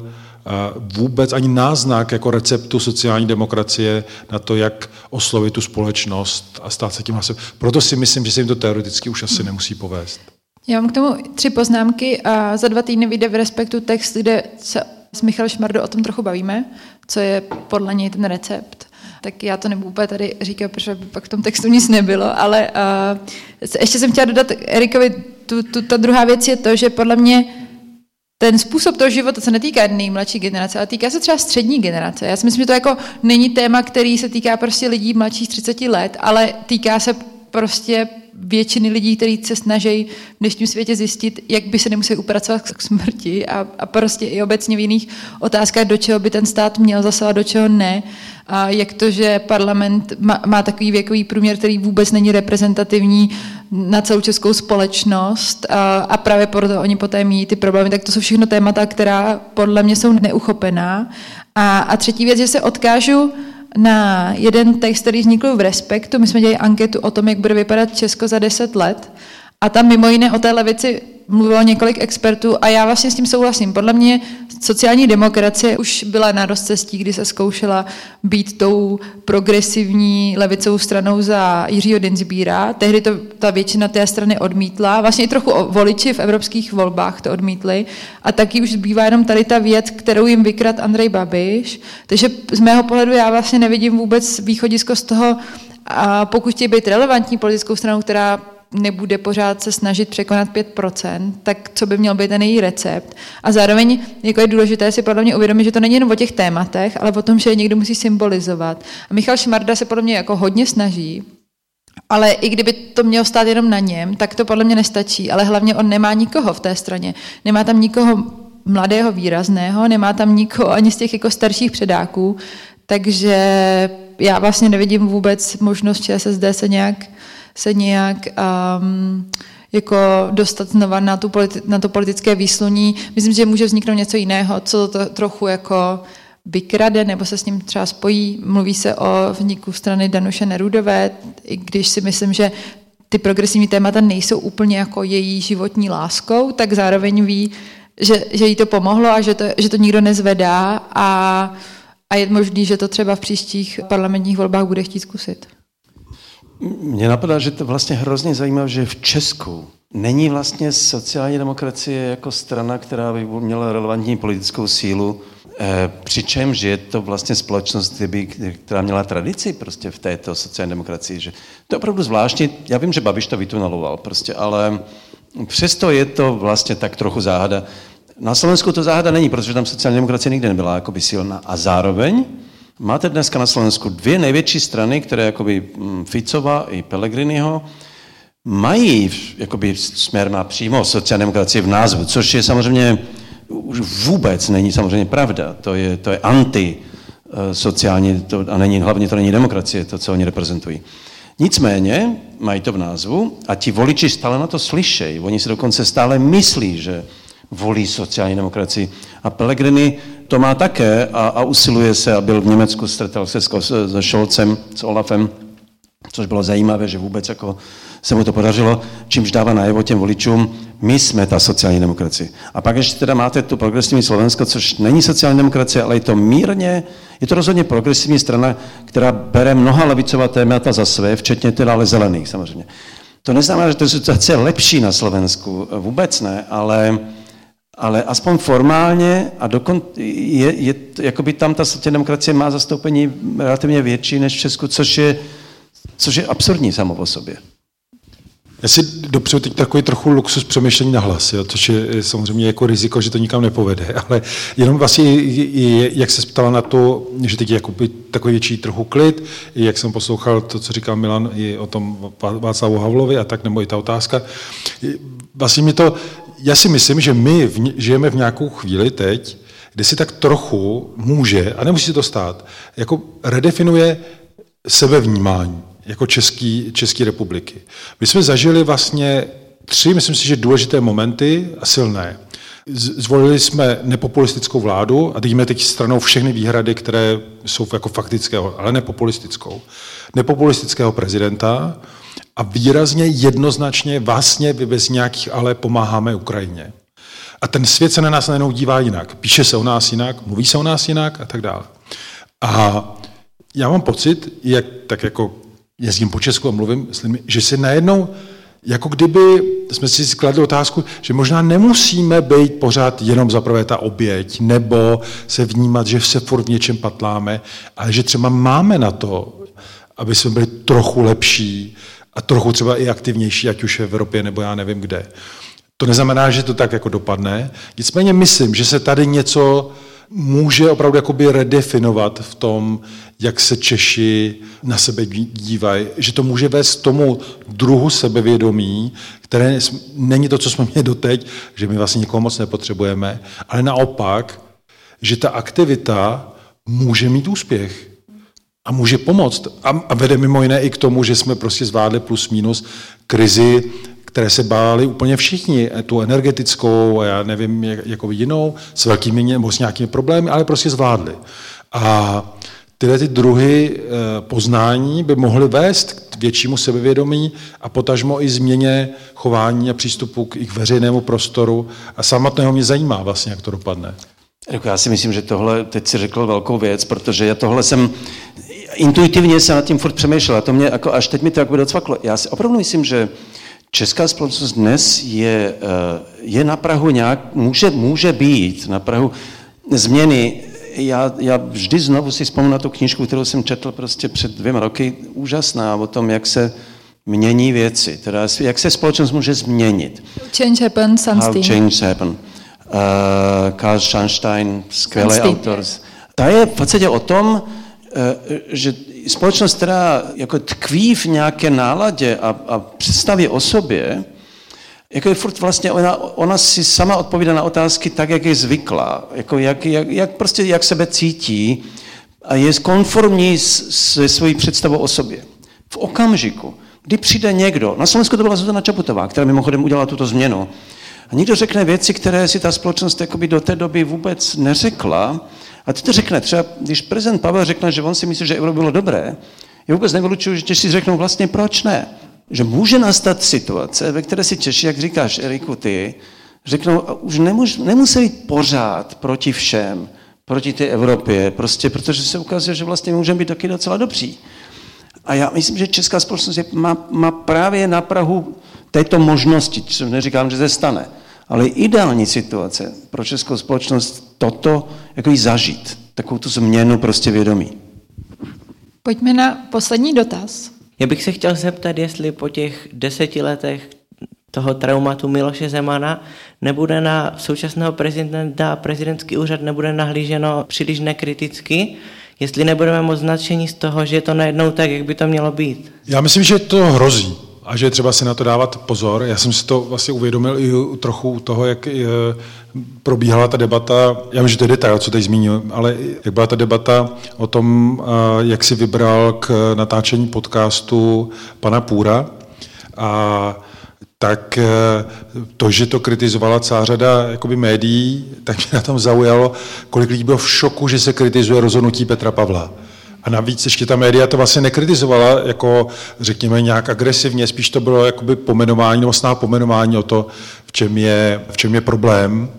[0.96, 6.94] vůbec ani náznak jako receptu sociální demokracie na to, jak oslovit tu společnost a stát
[6.94, 7.36] se tím hlasem.
[7.58, 10.20] Proto si myslím, že se jim to teoreticky už asi nemusí povést.
[10.68, 14.44] Já mám k tomu tři poznámky a za dva týdny vyjde v Respektu text, kde
[14.60, 14.84] se
[15.14, 16.66] s Michalem Šmardou o tom trochu bavíme,
[17.08, 18.88] co je podle něj ten recept.
[19.22, 22.40] Tak já to nebudu úplně tady říkat, protože by pak v tom textu nic nebylo,
[22.40, 22.72] ale
[23.12, 23.28] uh,
[23.80, 27.67] ještě jsem chtěla dodat Erikovi, tu, tu, ta druhá věc je to, že podle mě
[28.38, 32.26] ten způsob toho života se netýká nejmladší generace, ale týká se třeba střední generace.
[32.26, 35.82] Já si myslím, že to jako není téma, který se týká prostě lidí mladších 30
[35.82, 37.16] let, ale týká se
[37.58, 42.62] prostě většiny lidí, kteří se snaží v dnešním světě zjistit, jak by se nemuseli upracovat
[42.62, 45.08] k smrti a, a prostě i obecně v jiných
[45.40, 48.04] otázkách, do čeho by ten stát měl zasahovat, do čeho ne.
[48.48, 53.30] A jak to, že parlament má, má takový věkový průměr, který vůbec není reprezentativní
[53.72, 58.12] na celou českou společnost a, a právě proto oni poté mít ty problémy, tak to
[58.12, 61.10] jsou všechno témata, která podle mě jsou neuchopená.
[61.56, 63.34] A, a třetí věc, že se odkážu
[63.78, 66.20] na jeden text, který vznikl v Respektu.
[66.20, 69.12] My jsme dělali anketu o tom, jak bude vypadat Česko za 10 let.
[69.62, 73.26] A tam mimo jiné o té levici mluvilo několik expertů a já vlastně s tím
[73.26, 73.74] souhlasím.
[73.74, 74.22] Podle mě
[74.62, 77.86] sociální demokracie už byla na rozcestí, kdy se zkoušela
[78.24, 82.74] být tou progresivní levicovou stranou za Jiřího Dinsbíra.
[82.74, 85.02] Tehdy to ta většina té strany odmítla.
[85.02, 87.86] Vlastně i trochu voliči v evropských volbách to odmítli.
[88.24, 91.82] A taky už zbývá jenom tady ta věc, kterou jim vykrat Andrej Babiš.
[92.08, 95.38] Takže z mého pohledu já vlastně nevidím vůbec východisko z toho,
[95.86, 98.42] a pokud chtějí být relevantní politickou stranou, která
[98.72, 103.16] nebude pořád se snažit překonat 5%, tak co by měl být ten její recept.
[103.44, 106.32] A zároveň jako je důležité si podle mě uvědomit, že to není jen o těch
[106.32, 108.84] tématech, ale o tom, že je někdo musí symbolizovat.
[109.10, 111.24] A Michal Šmarda se podle mě jako hodně snaží,
[112.10, 115.32] ale i kdyby to mělo stát jenom na něm, tak to podle mě nestačí.
[115.32, 117.14] Ale hlavně on nemá nikoho v té straně.
[117.46, 118.24] Nemá tam nikoho
[118.66, 122.36] mladého, výrazného, nemá tam nikoho ani z těch jako starších předáků,
[122.86, 123.38] takže
[124.20, 127.06] já vlastně nevidím vůbec možnost ČSSD se nějak
[127.58, 128.18] se nějak
[128.80, 129.32] um,
[129.72, 129.96] jako
[130.32, 132.96] dostat znova na, tu politi- na to politické výsluní.
[133.16, 136.04] Myslím, že může vzniknout něco jiného, co to trochu jako
[136.46, 138.42] vykrade nebo se s ním třeba spojí.
[138.46, 141.12] Mluví se o vzniku strany Danuše Nerudové,
[141.44, 142.52] i když si myslím, že
[143.10, 147.52] ty progresivní témata nejsou úplně jako její životní láskou, tak zároveň ví,
[148.02, 151.54] že, že jí to pomohlo a že to, že to nikdo nezvedá a,
[152.10, 155.57] a je možný, že to třeba v příštích parlamentních volbách bude chtít zkusit.
[156.60, 162.32] Mně napadá, že to vlastně hrozně zajímavé, že v Česku není vlastně sociální demokracie jako
[162.32, 165.22] strana, která by měla relevantní politickou sílu,
[165.60, 168.02] eh, přičemž je to vlastně společnost,
[168.66, 171.20] která měla tradici prostě v této sociální demokracii.
[171.20, 171.32] Že
[171.68, 172.50] to je opravdu zvláštní.
[172.68, 174.80] Já vím, že Babiš to vytuneloval, prostě, ale
[175.46, 177.64] přesto je to vlastně tak trochu záhada.
[178.20, 181.42] Na Slovensku to záhada není, protože tam sociální demokracie nikdy nebyla jakoby silná.
[181.46, 182.26] A zároveň
[182.80, 187.62] Máte dneska na Slovensku dvě největší strany, které jakoby mm, Ficova i Pellegriniho
[188.46, 192.98] mají jakoby směr na přímo sociální demokracii v názvu, což je samozřejmě
[193.48, 195.56] už vůbec není samozřejmě pravda.
[195.62, 199.98] To je, to je anti eh, sociální, to, a není, hlavně to není demokracie, to,
[199.98, 200.82] co oni reprezentují.
[201.40, 205.20] Nicméně mají to v názvu a ti voliči stále na to slyšejí.
[205.20, 207.04] Oni si dokonce stále myslí, že
[207.52, 208.92] volí sociální demokracii.
[209.24, 209.98] A Pellegrini
[210.28, 213.50] to má také a, a usiluje se a byl v Německu, stretal se s,
[213.86, 215.30] s Scholzem, s Olafem,
[216.12, 217.58] což bylo zajímavé, že vůbec jako
[218.02, 222.30] se mu to podařilo, čímž dává najevo těm voličům, my jsme ta sociální demokracie.
[222.54, 226.16] A pak ještě teda máte tu progresivní Slovensko, což není sociální demokracie, ale je to
[226.16, 226.84] mírně,
[227.22, 228.56] je to rozhodně progresivní strana,
[228.86, 232.66] která bere mnoha levicová témata za své, včetně teda ale zelených samozřejmě.
[233.24, 237.00] To neznamená, že to situace lepší na Slovensku, vůbec ne, ale
[237.78, 243.82] ale aspoň formálně a dokon, je, je, jakoby tam ta sociální demokracie má zastoupení relativně
[243.82, 245.20] větší než v Česku, což je,
[245.98, 247.38] což je absurdní samo o sobě.
[248.62, 252.68] Já si dopřeju teď takový trochu luxus přemýšlení na hlas, jo, což je samozřejmě jako
[252.68, 254.22] riziko, že to nikam nepovede, ale
[254.58, 255.16] jenom vlastně,
[255.94, 257.74] jak se ptala na to, že teď je jako
[258.12, 259.24] takový větší trochu klid,
[259.56, 263.62] jak jsem poslouchal to, co říkal Milan i o tom Václavu Havlovi a tak, nebo
[263.62, 264.22] i ta otázka,
[265.36, 265.96] vlastně mi to,
[266.40, 269.38] já si myslím, že my v, žijeme v nějakou chvíli teď,
[269.74, 272.46] kde si tak trochu může, a nemusí to stát,
[272.78, 273.98] jako redefinuje
[274.68, 277.62] sebevnímání jako Český, České republiky.
[278.02, 279.26] My jsme zažili vlastně
[279.66, 282.20] tři, myslím si, že důležité momenty a silné.
[282.76, 288.72] Zvolili jsme nepopulistickou vládu a díme teď stranou všechny výhrady, které jsou jako faktického, ale
[288.72, 289.62] nepopulistickou.
[290.16, 291.78] Nepopulistického prezidenta
[292.38, 296.74] a výrazně jednoznačně vlastně bez nějakých ale pomáháme Ukrajině.
[297.42, 299.16] A ten svět se na nás najednou dívá jinak.
[299.16, 301.64] Píše se o nás jinak, mluví se o nás jinak a tak dále.
[302.42, 302.84] A
[303.56, 305.36] já mám pocit, jak, tak jako
[305.78, 308.10] jezdím po Česku a mluvím lidmi, že si najednou,
[308.66, 313.78] jako kdyby jsme si skladli otázku, že možná nemusíme být pořád jenom za prvé ta
[313.78, 317.42] oběť, nebo se vnímat, že se furt v něčem patláme,
[317.78, 319.44] ale že třeba máme na to,
[319.98, 321.78] aby jsme byli trochu lepší
[322.18, 325.06] a trochu třeba i aktivnější, ať už v Evropě nebo já nevím kde.
[325.78, 327.52] To neznamená, že to tak jako dopadne.
[327.78, 329.72] Nicméně myslím, že se tady něco
[330.10, 332.80] může opravdu jakoby redefinovat v tom,
[333.20, 339.60] jak se Češi na sebe dívají, že to může vést k tomu druhu sebevědomí, které
[339.96, 343.20] není to, co jsme měli doteď, že my vlastně nikoho moc nepotřebujeme,
[343.50, 344.42] ale naopak,
[345.02, 346.32] že ta aktivita
[346.66, 347.97] může mít úspěch
[348.68, 349.48] a může pomoct.
[349.64, 352.66] A, a vede mimo jiné i k tomu, že jsme prostě zvládli plus minus
[353.08, 353.64] krizi
[354.18, 359.24] které se báli úplně všichni, eh, tu energetickou a já nevím, jako jinou, s velkými
[359.24, 361.16] nebo s nějakými problémy, ale prostě zvládli.
[361.72, 362.36] A
[362.78, 363.82] tyhle ty druhy eh,
[364.22, 367.32] poznání by mohly vést k většímu sebevědomí
[367.62, 371.68] a potažmo i změně chování a přístupu k ich veřejnému prostoru.
[371.98, 373.96] A samotného mě zajímá vlastně, jak to dopadne.
[374.64, 377.90] Já si myslím, že tohle, teď si řekl velkou věc, protože já tohle jsem,
[378.78, 381.56] intuitivně se nad tím furt přemýšlel a to mě, jako, až teď mi to jako
[381.56, 381.98] docvaklo.
[382.04, 383.10] Já si opravdu myslím, že
[383.72, 389.12] Česká společnost dnes je, eh, je na Prahu nějak, může, může být na Prahu
[389.72, 390.42] změny.
[390.76, 394.60] Já, já vždy znovu si vzpomínám na tu knížku, kterou jsem četl prostě před dvěma
[394.60, 396.54] roky, úžasná o tom, jak se
[397.06, 400.04] mění věci, teda jak se společnost může změnit.
[400.38, 402.08] Change happen, How change happen.
[402.08, 402.16] Uh,
[403.56, 405.64] Karl Schanstein, skvělý autor.
[406.16, 407.42] Ta je v podstatě o tom,
[408.48, 408.74] že
[409.08, 414.04] společnost, která jako tkví v nějaké náladě a, a představě o sobě,
[414.94, 419.08] jako je furt vlastně, ona, ona si sama odpovídá na otázky tak, jak je zvyklá,
[419.14, 421.64] jako jak, jak, jak prostě jak sebe cítí
[422.22, 425.26] a je konformní se svojí představou o sobě.
[425.70, 426.54] V okamžiku,
[426.84, 430.50] kdy přijde někdo, na Slovensku to byla Zuzana Čaputová, která mimochodem udělala tuto změnu,
[431.10, 435.30] a někdo řekne věci, které si ta společnost do té doby vůbec neřekla,
[435.68, 438.54] a ty to řekne, třeba když prezident Pavel řekne, že on si myslí, že euro
[438.54, 439.16] bylo dobré,
[439.68, 441.88] já vůbec nevylučuju, že Češi řeknou vlastně proč ne.
[442.32, 445.96] Že může nastat situace, ve které si Češi, jak říkáš, Eriku, ty,
[446.46, 449.90] řeknou, už nemuž, nemusí být pořád proti všem,
[450.26, 454.18] proti té Evropě, prostě protože se ukazuje, že vlastně můžeme být taky docela dobří.
[455.06, 458.36] A já myslím, že česká společnost má, má právě na Prahu
[458.72, 460.90] této možnosti, co neříkám, že se stane,
[461.30, 467.52] ale ideální situace pro českou společnost toto jako zažít, takovou tu změnu prostě vědomí.
[468.84, 470.52] Pojďme na poslední dotaz.
[470.80, 473.70] Já bych se chtěl zeptat, jestli po těch deseti letech
[474.32, 476.04] toho traumatu Miloše Zemana
[476.42, 481.76] nebude na současného prezidenta prezidentský úřad nebude nahlíženo příliš nekriticky,
[482.20, 485.32] jestli nebudeme moc značení z toho, že je to najednou tak, jak by to mělo
[485.32, 485.72] být.
[485.88, 489.04] Já myslím, že to hrozí a že je třeba si na to dávat pozor.
[489.04, 491.82] Já jsem si to vlastně uvědomil i trochu u toho, jak eh,
[492.84, 495.76] probíhala ta debata, já vím, že to je detail, co teď zmínil, ale
[496.06, 497.86] jak byla ta debata o tom, eh,
[498.20, 501.10] jak si vybral k natáčení podcastu
[501.40, 502.06] pana Půra
[502.78, 503.36] a
[503.98, 504.86] tak eh,
[505.38, 509.32] to, že to kritizovala celá řada jakoby médií, tak mě na tom zaujalo,
[509.70, 512.52] kolik lidí bylo v šoku, že se kritizuje rozhodnutí Petra Pavla.
[513.04, 515.68] A navíc ještě ta média to vlastně nekritizovala jako,
[516.00, 520.08] řekněme, nějak agresivně, spíš to bylo jakoby pomenování, nebo snad pomenování o to,
[520.46, 522.30] v čem je, v čem je problém.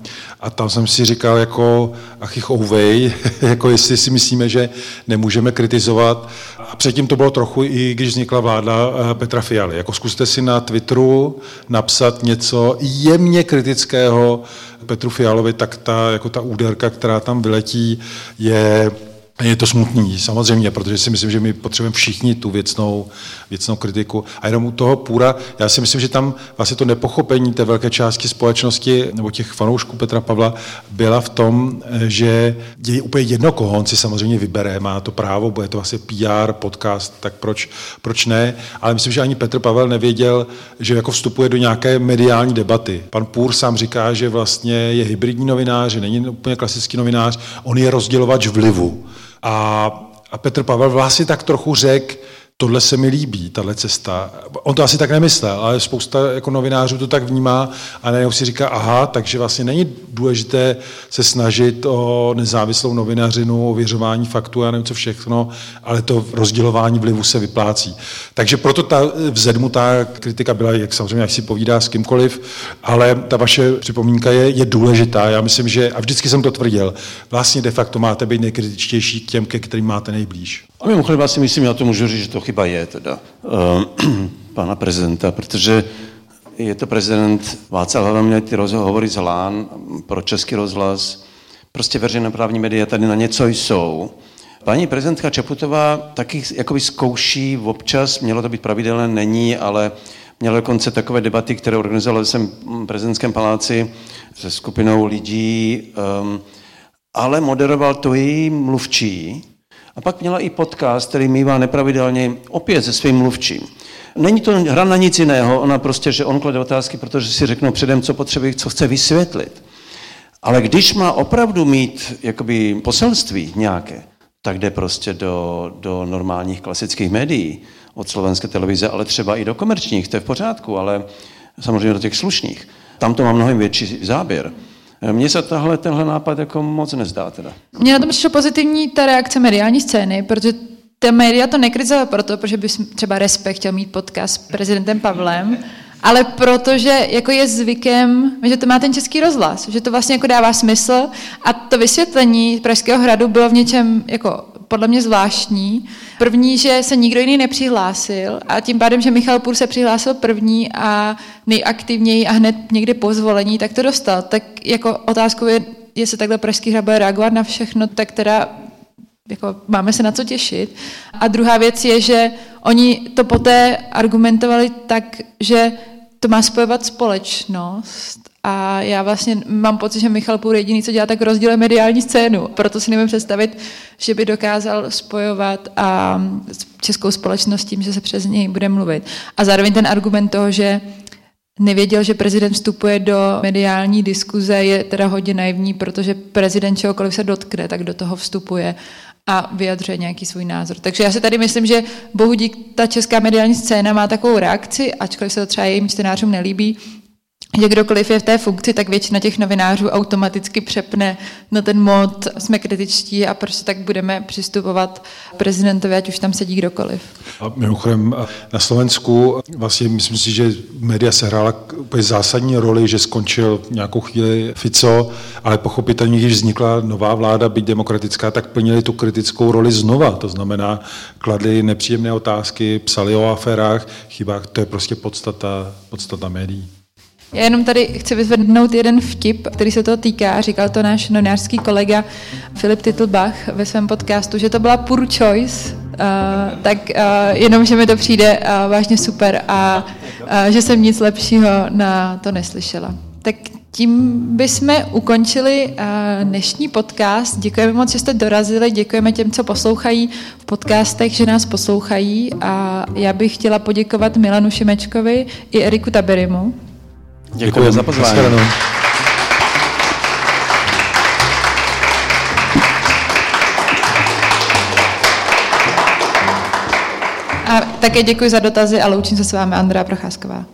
[0.41, 3.13] A tam jsem si říkal jako achich ouvej,
[3.43, 4.69] jako jestli si myslíme, že
[5.09, 6.29] nemůžeme kritizovat.
[6.59, 8.75] A předtím to bylo trochu i když vznikla vláda
[9.11, 9.77] eh, Petra Fialy.
[9.77, 14.43] Jako zkuste si na Twitteru napsat něco jemně kritického
[14.87, 18.01] Petru Fialovi, tak ta, jako ta úderka, která tam vyletí,
[18.39, 18.91] je
[19.45, 23.07] je to smutný, samozřejmě, protože si myslím, že my potřebujeme všichni tu věcnou,
[23.51, 24.25] věcnou kritiku.
[24.43, 27.91] A jenom u toho půra, já si myslím, že tam vlastně to nepochopení té velké
[27.91, 30.55] části společnosti nebo těch fanoušků Petra Pavla
[30.91, 32.57] byla v tom, že
[32.87, 36.53] je úplně jedno, koho on si samozřejmě vybere, má to právo, bude to vlastně PR,
[36.53, 37.69] podcast, tak proč,
[38.03, 38.55] proč ne?
[38.83, 40.47] Ale myslím, že ani Petr Pavel nevěděl,
[40.81, 43.03] že jako vstupuje do nějaké mediální debaty.
[43.11, 47.79] Pan Půr sám říká, že vlastně je hybridní novinář, že není úplně klasický novinář, on
[47.79, 49.05] je rozdělovač vlivu.
[49.43, 49.87] A,
[50.31, 52.15] a Petr Pavel vlastně tak trochu řekl,
[52.61, 54.31] tohle se mi líbí, tahle cesta.
[54.63, 57.71] On to asi tak nemyslel, ale spousta jako novinářů to tak vnímá
[58.03, 60.77] a najednou si říká, aha, takže vlastně není důležité
[61.11, 65.49] se snažit o nezávislou novinařinu, o věřování faktů a nevím co všechno,
[65.85, 67.97] ale to rozdělování vlivu se vyplácí.
[68.35, 72.41] Takže proto ta v ta kritika byla, jak samozřejmě, jak si povídá s kýmkoliv,
[72.83, 75.31] ale ta vaše připomínka je, je důležitá.
[75.31, 76.95] Já myslím, že, a vždycky jsem to tvrdil,
[77.31, 80.65] vlastně de facto máte být nejkritičtější k těm, ke kterým máte nejblíž.
[80.81, 83.85] A mimochodem, já si myslím, já to můžu říct, že to chyba je teda uh,
[84.55, 85.85] pana prezidenta, protože
[86.59, 89.69] je to prezident Václav Havel měl ty rozhovory z Lán
[90.07, 91.25] pro Český rozhlas.
[91.73, 94.11] Prostě veřejnoprávní média tady na něco jsou.
[94.65, 99.93] Paní prezidentka Čaputová taky jakoby zkouší občas, mělo to být pravidelné, není, ale
[100.41, 103.91] měla dokonce takové debaty, které organizoval jsem v prezidentském paláci
[104.35, 105.83] se skupinou lidí,
[106.23, 106.41] um,
[107.15, 109.45] ale moderoval to její mluvčí,
[109.99, 113.61] a pak měla i podcast, který mývá nepravidelně opět se svým mluvčím.
[114.17, 117.73] Není to hra na nic jiného, ona prostě, že on klade otázky, protože si řeknou
[117.73, 119.63] předem, co potřebuje, co chce vysvětlit.
[120.43, 124.03] Ale když má opravdu mít jakoby poselství nějaké,
[124.43, 127.59] tak jde prostě do, do normálních klasických médií,
[127.95, 131.05] od slovenské televize, ale třeba i do komerčních, to je v pořádku, ale
[131.61, 132.69] samozřejmě do těch slušných.
[132.99, 134.53] Tam to má mnohem větší záběr.
[135.13, 137.53] Mně se tahle, tenhle nápad jako moc nezdá teda.
[137.79, 140.53] Mně na tom přišlo pozitivní ta reakce mediální scény, protože
[140.99, 145.59] ta média to nekrizovala proto, protože by třeba Respekt chtěl mít podcast s prezidentem Pavlem,
[146.03, 150.27] ale protože jako je zvykem, že to má ten český rozhlas, že to vlastně jako
[150.27, 151.09] dává smysl
[151.45, 155.89] a to vysvětlení Pražského hradu bylo v něčem jako podle mě zvláštní.
[156.19, 160.73] První, že se nikdo jiný nepřihlásil a tím pádem, že Michal Půr se přihlásil první
[160.73, 161.17] a
[161.47, 164.23] nejaktivněji a hned někdy po zvolení, tak to dostal.
[164.23, 165.65] Tak jako otázkou je,
[165.95, 168.49] jestli takhle Pražský hrad bude reagovat na všechno, tak teda
[169.29, 170.75] jako máme se na co těšit.
[171.13, 172.31] A druhá věc je, že
[172.61, 175.73] oni to poté argumentovali tak, že
[176.21, 178.21] to má spojovat společnost
[178.51, 182.49] a já vlastně mám pocit, že Michal Půl jediný, co dělá, tak rozděluje mediální scénu.
[182.49, 183.59] Proto si nemůžu představit,
[183.99, 186.21] že by dokázal spojovat a
[186.81, 189.03] českou společnost tím, že se přes něj bude mluvit.
[189.37, 190.81] A zároveň ten argument toho, že
[191.61, 197.25] nevěděl, že prezident vstupuje do mediální diskuze, je teda hodně naivní, protože prezident čehokoliv se
[197.25, 198.75] dotkne, tak do toho vstupuje
[199.27, 200.77] a vyjadřuje nějaký svůj názor.
[200.81, 201.83] Takže já si tady myslím, že
[202.15, 206.31] bohu dík ta česká mediální scéna má takovou reakci, ačkoliv se to třeba jejím čtenářům
[206.31, 206.77] nelíbí,
[207.61, 211.19] že kdokoliv je v té funkci, tak většina těch novinářů automaticky přepne
[211.51, 215.05] na ten mod, jsme kritičtí a prostě tak budeme přistupovat
[215.37, 217.03] prezidentovi, ať už tam sedí kdokoliv.
[217.41, 218.15] A mimochodem
[218.53, 224.01] na Slovensku vlastně myslím si, že média se hrála úplně zásadní roli, že skončil nějakou
[224.01, 225.11] chvíli Fico,
[225.45, 230.11] ale pochopitelně, když vznikla nová vláda, byť demokratická, tak plnili tu kritickou roli znova.
[230.11, 230.81] To znamená,
[231.19, 236.78] kladli nepříjemné otázky, psali o aférách, chybách, to je prostě podstata, podstata médií.
[237.33, 240.41] Já jenom tady chci vyzvednout jeden vtip, který se toho týká.
[240.41, 242.05] Říkal to náš novinářský kolega
[242.55, 247.03] Filip Titlbach ve svém podcastu, že to byla pur choice, uh, tak uh,
[247.33, 249.87] jenom, že mi to přijde uh, vážně super a
[250.23, 252.95] uh, že jsem nic lepšího na to neslyšela.
[253.23, 253.35] Tak
[253.71, 255.75] tím bychom ukončili
[256.23, 257.39] dnešní podcast.
[257.39, 262.85] Děkujeme moc, že jste dorazili, děkujeme těm, co poslouchají v podcastech, že nás poslouchají a
[262.95, 266.55] já bych chtěla poděkovat Milanu Šimečkovi i Eriku Taberimu.
[267.35, 268.21] Děkuji za pozvání.
[277.47, 280.45] A také děkuji za dotazy a loučím se s vámi Andrea Procházková.